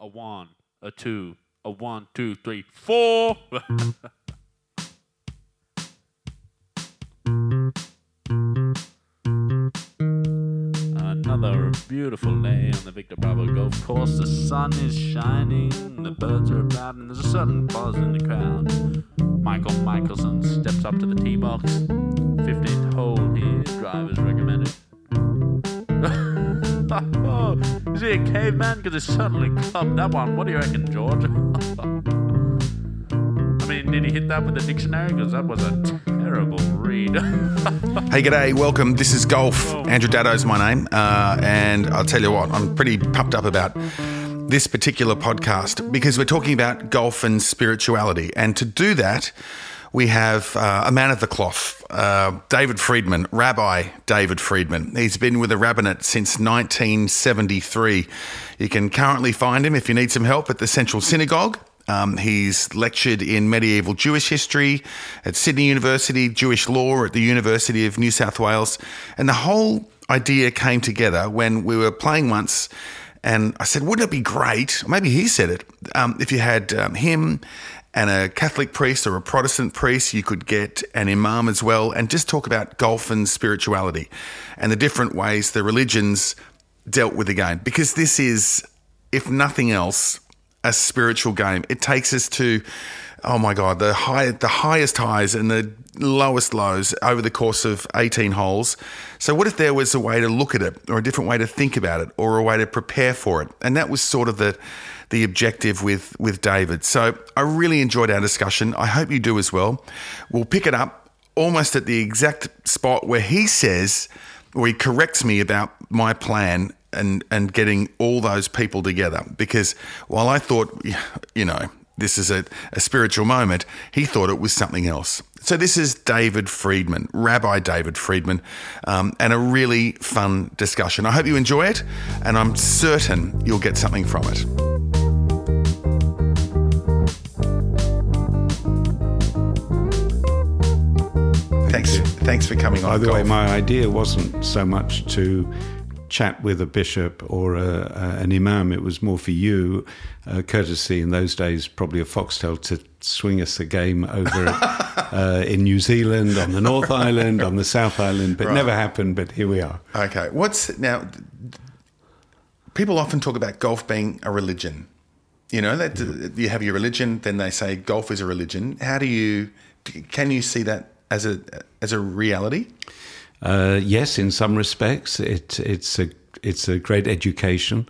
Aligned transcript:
A 0.00 0.06
one, 0.06 0.50
a 0.80 0.92
two, 0.92 1.34
a 1.64 1.72
one, 1.72 2.06
two, 2.14 2.36
three, 2.36 2.62
four. 2.72 3.36
Another 10.96 11.72
beautiful 11.88 12.40
day 12.40 12.70
on 12.72 12.84
the 12.84 12.92
Victor 12.94 13.16
Bravo 13.16 13.52
golf 13.52 13.84
course. 13.84 14.18
The 14.18 14.26
sun 14.28 14.72
is 14.74 14.96
shining, 14.96 15.70
the 16.04 16.12
birds 16.12 16.52
are 16.52 16.60
about, 16.60 16.94
and 16.94 17.10
there's 17.10 17.18
a 17.18 17.28
sudden 17.28 17.66
buzz 17.66 17.96
in 17.96 18.12
the 18.12 18.24
crowd. 18.24 19.04
Michael 19.42 19.74
Michelson 19.82 20.44
steps 20.44 20.84
up 20.84 20.96
to 21.00 21.06
the 21.06 21.16
tee 21.16 21.34
box. 21.34 21.64
15th 21.64 22.94
hole 22.94 23.34
here, 23.34 23.64
drivers 23.80 24.18
recommended. 24.18 24.72
oh, 27.24 27.58
is 27.94 28.00
he 28.00 28.12
a 28.12 28.24
caveman? 28.24 28.80
Because 28.80 29.06
he 29.06 29.12
certainly 29.12 29.50
clubbed 29.62 29.98
that 29.98 30.10
one. 30.12 30.36
What 30.36 30.46
do 30.46 30.52
you 30.52 30.58
reckon, 30.58 30.90
George? 30.90 31.24
I 33.62 33.66
mean, 33.66 33.90
did 33.90 34.04
he 34.04 34.12
hit 34.12 34.28
that 34.28 34.44
with 34.44 34.56
a 34.56 34.66
dictionary? 34.66 35.12
Because 35.12 35.32
that 35.32 35.44
was 35.44 35.62
a 35.62 36.00
terrible 36.06 36.58
read. 36.76 37.16
Hey, 38.08 38.22
g'day, 38.22 38.54
welcome. 38.54 38.94
This 38.94 39.12
is 39.12 39.26
Golf. 39.26 39.74
Andrew 39.86 40.08
Daddo's 40.08 40.46
my 40.46 40.56
name. 40.74 40.88
Uh, 40.90 41.38
and 41.42 41.86
I'll 41.88 42.06
tell 42.06 42.22
you 42.22 42.30
what, 42.32 42.50
I'm 42.50 42.74
pretty 42.74 42.96
pumped 42.96 43.34
up 43.34 43.44
about 43.44 43.76
this 44.48 44.66
particular 44.66 45.14
podcast 45.14 45.92
because 45.92 46.16
we're 46.16 46.24
talking 46.24 46.54
about 46.54 46.88
golf 46.88 47.22
and 47.22 47.42
spirituality. 47.42 48.30
And 48.34 48.56
to 48.56 48.64
do 48.64 48.94
that, 48.94 49.30
we 49.92 50.08
have 50.08 50.54
uh, 50.56 50.84
a 50.86 50.92
man 50.92 51.10
of 51.10 51.20
the 51.20 51.26
cloth, 51.26 51.84
uh, 51.90 52.38
David 52.48 52.78
Friedman, 52.78 53.26
Rabbi 53.30 53.84
David 54.06 54.40
Friedman. 54.40 54.94
He's 54.94 55.16
been 55.16 55.38
with 55.38 55.50
the 55.50 55.56
rabbinate 55.56 56.02
since 56.02 56.38
1973. 56.38 58.06
You 58.58 58.68
can 58.68 58.90
currently 58.90 59.32
find 59.32 59.64
him 59.64 59.74
if 59.74 59.88
you 59.88 59.94
need 59.94 60.10
some 60.10 60.24
help 60.24 60.50
at 60.50 60.58
the 60.58 60.66
Central 60.66 61.00
Synagogue. 61.00 61.58
Um, 61.88 62.18
he's 62.18 62.74
lectured 62.74 63.22
in 63.22 63.48
medieval 63.48 63.94
Jewish 63.94 64.28
history 64.28 64.82
at 65.24 65.36
Sydney 65.36 65.66
University, 65.66 66.28
Jewish 66.28 66.68
law 66.68 67.04
at 67.04 67.14
the 67.14 67.20
University 67.20 67.86
of 67.86 67.98
New 67.98 68.10
South 68.10 68.38
Wales. 68.38 68.78
And 69.16 69.26
the 69.26 69.32
whole 69.32 69.88
idea 70.10 70.50
came 70.50 70.82
together 70.82 71.30
when 71.30 71.64
we 71.64 71.76
were 71.78 71.90
playing 71.90 72.28
once. 72.28 72.68
And 73.24 73.56
I 73.58 73.64
said, 73.64 73.82
wouldn't 73.82 74.06
it 74.06 74.10
be 74.10 74.20
great? 74.20 74.84
Maybe 74.86 75.10
he 75.10 75.28
said 75.28 75.50
it. 75.50 75.64
Um, 75.94 76.16
if 76.20 76.30
you 76.30 76.38
had 76.38 76.72
um, 76.74 76.94
him 76.94 77.40
and 77.98 78.10
a 78.10 78.28
Catholic 78.28 78.72
priest 78.72 79.08
or 79.08 79.16
a 79.16 79.20
Protestant 79.20 79.74
priest, 79.74 80.14
you 80.14 80.22
could 80.22 80.46
get 80.46 80.84
an 80.94 81.08
imam 81.08 81.48
as 81.48 81.64
well 81.64 81.90
and 81.90 82.08
just 82.08 82.28
talk 82.28 82.46
about 82.46 82.78
golf 82.78 83.10
and 83.10 83.28
spirituality 83.28 84.08
and 84.56 84.70
the 84.70 84.76
different 84.76 85.16
ways 85.16 85.50
the 85.50 85.64
religions 85.64 86.36
dealt 86.88 87.14
with 87.14 87.26
the 87.26 87.34
game. 87.34 87.60
Because 87.64 87.94
this 87.94 88.20
is, 88.20 88.64
if 89.10 89.28
nothing 89.28 89.72
else, 89.72 90.20
a 90.62 90.72
spiritual 90.72 91.32
game. 91.32 91.64
It 91.68 91.80
takes 91.80 92.12
us 92.12 92.28
to, 92.30 92.62
oh 93.24 93.36
my 93.36 93.52
God, 93.52 93.80
the 93.80 93.92
high, 93.92 94.30
the 94.30 94.46
highest 94.46 94.96
highs 94.98 95.34
and 95.34 95.50
the 95.50 95.72
lowest 95.96 96.54
lows 96.54 96.94
over 97.02 97.20
the 97.20 97.30
course 97.30 97.64
of 97.64 97.84
18 97.96 98.30
holes. 98.32 98.76
So, 99.18 99.34
what 99.34 99.48
if 99.48 99.56
there 99.56 99.74
was 99.74 99.94
a 99.94 100.00
way 100.00 100.20
to 100.20 100.28
look 100.28 100.54
at 100.54 100.62
it, 100.62 100.88
or 100.88 100.98
a 100.98 101.02
different 101.02 101.28
way 101.28 101.38
to 101.38 101.46
think 101.46 101.76
about 101.76 102.00
it, 102.00 102.10
or 102.16 102.38
a 102.38 102.42
way 102.42 102.58
to 102.58 102.66
prepare 102.66 103.14
for 103.14 103.42
it? 103.42 103.48
And 103.60 103.76
that 103.76 103.88
was 103.88 104.00
sort 104.00 104.28
of 104.28 104.36
the 104.36 104.56
the 105.10 105.24
objective 105.24 105.82
with 105.82 106.18
with 106.18 106.40
David. 106.40 106.84
So, 106.84 107.18
I 107.36 107.42
really 107.42 107.80
enjoyed 107.80 108.10
our 108.10 108.20
discussion. 108.20 108.74
I 108.74 108.86
hope 108.86 109.10
you 109.10 109.18
do 109.18 109.38
as 109.38 109.52
well. 109.52 109.84
We'll 110.30 110.44
pick 110.44 110.66
it 110.66 110.74
up 110.74 111.10
almost 111.34 111.76
at 111.76 111.86
the 111.86 112.00
exact 112.00 112.48
spot 112.68 113.06
where 113.06 113.20
he 113.20 113.46
says, 113.46 114.08
or 114.54 114.66
he 114.66 114.72
corrects 114.72 115.24
me 115.24 115.40
about 115.40 115.72
my 115.90 116.12
plan 116.12 116.72
and 116.92 117.24
and 117.30 117.52
getting 117.52 117.88
all 117.98 118.20
those 118.20 118.48
people 118.48 118.82
together. 118.82 119.24
Because 119.36 119.72
while 120.08 120.28
I 120.28 120.38
thought, 120.38 120.84
you 121.34 121.44
know, 121.44 121.70
this 121.96 122.18
is 122.18 122.30
a, 122.30 122.44
a 122.72 122.80
spiritual 122.80 123.24
moment, 123.24 123.64
he 123.92 124.04
thought 124.04 124.30
it 124.30 124.40
was 124.40 124.52
something 124.52 124.86
else. 124.86 125.22
So 125.40 125.56
this 125.56 125.76
is 125.76 125.94
David 125.94 126.48
Friedman, 126.50 127.08
Rabbi 127.12 127.60
David 127.60 127.96
Friedman, 127.96 128.42
um, 128.86 129.14
and 129.20 129.32
a 129.32 129.38
really 129.38 129.92
fun 129.92 130.50
discussion. 130.56 131.06
I 131.06 131.12
hope 131.12 131.26
you 131.26 131.36
enjoy 131.36 131.66
it, 131.66 131.82
and 132.24 132.36
I'm 132.36 132.56
certain 132.56 133.40
you'll 133.44 133.60
get 133.60 133.76
something 133.76 134.04
from 134.04 134.24
it. 134.24 134.67
Thanks, 142.28 142.46
for 142.46 142.56
coming 142.56 142.84
on. 142.84 142.90
By 142.90 142.98
the 142.98 143.10
way, 143.10 143.22
my 143.22 143.46
idea 143.46 143.88
wasn't 143.88 144.44
so 144.44 144.62
much 144.62 145.06
to 145.14 145.50
chat 146.10 146.42
with 146.42 146.60
a 146.60 146.66
bishop 146.66 147.22
or 147.26 147.54
a, 147.54 147.90
a, 147.90 148.22
an 148.22 148.34
imam. 148.34 148.70
It 148.70 148.82
was 148.82 149.02
more 149.02 149.18
for 149.18 149.30
you, 149.30 149.86
uh, 150.26 150.42
courtesy 150.42 151.00
in 151.00 151.08
those 151.08 151.34
days, 151.34 151.66
probably 151.66 152.00
a 152.00 152.04
Foxtel 152.04 152.60
to 152.64 152.78
swing 153.00 153.40
us 153.40 153.58
a 153.58 153.64
game 153.64 154.04
over 154.04 154.46
uh, 155.10 155.42
in 155.46 155.62
New 155.62 155.80
Zealand, 155.80 156.36
on 156.36 156.52
the 156.52 156.60
North 156.60 156.90
Island, 156.90 157.42
on 157.42 157.56
the 157.56 157.64
South 157.64 157.98
Island, 157.98 158.36
but 158.36 158.48
Right. 158.48 158.54
never 158.54 158.72
happened. 158.72 159.16
But 159.16 159.32
here 159.32 159.48
we 159.48 159.62
are. 159.62 159.80
Okay, 159.96 160.28
what's 160.30 160.78
now? 160.78 161.08
People 162.74 162.98
often 162.98 163.20
talk 163.20 163.36
about 163.36 163.58
golf 163.58 163.88
being 163.88 164.20
a 164.22 164.30
religion. 164.30 164.86
You 165.50 165.62
know 165.62 165.76
that 165.78 165.98
you 166.36 166.50
have 166.50 166.62
your 166.62 166.74
religion, 166.74 167.20
then 167.20 167.38
they 167.38 167.48
say 167.48 167.74
golf 167.74 168.10
is 168.10 168.20
a 168.20 168.26
religion. 168.26 168.76
How 168.82 168.98
do 168.98 169.06
you? 169.06 169.48
Can 170.10 170.30
you 170.30 170.42
see 170.42 170.62
that 170.64 170.92
as 171.10 171.26
a 171.26 171.40
as 171.82 171.92
a 171.92 171.98
reality? 171.98 172.66
Uh, 173.42 173.80
yes, 173.82 174.18
in 174.18 174.30
some 174.30 174.56
respects, 174.56 175.20
it, 175.20 175.60
it's 175.60 175.98
a 175.98 176.10
it's 176.42 176.68
a 176.68 176.78
great 176.78 177.06
education. 177.06 177.88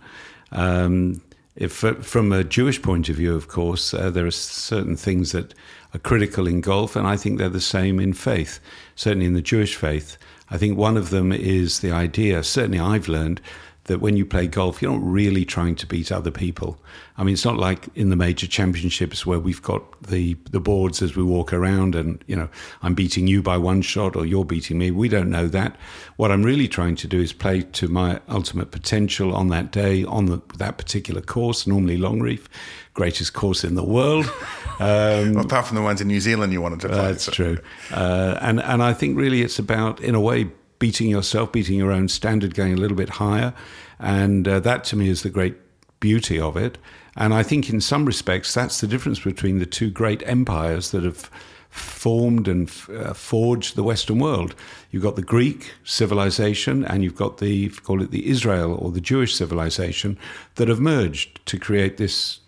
Um, 0.51 1.21
if, 1.55 1.73
from 1.73 2.31
a 2.31 2.43
Jewish 2.43 2.81
point 2.81 3.09
of 3.09 3.17
view, 3.17 3.35
of 3.35 3.49
course, 3.49 3.93
uh, 3.93 4.09
there 4.09 4.25
are 4.25 4.31
certain 4.31 4.95
things 4.95 5.33
that 5.33 5.53
are 5.93 5.99
critical 5.99 6.47
in 6.47 6.61
golf, 6.61 6.95
and 6.95 7.05
I 7.05 7.17
think 7.17 7.37
they're 7.37 7.49
the 7.49 7.59
same 7.59 7.99
in 7.99 8.13
faith. 8.13 8.59
Certainly 8.95 9.25
in 9.25 9.33
the 9.33 9.41
Jewish 9.41 9.75
faith, 9.75 10.17
I 10.49 10.57
think 10.57 10.77
one 10.77 10.95
of 10.97 11.09
them 11.09 11.31
is 11.33 11.79
the 11.79 11.91
idea. 11.91 12.43
Certainly, 12.43 12.79
I've 12.79 13.07
learned 13.07 13.41
that 13.89 14.01
when 14.01 14.15
you 14.15 14.23
play 14.23 14.45
golf, 14.47 14.81
you're 14.81 14.91
not 14.91 15.03
really 15.03 15.43
trying 15.43 15.75
to 15.75 15.87
beat 15.87 16.11
other 16.11 16.29
people. 16.29 16.79
I 17.17 17.23
mean, 17.23 17.33
it's 17.33 17.43
not 17.43 17.57
like 17.57 17.87
in 17.95 18.11
the 18.11 18.15
major 18.15 18.45
championships 18.45 19.25
where 19.25 19.39
we've 19.39 19.63
got 19.63 20.03
the, 20.03 20.35
the 20.51 20.59
boards 20.59 21.01
as 21.01 21.15
we 21.15 21.23
walk 21.23 21.51
around 21.51 21.95
and, 21.95 22.23
you 22.27 22.35
know, 22.35 22.49
I'm 22.83 22.93
beating 22.93 23.25
you 23.25 23.41
by 23.41 23.57
one 23.57 23.81
shot 23.81 24.15
or 24.15 24.27
you're 24.27 24.45
beating 24.45 24.77
me. 24.77 24.91
We 24.91 25.09
don't 25.09 25.31
know 25.31 25.47
that. 25.47 25.75
What 26.17 26.31
I'm 26.31 26.43
really 26.43 26.67
trying 26.67 26.97
to 26.97 27.07
do 27.07 27.19
is 27.19 27.33
play 27.33 27.63
to 27.63 27.87
my 27.87 28.21
ultimate 28.29 28.69
potential 28.69 29.35
on 29.35 29.47
that 29.47 29.71
day, 29.71 30.03
on 30.03 30.27
the, 30.27 30.39
that 30.57 30.77
particular 30.77 31.21
course, 31.21 31.65
normally 31.65 31.97
Long 31.97 32.19
Reef, 32.19 32.47
greatest 32.93 33.33
course 33.33 33.63
in 33.63 33.75
the 33.75 33.83
world. 33.83 34.31
Um, 34.81 35.35
Apart 35.35 35.67
from 35.67 35.75
the 35.75 35.81
ones 35.81 35.99
in 35.99 36.07
New 36.07 36.21
Zealand 36.21 36.53
you 36.53 36.61
wanted 36.61 36.79
to 36.79 36.87
play. 36.87 36.97
that's 36.97 37.29
true. 37.29 37.57
Uh, 37.91 38.37
and, 38.39 38.61
and 38.61 38.81
I 38.81 38.93
think 38.93 39.17
really 39.17 39.41
it's 39.41 39.59
about, 39.59 39.99
in 39.99 40.15
a 40.15 40.21
way, 40.21 40.47
beating 40.79 41.09
yourself, 41.09 41.51
beating 41.51 41.77
your 41.77 41.91
own 41.91 42.07
standard, 42.07 42.55
going 42.55 42.73
a 42.73 42.77
little 42.77 42.97
bit 42.97 43.09
higher. 43.09 43.53
And 43.99 44.47
uh, 44.47 44.59
that 44.61 44.83
to 44.85 44.95
me 44.95 45.09
is 45.09 45.23
the 45.23 45.29
great 45.29 45.55
beauty 45.99 46.39
of 46.39 46.57
it. 46.57 46.77
And 47.15 47.33
I 47.33 47.43
think 47.43 47.69
in 47.69 47.81
some 47.81 48.05
respects, 48.05 48.53
that's 48.53 48.79
the 48.79 48.87
difference 48.87 49.19
between 49.19 49.59
the 49.59 49.65
two 49.65 49.89
great 49.89 50.23
empires 50.25 50.91
that 50.91 51.03
have 51.03 51.29
formed 51.69 52.47
and 52.47 52.71
uh, 52.89 53.13
forged 53.13 53.75
the 53.75 53.83
Western 53.83 54.19
world. 54.19 54.55
You've 54.89 55.03
got 55.03 55.15
the 55.15 55.21
Greek 55.21 55.73
civilization 55.83 56.83
and 56.85 57.03
you've 57.03 57.15
got 57.15 57.37
the, 57.37 57.69
call 57.69 58.01
it 58.01 58.11
the 58.11 58.27
Israel 58.27 58.73
or 58.73 58.91
the 58.91 59.01
Jewish 59.01 59.35
civilization 59.35 60.17
that 60.55 60.67
have 60.67 60.79
merged 60.79 61.45
to 61.45 61.59
create 61.59 61.97
this 61.97 62.39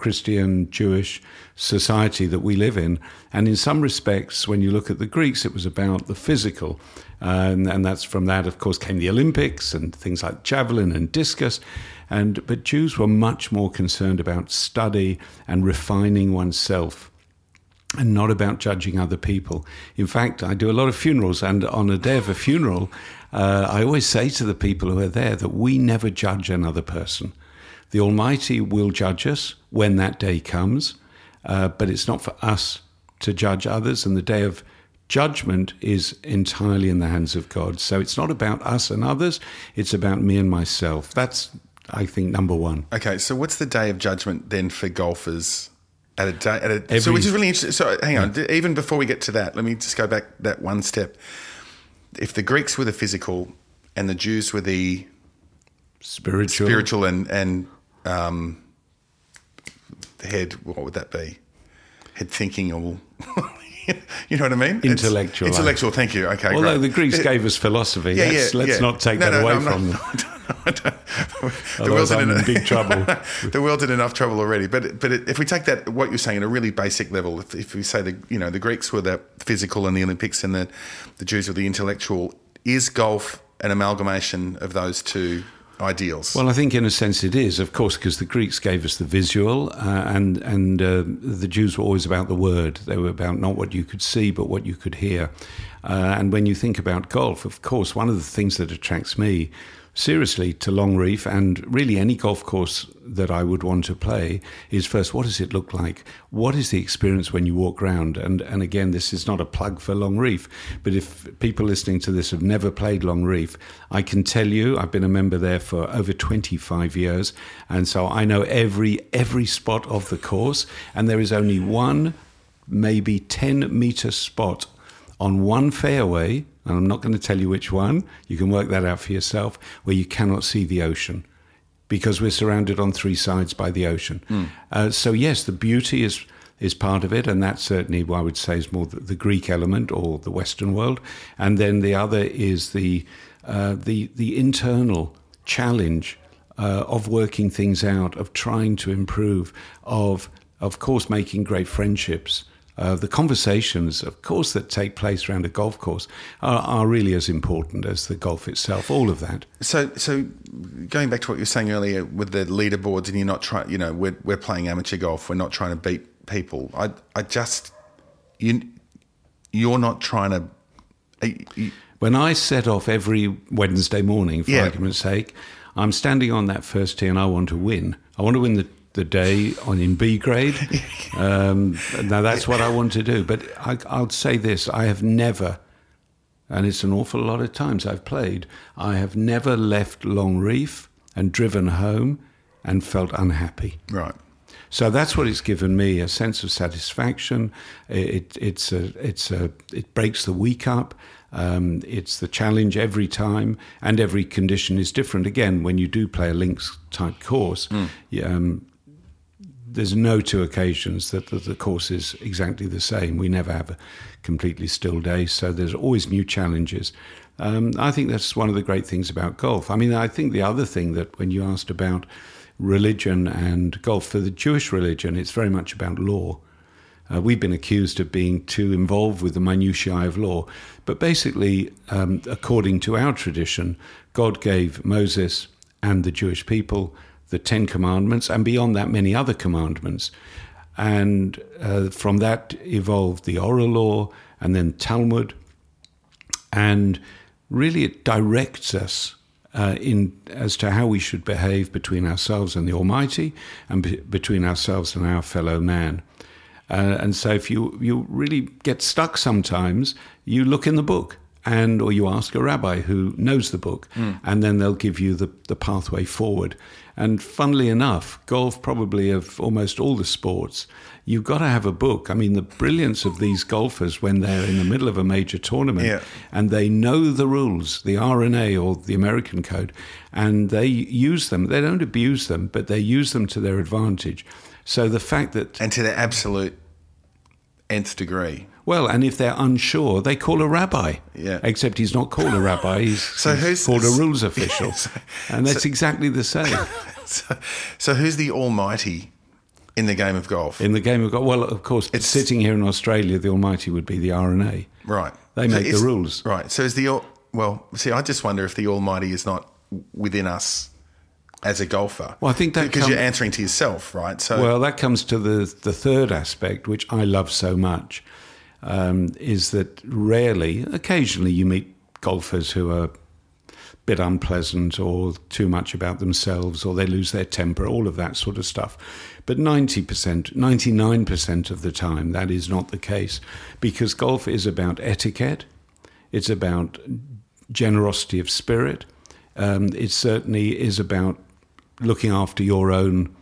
Christian 0.00 0.70
Jewish 0.70 1.22
society 1.54 2.26
that 2.26 2.40
we 2.40 2.56
live 2.56 2.76
in. 2.76 2.98
And 3.32 3.46
in 3.46 3.56
some 3.56 3.80
respects, 3.80 4.48
when 4.48 4.62
you 4.62 4.70
look 4.70 4.90
at 4.90 4.98
the 4.98 5.06
Greeks, 5.06 5.44
it 5.44 5.54
was 5.54 5.66
about 5.66 6.06
the 6.06 6.14
physical. 6.14 6.80
And 7.20 7.84
that's 7.84 8.02
from 8.02 8.26
that, 8.26 8.46
of 8.46 8.58
course, 8.58 8.78
came 8.78 8.98
the 8.98 9.10
Olympics 9.10 9.74
and 9.74 9.94
things 9.94 10.22
like 10.22 10.42
javelin 10.42 10.92
and 10.92 11.12
discus. 11.12 11.60
And, 12.08 12.44
but 12.46 12.64
Jews 12.64 12.98
were 12.98 13.06
much 13.06 13.52
more 13.52 13.70
concerned 13.70 14.20
about 14.20 14.50
study 14.50 15.18
and 15.46 15.64
refining 15.64 16.32
oneself 16.32 17.10
and 17.98 18.14
not 18.14 18.30
about 18.30 18.58
judging 18.58 18.98
other 18.98 19.16
people. 19.16 19.66
In 19.96 20.06
fact, 20.06 20.42
I 20.42 20.54
do 20.54 20.70
a 20.70 20.78
lot 20.80 20.88
of 20.88 20.96
funerals, 20.96 21.42
and 21.42 21.64
on 21.64 21.90
a 21.90 21.98
day 21.98 22.16
of 22.16 22.28
a 22.28 22.34
funeral, 22.34 22.88
uh, 23.32 23.66
I 23.68 23.82
always 23.82 24.06
say 24.06 24.28
to 24.30 24.44
the 24.44 24.54
people 24.54 24.90
who 24.90 25.00
are 25.00 25.08
there 25.08 25.36
that 25.36 25.54
we 25.54 25.76
never 25.76 26.08
judge 26.08 26.50
another 26.50 26.82
person. 26.82 27.32
The 27.90 28.00
Almighty 28.00 28.60
will 28.60 28.90
judge 28.90 29.26
us 29.26 29.54
when 29.70 29.96
that 29.96 30.18
day 30.18 30.40
comes, 30.40 30.94
uh, 31.44 31.68
but 31.68 31.90
it's 31.90 32.06
not 32.06 32.22
for 32.22 32.34
us 32.42 32.80
to 33.20 33.32
judge 33.32 33.66
others, 33.66 34.06
and 34.06 34.16
the 34.16 34.22
day 34.22 34.42
of 34.42 34.62
judgment 35.08 35.74
is 35.80 36.16
entirely 36.22 36.88
in 36.88 37.00
the 37.00 37.08
hands 37.08 37.34
of 37.34 37.48
God. 37.48 37.80
So 37.80 38.00
it's 38.00 38.16
not 38.16 38.30
about 38.30 38.62
us 38.62 38.90
and 38.90 39.04
others, 39.04 39.40
it's 39.74 39.92
about 39.92 40.22
me 40.22 40.38
and 40.38 40.48
myself. 40.48 41.12
That's, 41.12 41.50
I 41.90 42.06
think, 42.06 42.30
number 42.30 42.54
one. 42.54 42.86
Okay, 42.92 43.18
so 43.18 43.34
what's 43.34 43.56
the 43.56 43.66
day 43.66 43.90
of 43.90 43.98
judgment 43.98 44.50
then 44.50 44.70
for 44.70 44.88
golfers? 44.88 45.70
At 46.16 46.28
a 46.28 46.32
day, 46.32 46.56
at 46.56 46.70
a, 46.70 46.74
Every, 46.74 47.00
so 47.00 47.12
which 47.12 47.24
is 47.24 47.32
really 47.32 47.48
interesting. 47.48 47.72
So 47.72 47.96
hang 48.02 48.18
on, 48.18 48.34
yeah. 48.34 48.50
even 48.50 48.74
before 48.74 48.98
we 48.98 49.06
get 49.06 49.20
to 49.22 49.32
that, 49.32 49.56
let 49.56 49.64
me 49.64 49.74
just 49.74 49.96
go 49.96 50.06
back 50.06 50.24
that 50.40 50.60
one 50.60 50.82
step. 50.82 51.16
If 52.18 52.32
the 52.34 52.42
Greeks 52.42 52.76
were 52.76 52.84
the 52.84 52.92
physical 52.92 53.52
and 53.96 54.08
the 54.08 54.14
Jews 54.14 54.52
were 54.52 54.60
the 54.60 55.06
spiritual, 56.00 56.66
spiritual 56.66 57.04
and 57.04 57.30
and 57.30 57.66
um, 58.04 58.62
head, 60.22 60.54
what 60.64 60.78
would 60.78 60.94
that 60.94 61.10
be? 61.10 61.38
Head 62.14 62.30
thinking 62.30 62.72
or. 62.72 62.98
you 64.28 64.36
know 64.36 64.44
what 64.44 64.52
I 64.52 64.56
mean? 64.56 64.80
Intellectual. 64.82 65.48
It's, 65.48 65.56
intellectual, 65.56 65.90
thank 65.90 66.14
you. 66.14 66.26
Okay. 66.28 66.54
Although 66.54 66.78
great. 66.78 66.88
the 66.88 66.94
Greeks 66.94 67.18
it, 67.18 67.22
gave 67.22 67.44
us 67.44 67.56
philosophy. 67.56 68.14
Yeah, 68.14 68.26
let's, 68.26 68.54
yeah, 68.54 68.58
let's 68.58 68.70
yeah. 68.72 68.78
not 68.80 69.00
take 69.00 69.18
no, 69.18 69.30
that 69.30 69.40
no, 69.40 69.48
away 69.48 69.54
no, 69.54 69.60
from 69.60 69.86
them. 69.88 69.98
the 70.64 71.90
world's 71.90 72.10
in, 72.10 72.30
in 72.30 72.44
big 72.44 72.64
trouble. 72.64 73.04
the 73.50 73.60
world's 73.62 73.82
in 73.82 73.90
enough 73.90 74.14
trouble 74.14 74.38
already. 74.40 74.66
But 74.66 75.00
but 75.00 75.12
if 75.12 75.38
we 75.38 75.44
take 75.44 75.64
that, 75.64 75.88
what 75.88 76.10
you're 76.10 76.18
saying 76.18 76.38
at 76.38 76.42
a 76.42 76.48
really 76.48 76.70
basic 76.70 77.10
level, 77.10 77.40
if, 77.40 77.54
if 77.54 77.74
we 77.74 77.82
say 77.82 78.02
the 78.02 78.16
you 78.28 78.38
know 78.38 78.50
the 78.50 78.58
Greeks 78.58 78.92
were 78.92 79.00
the 79.00 79.20
physical 79.38 79.86
and 79.86 79.96
the 79.96 80.02
Olympics, 80.02 80.44
and 80.44 80.54
the 80.54 80.68
the 81.18 81.24
Jews 81.24 81.48
were 81.48 81.54
the 81.54 81.66
intellectual, 81.66 82.34
is 82.64 82.88
golf 82.88 83.42
an 83.60 83.70
amalgamation 83.70 84.56
of 84.56 84.72
those 84.72 85.02
two? 85.02 85.44
Ideals? 85.80 86.34
Well, 86.34 86.48
I 86.48 86.52
think 86.52 86.74
in 86.74 86.84
a 86.84 86.90
sense 86.90 87.24
it 87.24 87.34
is, 87.34 87.58
of 87.58 87.72
course, 87.72 87.96
because 87.96 88.18
the 88.18 88.24
Greeks 88.24 88.58
gave 88.58 88.84
us 88.84 88.96
the 88.96 89.04
visual, 89.04 89.70
uh, 89.74 90.04
and 90.06 90.38
and 90.38 90.82
uh, 90.82 91.04
the 91.06 91.48
Jews 91.48 91.78
were 91.78 91.84
always 91.84 92.06
about 92.06 92.28
the 92.28 92.34
word. 92.34 92.76
They 92.86 92.96
were 92.96 93.08
about 93.08 93.38
not 93.38 93.56
what 93.56 93.74
you 93.74 93.84
could 93.84 94.02
see, 94.02 94.30
but 94.30 94.48
what 94.48 94.66
you 94.66 94.76
could 94.76 94.96
hear. 94.96 95.30
Uh, 95.82 96.14
and 96.18 96.32
when 96.32 96.46
you 96.46 96.54
think 96.54 96.78
about 96.78 97.08
golf, 97.08 97.44
of 97.44 97.62
course, 97.62 97.94
one 97.94 98.08
of 98.08 98.16
the 98.16 98.22
things 98.22 98.58
that 98.58 98.70
attracts 98.70 99.16
me 99.16 99.50
seriously 99.94 100.52
to 100.52 100.70
Long 100.70 100.96
Reef 100.96 101.26
and 101.26 101.62
really 101.72 101.98
any 101.98 102.14
golf 102.14 102.42
course 102.44 102.86
that 103.04 103.30
I 103.30 103.42
would 103.42 103.62
want 103.62 103.84
to 103.86 103.94
play 103.94 104.40
is 104.70 104.86
first, 104.86 105.12
what 105.12 105.26
does 105.26 105.40
it 105.40 105.52
look 105.52 105.74
like? 105.74 106.04
What 106.30 106.54
is 106.54 106.70
the 106.70 106.80
experience 106.80 107.32
when 107.32 107.44
you 107.46 107.54
walk 107.54 107.82
around? 107.82 108.16
And, 108.16 108.40
and 108.40 108.62
again, 108.62 108.92
this 108.92 109.12
is 109.12 109.26
not 109.26 109.40
a 109.40 109.44
plug 109.44 109.80
for 109.80 109.94
Long 109.94 110.16
Reef, 110.16 110.48
but 110.82 110.94
if 110.94 111.28
people 111.40 111.66
listening 111.66 111.98
to 112.00 112.12
this 112.12 112.30
have 112.30 112.42
never 112.42 112.70
played 112.70 113.02
Long 113.04 113.24
Reef, 113.24 113.56
I 113.90 114.02
can 114.02 114.22
tell 114.22 114.46
you, 114.46 114.78
I've 114.78 114.92
been 114.92 115.04
a 115.04 115.08
member 115.08 115.38
there 115.38 115.60
for 115.60 115.90
over 115.90 116.12
25 116.12 116.96
years. 116.96 117.32
And 117.68 117.88
so 117.88 118.06
I 118.06 118.24
know 118.24 118.42
every, 118.42 119.00
every 119.12 119.46
spot 119.46 119.86
of 119.88 120.08
the 120.08 120.18
course. 120.18 120.66
And 120.94 121.08
there 121.08 121.20
is 121.20 121.32
only 121.32 121.58
one, 121.58 122.14
maybe 122.68 123.18
10 123.18 123.76
meter 123.76 124.10
spot 124.10 124.66
on 125.18 125.42
one 125.42 125.70
fairway 125.70 126.44
and 126.64 126.76
I'm 126.76 126.86
not 126.86 127.00
going 127.00 127.12
to 127.12 127.18
tell 127.18 127.40
you 127.40 127.48
which 127.48 127.72
one, 127.72 128.04
you 128.28 128.36
can 128.36 128.50
work 128.50 128.68
that 128.68 128.84
out 128.84 129.00
for 129.00 129.12
yourself, 129.12 129.58
where 129.84 129.96
you 129.96 130.04
cannot 130.04 130.44
see 130.44 130.64
the 130.64 130.82
ocean 130.82 131.24
because 131.88 132.20
we're 132.20 132.30
surrounded 132.30 132.78
on 132.78 132.92
three 132.92 133.16
sides 133.16 133.52
by 133.52 133.70
the 133.70 133.86
ocean. 133.86 134.22
Mm. 134.30 134.48
Uh, 134.70 134.90
so, 134.90 135.12
yes, 135.12 135.44
the 135.44 135.52
beauty 135.52 136.04
is 136.04 136.24
is 136.60 136.74
part 136.74 137.04
of 137.04 137.12
it, 137.12 137.26
and 137.26 137.42
that 137.42 137.58
certainly 137.58 138.04
what 138.04 138.18
I 138.18 138.22
would 138.22 138.36
say 138.36 138.58
is 138.58 138.70
more 138.70 138.84
the, 138.84 139.00
the, 139.00 139.14
Greek 139.14 139.48
element 139.48 139.90
or 139.90 140.18
the 140.18 140.30
Western 140.30 140.74
world, 140.74 141.00
and 141.38 141.56
then 141.56 141.80
the 141.80 141.94
other 141.94 142.22
is 142.22 142.72
the 142.72 143.04
uh, 143.44 143.74
the 143.74 144.10
the 144.14 144.38
internal 144.38 145.16
challenge 145.44 146.18
uh, 146.58 146.84
of 146.86 147.08
working 147.08 147.48
things 147.50 147.82
out, 147.82 148.14
of 148.16 148.32
trying 148.34 148.76
to 148.76 148.90
improve, 148.90 149.52
of 149.84 150.30
of 150.60 150.78
course 150.78 151.08
making 151.08 151.44
great 151.44 151.66
friendships, 151.66 152.44
uh, 152.78 152.94
the 152.94 153.08
conversations, 153.08 154.02
of 154.02 154.22
course, 154.22 154.52
that 154.52 154.70
take 154.70 154.96
place 154.96 155.28
around 155.28 155.44
a 155.44 155.48
golf 155.48 155.78
course 155.78 156.08
are, 156.40 156.60
are, 156.60 156.86
really 156.86 157.14
as 157.14 157.28
important 157.28 157.84
as 157.84 158.06
the 158.06 158.14
golf 158.14 158.48
itself. 158.48 158.90
All 158.90 159.10
of 159.10 159.20
that. 159.20 159.44
So, 159.60 159.90
so 159.96 160.22
going 160.88 161.10
back 161.10 161.20
to 161.22 161.32
what 161.32 161.34
you 161.34 161.42
were 161.42 161.46
saying 161.46 161.70
earlier 161.70 162.04
with 162.04 162.32
the 162.32 162.44
leaderboards, 162.46 163.08
and 163.08 163.16
you're 163.16 163.26
not 163.26 163.42
trying. 163.42 163.70
You 163.70 163.78
know, 163.78 163.92
we're 163.92 164.16
we're 164.24 164.36
playing 164.36 164.68
amateur 164.68 164.96
golf. 164.96 165.28
We're 165.28 165.34
not 165.34 165.52
trying 165.52 165.70
to 165.70 165.76
beat 165.76 166.26
people. 166.26 166.70
I 166.74 166.90
I 167.14 167.22
just 167.22 167.72
you 168.38 168.62
you're 169.52 169.78
not 169.78 170.00
trying 170.00 170.30
to. 170.30 170.48
You, 171.56 171.72
when 171.98 172.14
I 172.14 172.32
set 172.32 172.66
off 172.66 172.88
every 172.88 173.36
Wednesday 173.50 174.00
morning, 174.00 174.42
for 174.42 174.52
yeah. 174.52 174.64
argument's 174.64 174.98
sake, 174.98 175.34
I'm 175.76 175.92
standing 175.92 176.32
on 176.32 176.46
that 176.46 176.64
first 176.64 176.98
tee 176.98 177.06
and 177.06 177.18
I 177.18 177.26
want 177.26 177.50
to 177.50 177.56
win. 177.56 177.96
I 178.18 178.22
want 178.22 178.34
to 178.34 178.40
win 178.40 178.54
the 178.54 178.66
the 178.94 179.04
day 179.04 179.54
on 179.66 179.80
in 179.80 179.94
B 179.94 180.18
grade. 180.18 180.56
Um, 181.16 181.76
now 182.04 182.22
that's 182.22 182.46
what 182.46 182.60
I 182.60 182.68
want 182.68 182.92
to 182.92 183.02
do. 183.02 183.24
But 183.24 183.42
I, 183.58 183.76
I'll 183.88 184.10
say 184.10 184.36
this: 184.36 184.68
I 184.68 184.84
have 184.84 185.02
never, 185.02 185.58
and 186.48 186.64
it's 186.64 186.84
an 186.84 186.92
awful 186.92 187.20
lot 187.20 187.40
of 187.40 187.52
times 187.52 187.84
I've 187.84 188.04
played. 188.04 188.46
I 188.76 188.94
have 188.94 189.16
never 189.16 189.56
left 189.56 190.04
Long 190.04 190.38
Reef 190.38 190.88
and 191.16 191.32
driven 191.32 191.66
home 191.66 192.20
and 192.64 192.84
felt 192.84 193.10
unhappy. 193.14 193.78
Right. 193.90 194.14
So 194.70 194.88
that's 194.88 195.16
what 195.16 195.26
it's 195.26 195.40
given 195.40 195.76
me 195.76 195.98
a 195.98 196.08
sense 196.08 196.44
of 196.44 196.52
satisfaction. 196.52 197.52
It, 197.88 198.38
it's 198.40 198.70
a, 198.72 198.96
it's 199.04 199.30
a, 199.32 199.50
it 199.72 199.92
breaks 199.94 200.24
the 200.24 200.32
week 200.32 200.68
up. 200.68 200.94
Um, 201.32 201.82
it's 201.86 202.18
the 202.18 202.28
challenge 202.28 202.76
every 202.76 203.08
time, 203.08 203.58
and 203.82 204.00
every 204.00 204.24
condition 204.24 204.78
is 204.78 204.90
different. 204.90 205.26
Again, 205.26 205.62
when 205.62 205.78
you 205.78 205.86
do 205.86 206.08
play 206.08 206.30
a 206.30 206.34
links 206.34 206.76
type 206.90 207.20
course, 207.20 207.68
mm. 207.68 207.88
um, 208.24 208.66
there's 209.72 209.94
no 209.94 210.20
two 210.20 210.42
occasions 210.42 211.10
that 211.12 211.26
the, 211.26 211.54
course 211.54 211.90
is 211.90 212.14
exactly 212.20 212.66
the 212.66 212.80
same. 212.80 213.16
We 213.16 213.28
never 213.28 213.52
have 213.52 213.70
a 213.70 213.78
completely 214.22 214.66
still 214.66 215.00
day, 215.00 215.26
so 215.26 215.52
there's 215.52 215.74
always 215.74 216.08
new 216.08 216.24
challenges. 216.24 216.92
Um, 217.38 217.72
I 217.78 217.90
think 217.90 218.10
that's 218.10 218.34
one 218.34 218.48
of 218.48 218.54
the 218.54 218.62
great 218.62 218.86
things 218.86 219.10
about 219.10 219.36
golf. 219.36 219.70
I 219.70 219.76
mean, 219.76 219.94
I 219.94 220.08
think 220.08 220.32
the 220.32 220.42
other 220.42 220.64
thing 220.64 220.94
that 220.94 221.18
when 221.18 221.30
you 221.30 221.44
asked 221.44 221.70
about 221.70 222.04
religion 222.58 223.28
and 223.28 223.80
golf, 223.82 224.06
for 224.06 224.18
the 224.18 224.30
Jewish 224.30 224.72
religion, 224.72 225.16
it's 225.16 225.30
very 225.30 225.50
much 225.50 225.72
about 225.72 225.98
law. 225.98 226.38
Uh, 227.12 227.20
we've 227.20 227.40
been 227.40 227.52
accused 227.52 227.98
of 228.00 228.12
being 228.12 228.44
too 228.46 228.72
involved 228.72 229.22
with 229.22 229.34
the 229.34 229.40
minutiae 229.40 230.06
of 230.06 230.18
law. 230.18 230.46
But 230.84 231.00
basically, 231.00 231.72
um, 231.88 232.22
according 232.28 232.80
to 232.80 232.96
our 232.96 233.12
tradition, 233.12 233.76
God 234.12 234.40
gave 234.40 234.84
Moses 234.84 235.48
and 235.82 236.04
the 236.04 236.12
Jewish 236.12 236.44
people 236.44 236.94
the 237.30 237.38
Ten 237.38 237.66
Commandments, 237.66 238.28
and 238.28 238.44
beyond 238.44 238.76
that, 238.76 238.90
many 238.90 239.14
other 239.14 239.34
commandments. 239.34 240.10
And 240.76 241.42
uh, 241.60 241.90
from 241.90 242.18
that 242.18 242.54
evolved 242.64 243.24
the 243.24 243.38
oral 243.38 243.68
law 243.68 244.10
and 244.40 244.54
then 244.54 244.72
Talmud. 244.74 245.34
And 246.52 247.00
really, 247.48 247.84
it 247.84 248.04
directs 248.04 248.74
us 248.74 249.14
uh, 249.54 249.76
in 249.80 250.18
as 250.28 250.56
to 250.58 250.70
how 250.70 250.86
we 250.86 250.98
should 250.98 251.24
behave 251.24 251.72
between 251.72 252.06
ourselves 252.06 252.56
and 252.56 252.66
the 252.66 252.72
Almighty, 252.72 253.32
and 253.68 253.82
be, 253.82 253.96
between 253.96 254.44
ourselves 254.44 254.96
and 254.96 255.06
our 255.06 255.22
fellow 255.22 255.60
man. 255.60 256.02
Uh, 256.68 256.96
and 257.00 257.16
so, 257.16 257.30
if 257.30 257.50
you 257.50 257.76
you 257.80 258.06
really 258.08 258.42
get 258.62 258.80
stuck 258.80 259.16
sometimes, 259.16 259.94
you 260.24 260.44
look 260.44 260.66
in 260.66 260.76
the 260.76 260.82
book 260.82 261.18
and 261.44 261.80
or 261.80 261.92
you 261.92 262.08
ask 262.08 262.34
a 262.34 262.42
rabbi 262.42 262.80
who 262.80 263.14
knows 263.16 263.50
the 263.50 263.58
book, 263.58 263.88
mm. 263.94 264.20
and 264.24 264.42
then 264.42 264.58
they'll 264.58 264.74
give 264.74 265.00
you 265.00 265.14
the, 265.14 265.30
the 265.48 265.56
pathway 265.56 266.04
forward. 266.04 266.56
And 266.96 267.22
funnily 267.22 267.68
enough, 267.68 268.24
golf 268.26 268.60
probably 268.60 269.10
of 269.10 269.40
almost 269.40 269.80
all 269.80 269.96
the 269.96 270.04
sports, 270.04 270.66
you've 271.06 271.24
got 271.24 271.38
to 271.38 271.48
have 271.48 271.64
a 271.64 271.72
book. 271.72 272.10
I 272.10 272.14
mean, 272.14 272.34
the 272.34 272.42
brilliance 272.42 273.06
of 273.06 273.18
these 273.18 273.42
golfers 273.42 274.02
when 274.02 274.20
they're 274.20 274.44
in 274.44 274.58
the 274.58 274.64
middle 274.64 274.86
of 274.86 274.98
a 274.98 275.04
major 275.04 275.38
tournament 275.38 275.86
yeah. 275.86 276.00
and 276.30 276.50
they 276.50 276.68
know 276.68 277.10
the 277.10 277.26
rules, 277.26 277.82
the 277.82 277.96
R&A 277.96 278.56
or 278.56 278.76
the 278.76 278.94
American 278.94 279.42
code, 279.42 279.72
and 280.12 280.50
they 280.50 280.66
use 280.66 281.30
them. 281.30 281.46
They 281.46 281.62
don't 281.62 281.80
abuse 281.80 282.28
them, 282.28 282.48
but 282.48 282.66
they 282.66 282.78
use 282.78 283.12
them 283.12 283.26
to 283.28 283.40
their 283.40 283.58
advantage. 283.58 284.26
So 284.64 284.88
the 284.88 285.00
fact 285.00 285.32
that 285.32 285.60
and 285.60 285.72
to 285.72 285.82
the 285.82 285.96
absolute 285.96 286.56
nth 287.70 287.96
degree. 287.96 288.46
Well, 288.70 288.86
and 288.86 289.02
if 289.02 289.16
they're 289.18 289.34
unsure, 289.36 290.00
they 290.00 290.14
call 290.16 290.40
a 290.42 290.46
rabbi. 290.46 290.90
Yeah. 291.16 291.40
Except 291.42 291.76
he's 291.78 291.92
not 291.92 292.10
called 292.10 292.32
a 292.34 292.40
rabbi. 292.40 292.76
He's, 292.82 293.02
So 293.24 293.34
he's 293.34 293.66
called 293.66 293.82
a 293.84 293.90
rules 294.02 294.22
official. 294.30 294.68
Yes. 294.68 294.88
And 295.28 295.44
that's 295.46 295.64
exactly 295.64 296.08
the 296.08 296.24
same. 296.24 296.56
So, 297.06 297.36
so 297.78 297.94
who's 297.94 298.14
the 298.16 298.30
almighty 298.30 299.10
in 299.76 299.86
the 299.86 299.96
game 299.96 300.14
of 300.14 300.28
golf? 300.28 300.60
In 300.60 300.72
the 300.72 300.80
game 300.80 301.02
of 301.04 301.10
golf, 301.10 301.24
well, 301.26 301.42
of 301.42 301.64
course, 301.64 301.86
It's- 301.88 302.06
sitting 302.06 302.40
here 302.40 302.54
in 302.54 302.62
Australia, 302.62 303.18
the 303.18 303.30
Almighty 303.30 303.70
would 303.72 303.84
be 303.86 303.98
the 303.98 304.12
R&A. 304.12 304.68
right. 304.86 305.12
They 305.34 305.48
So 305.48 305.54
make 305.56 305.72
the 305.72 305.78
rules. 305.78 306.24
Right. 306.24 306.48
So 306.52 306.62
is 306.62 306.74
the 306.74 307.02
well? 307.32 307.66
See, 307.74 307.90
I 307.90 308.02
just 308.02 308.22
wonder 308.22 308.44
if 308.44 308.54
the 308.54 308.68
almighty 308.68 309.10
is 309.10 309.26
not 309.26 309.42
within 309.92 310.26
us 310.28 310.70
as 311.42 311.60
a 311.60 311.66
golfer. 311.66 312.14
Well, 312.20 312.30
I 312.30 312.34
think 312.34 312.54
that 312.54 312.66
because 312.68 312.82
come- 312.82 312.90
you're 312.92 313.00
answering 313.10 313.32
to 313.32 313.42
yourself, 313.42 313.92
right? 313.94 314.20
So 314.20 314.40
Well, 314.40 314.60
that 314.60 314.76
comes 314.76 315.02
to 315.04 315.18
the, 315.18 315.52
the 315.62 315.72
third 315.72 316.12
aspect, 316.12 316.68
which 316.68 316.86
I 316.90 317.02
love 317.04 317.28
so 317.32 317.56
much, 317.56 318.04
um, 318.62 319.12
is 319.18 319.50
that 319.50 319.80
rarely, 319.84 320.62
occasionally, 320.72 321.32
you 321.32 321.46
meet 321.46 321.74
golfers 322.00 322.50
who 322.52 322.70
are 322.70 322.84
a 322.84 322.90
bit 323.86 323.98
unpleasant 323.98 324.78
or 324.78 325.14
too 325.30 325.48
much 325.48 325.74
about 325.74 325.98
themselves 325.98 326.64
or 326.64 326.74
they 326.74 326.86
lose 326.86 327.12
their 327.12 327.24
temper, 327.24 327.66
all 327.66 327.88
of 327.88 327.96
that 327.96 328.16
sort 328.16 328.38
of 328.38 328.46
stuff. 328.46 328.76
But 329.26 329.38
90%, 329.38 330.34
99% 330.34 331.50
of 331.50 331.62
the 331.62 331.72
time, 331.72 332.12
that 332.12 332.30
is 332.30 332.48
not 332.48 332.68
the 332.68 332.78
case 332.78 333.20
because 333.60 333.94
golf 333.94 334.28
is 334.28 334.46
about 334.46 334.78
etiquette, 334.80 335.44
it's 336.12 336.30
about 336.30 336.78
generosity 337.50 338.20
of 338.20 338.30
spirit, 338.30 338.84
um, 339.36 339.70
it 339.74 339.90
certainly 339.90 340.60
is 340.60 340.78
about 340.78 341.18
looking 341.80 342.10
after 342.10 342.42
your 342.42 342.70
own 342.72 343.14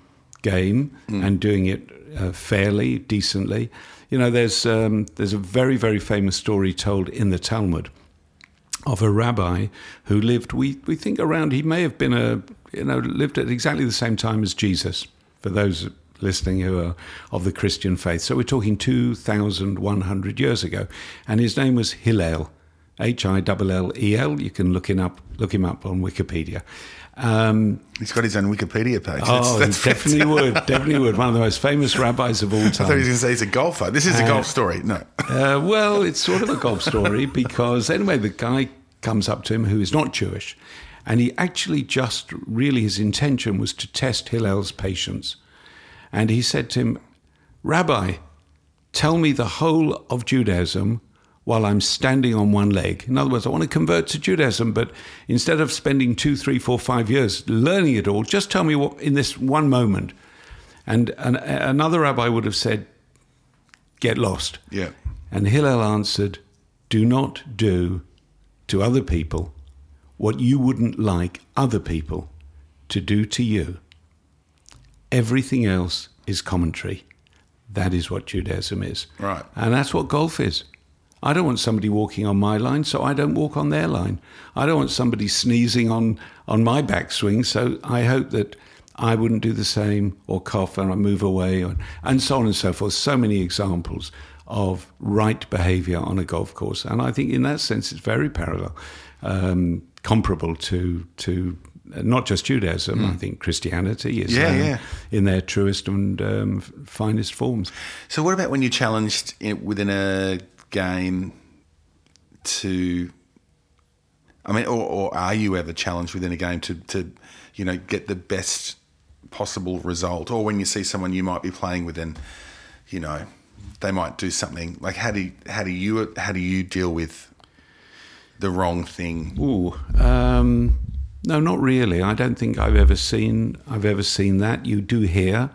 game 0.42 0.96
and 1.22 1.40
doing 1.40 1.66
it 1.66 1.88
uh, 2.16 2.32
fairly, 2.32 2.98
decently. 2.98 3.70
You 4.10 4.18
know, 4.18 4.30
there's 4.30 4.64
um, 4.64 5.06
there's 5.16 5.32
a 5.32 5.38
very 5.38 5.76
very 5.76 5.98
famous 5.98 6.36
story 6.36 6.72
told 6.72 7.08
in 7.08 7.30
the 7.30 7.38
Talmud 7.38 7.90
of 8.86 9.02
a 9.02 9.10
rabbi 9.10 9.66
who 10.04 10.20
lived. 10.20 10.52
We 10.52 10.78
we 10.86 10.96
think 10.96 11.18
around. 11.18 11.52
He 11.52 11.62
may 11.62 11.82
have 11.82 11.98
been 11.98 12.12
a 12.12 12.42
you 12.72 12.84
know 12.84 12.98
lived 12.98 13.38
at 13.38 13.48
exactly 13.48 13.84
the 13.84 13.92
same 13.92 14.16
time 14.16 14.42
as 14.42 14.54
Jesus. 14.54 15.06
For 15.40 15.50
those 15.50 15.88
listening 16.20 16.60
who 16.60 16.80
are 16.80 16.96
of 17.30 17.44
the 17.44 17.52
Christian 17.52 17.96
faith, 17.96 18.22
so 18.22 18.34
we're 18.34 18.42
talking 18.42 18.76
two 18.76 19.14
thousand 19.14 19.78
one 19.78 20.02
hundred 20.02 20.40
years 20.40 20.64
ago, 20.64 20.86
and 21.26 21.40
his 21.40 21.56
name 21.56 21.74
was 21.74 21.92
Hillel. 21.92 22.50
H 23.00 23.24
I 23.24 23.42
L 23.46 23.70
L 23.70 23.92
E 23.96 24.16
L. 24.16 24.40
You 24.40 24.50
can 24.50 24.72
look 24.72 24.90
him 24.90 24.98
up. 24.98 25.20
Look 25.36 25.54
him 25.54 25.64
up 25.64 25.86
on 25.86 26.00
Wikipedia. 26.00 26.62
Um, 27.18 27.80
he's 27.98 28.12
got 28.12 28.22
his 28.22 28.36
own 28.36 28.44
Wikipedia 28.54 29.02
page. 29.02 29.22
Oh, 29.26 29.58
he 29.58 29.66
definitely 29.66 30.24
would. 30.24 30.54
Definitely 30.54 30.98
would. 31.00 31.18
One 31.18 31.28
of 31.28 31.34
the 31.34 31.40
most 31.40 31.58
famous 31.58 31.98
rabbis 31.98 32.42
of 32.42 32.54
all 32.54 32.60
time. 32.60 32.68
I 32.70 32.70
thought 32.70 32.88
he 32.90 32.98
was 32.98 33.08
going 33.08 33.14
to 33.14 33.16
say 33.16 33.30
he's 33.30 33.42
a 33.42 33.46
golfer. 33.46 33.90
This 33.90 34.06
is 34.06 34.18
a 34.20 34.24
golf 34.24 34.46
story. 34.46 34.82
No. 34.82 35.02
Uh, 35.28 35.60
well, 35.62 36.00
it's 36.00 36.20
sort 36.20 36.40
of 36.40 36.48
a 36.48 36.56
golf 36.56 36.80
story 36.80 37.26
because, 37.42 37.90
anyway, 37.90 38.16
the 38.16 38.30
guy 38.30 38.66
comes 39.02 39.28
up 39.28 39.44
to 39.44 39.52
him 39.52 39.66
who 39.66 39.78
is 39.78 39.92
not 39.92 40.14
Jewish, 40.14 40.56
and 41.04 41.20
he 41.20 41.36
actually 41.36 41.82
just 41.82 42.32
really 42.46 42.80
his 42.80 42.98
intention 42.98 43.58
was 43.58 43.74
to 43.74 43.92
test 43.92 44.30
Hillel's 44.30 44.72
patience. 44.72 45.36
And 46.10 46.30
he 46.30 46.40
said 46.40 46.70
to 46.70 46.80
him, 46.80 46.98
Rabbi, 47.62 48.14
tell 48.92 49.18
me 49.18 49.32
the 49.32 49.44
whole 49.44 50.02
of 50.08 50.24
Judaism 50.24 51.02
while 51.48 51.64
I'm 51.64 51.80
standing 51.80 52.34
on 52.34 52.52
one 52.52 52.68
leg. 52.68 53.06
In 53.08 53.16
other 53.16 53.30
words, 53.30 53.46
I 53.46 53.48
want 53.48 53.62
to 53.62 53.68
convert 53.70 54.06
to 54.08 54.18
Judaism, 54.18 54.74
but 54.74 54.90
instead 55.28 55.62
of 55.62 55.72
spending 55.72 56.14
two, 56.14 56.36
three, 56.36 56.58
four, 56.58 56.78
five 56.78 57.08
years 57.08 57.48
learning 57.48 57.94
it 57.94 58.06
all, 58.06 58.22
just 58.22 58.50
tell 58.50 58.64
me 58.64 58.76
what 58.76 59.00
in 59.00 59.14
this 59.14 59.38
one 59.38 59.70
moment. 59.70 60.12
And, 60.86 61.08
and 61.16 61.36
another 61.38 62.00
rabbi 62.00 62.28
would 62.28 62.44
have 62.44 62.54
said, 62.54 62.86
get 63.98 64.18
lost. 64.18 64.58
Yeah. 64.70 64.90
And 65.32 65.48
Hillel 65.48 65.82
answered, 65.82 66.38
Do 66.90 67.06
not 67.06 67.56
do 67.56 68.02
to 68.66 68.82
other 68.82 69.02
people 69.02 69.54
what 70.18 70.40
you 70.40 70.58
wouldn't 70.58 70.98
like 70.98 71.40
other 71.56 71.80
people 71.80 72.28
to 72.90 73.00
do 73.00 73.24
to 73.24 73.42
you. 73.42 73.78
Everything 75.10 75.64
else 75.64 76.10
is 76.26 76.42
commentary. 76.42 77.06
That 77.72 77.94
is 77.94 78.10
what 78.10 78.26
Judaism 78.26 78.82
is. 78.82 79.06
Right. 79.18 79.46
And 79.56 79.72
that's 79.72 79.94
what 79.94 80.08
golf 80.08 80.40
is. 80.40 80.64
I 81.22 81.32
don't 81.32 81.46
want 81.46 81.58
somebody 81.58 81.88
walking 81.88 82.26
on 82.26 82.36
my 82.38 82.56
line, 82.56 82.84
so 82.84 83.02
I 83.02 83.12
don't 83.12 83.34
walk 83.34 83.56
on 83.56 83.70
their 83.70 83.88
line. 83.88 84.20
I 84.54 84.66
don't 84.66 84.76
want 84.78 84.90
somebody 84.90 85.28
sneezing 85.28 85.90
on, 85.90 86.18
on 86.46 86.62
my 86.64 86.82
backswing, 86.82 87.44
so 87.44 87.78
I 87.82 88.04
hope 88.04 88.30
that 88.30 88.56
I 88.96 89.14
wouldn't 89.14 89.42
do 89.42 89.52
the 89.52 89.64
same 89.64 90.16
or 90.26 90.40
cough 90.40 90.78
and 90.78 90.92
I 90.92 90.96
move 90.96 91.22
away, 91.22 91.62
or, 91.64 91.76
and 92.02 92.22
so 92.22 92.38
on 92.38 92.46
and 92.46 92.54
so 92.56 92.72
forth. 92.72 92.92
So 92.92 93.16
many 93.16 93.40
examples 93.42 94.10
of 94.46 94.90
right 94.98 95.48
behavior 95.50 95.98
on 95.98 96.18
a 96.18 96.24
golf 96.24 96.54
course. 96.54 96.84
And 96.84 97.02
I 97.02 97.12
think 97.12 97.32
in 97.32 97.42
that 97.42 97.60
sense, 97.60 97.92
it's 97.92 98.00
very 98.00 98.30
parallel, 98.30 98.74
um, 99.22 99.82
comparable 100.02 100.56
to, 100.56 101.06
to 101.18 101.56
not 101.84 102.26
just 102.26 102.44
Judaism, 102.44 103.04
I 103.04 103.12
think 103.14 103.40
Christianity 103.40 104.22
is 104.22 104.30
Hmm. 104.34 104.40
Yeah, 104.40 104.52
yeah. 104.56 104.78
in 105.10 105.24
their 105.24 105.40
truest 105.40 105.88
and 105.88 106.20
um, 106.20 106.60
finest 106.60 107.34
forms. 107.34 107.72
So, 108.08 108.22
what 108.22 108.34
about 108.34 108.50
when 108.50 108.62
you're 108.62 108.70
challenged 108.70 109.34
within 109.62 109.88
a 109.88 110.38
game 110.70 111.32
to? 112.44 113.12
I 114.44 114.52
mean, 114.52 114.66
or, 114.66 114.82
or 114.82 115.14
are 115.14 115.34
you 115.34 115.56
ever 115.56 115.72
challenged 115.72 116.14
within 116.14 116.32
a 116.32 116.36
game 116.36 116.60
to, 116.60 116.74
to, 116.74 117.12
you 117.54 117.66
know, 117.66 117.76
get 117.76 118.06
the 118.06 118.14
best 118.14 118.76
possible 119.30 119.78
result? 119.80 120.30
Or 120.30 120.42
when 120.44 120.58
you 120.58 120.64
see 120.64 120.82
someone 120.82 121.12
you 121.12 121.22
might 121.22 121.42
be 121.42 121.50
playing 121.50 121.84
with, 121.84 121.98
and 121.98 122.18
you 122.88 123.00
know, 123.00 123.26
they 123.80 123.92
might 123.92 124.18
do 124.18 124.30
something 124.30 124.76
like 124.80 124.96
how 124.96 125.10
do 125.10 125.20
you, 125.20 125.32
how 125.46 125.62
do 125.62 125.70
you 125.70 126.12
how 126.16 126.32
do 126.32 126.40
you 126.40 126.62
deal 126.62 126.92
with 126.92 127.32
the 128.38 128.50
wrong 128.50 128.84
thing? 128.84 129.36
Ooh, 129.38 129.74
um, 130.00 130.78
no, 131.24 131.40
not 131.40 131.60
really. 131.60 132.02
I 132.02 132.14
don't 132.14 132.36
think 132.36 132.58
I've 132.58 132.76
ever 132.76 132.96
seen 132.96 133.56
I've 133.68 133.84
ever 133.84 134.02
seen 134.02 134.38
that. 134.38 134.66
You 134.66 134.80
do 134.80 135.00
hear, 135.00 135.50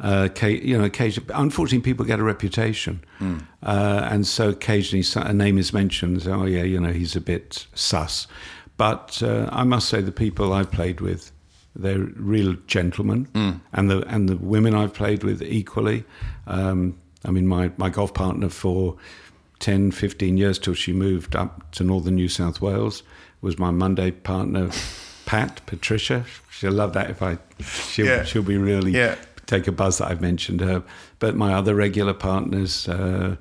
uh, 0.00 0.28
you 0.42 0.78
know, 0.78 0.84
occasionally. 0.84 1.30
Unfortunately, 1.34 1.82
people 1.82 2.04
get 2.04 2.20
a 2.20 2.22
reputation, 2.22 3.00
uh, 3.20 4.08
and 4.10 4.26
so 4.26 4.50
occasionally 4.50 5.04
a 5.16 5.32
name 5.32 5.58
is 5.58 5.72
mentioned. 5.72 6.26
Oh 6.26 6.44
yeah, 6.44 6.62
you 6.62 6.80
know, 6.80 6.92
he's 6.92 7.16
a 7.16 7.20
bit 7.20 7.66
sus. 7.74 8.26
But 8.76 9.20
uh, 9.22 9.48
I 9.50 9.64
must 9.64 9.88
say, 9.88 10.00
the 10.00 10.12
people 10.12 10.52
I've 10.52 10.70
played 10.70 11.00
with, 11.00 11.32
they're 11.74 11.98
real 12.16 12.54
gentlemen, 12.68 13.26
and 13.72 13.90
the 13.90 14.02
and 14.06 14.28
the 14.28 14.36
women 14.36 14.74
I've 14.74 14.94
played 14.94 15.24
with 15.24 15.42
equally. 15.42 16.04
Um, 16.46 16.96
I 17.24 17.30
mean, 17.32 17.46
my 17.48 17.72
my 17.76 17.90
golf 17.90 18.14
partner 18.14 18.48
for 18.48 18.96
10, 19.58 19.90
15 19.90 20.36
years 20.36 20.58
till 20.60 20.74
she 20.74 20.92
moved 20.92 21.34
up 21.34 21.68
to 21.72 21.82
northern 21.82 22.14
New 22.14 22.28
South 22.28 22.60
Wales 22.60 23.02
was 23.40 23.58
my 23.58 23.72
Monday 23.72 24.12
partner, 24.12 24.70
Pat, 25.26 25.60
Patricia. 25.66 26.24
She'll 26.50 26.70
love 26.72 26.92
that 26.92 27.10
if 27.10 27.20
I, 27.22 27.38
she'll, 27.60 28.06
Yeah. 28.06 28.24
she'll 28.24 28.42
be 28.44 28.56
really 28.56 28.92
Yeah. 28.92 29.16
Take 29.48 29.66
a 29.66 29.72
buzz 29.72 29.98
that 29.98 30.08
I've 30.10 30.20
mentioned 30.20 30.60
her. 30.60 30.84
But 31.18 31.34
my 31.34 31.52
other 31.54 31.74
regular 31.74 32.14
partners, 32.14 32.88
uh, 32.88 33.34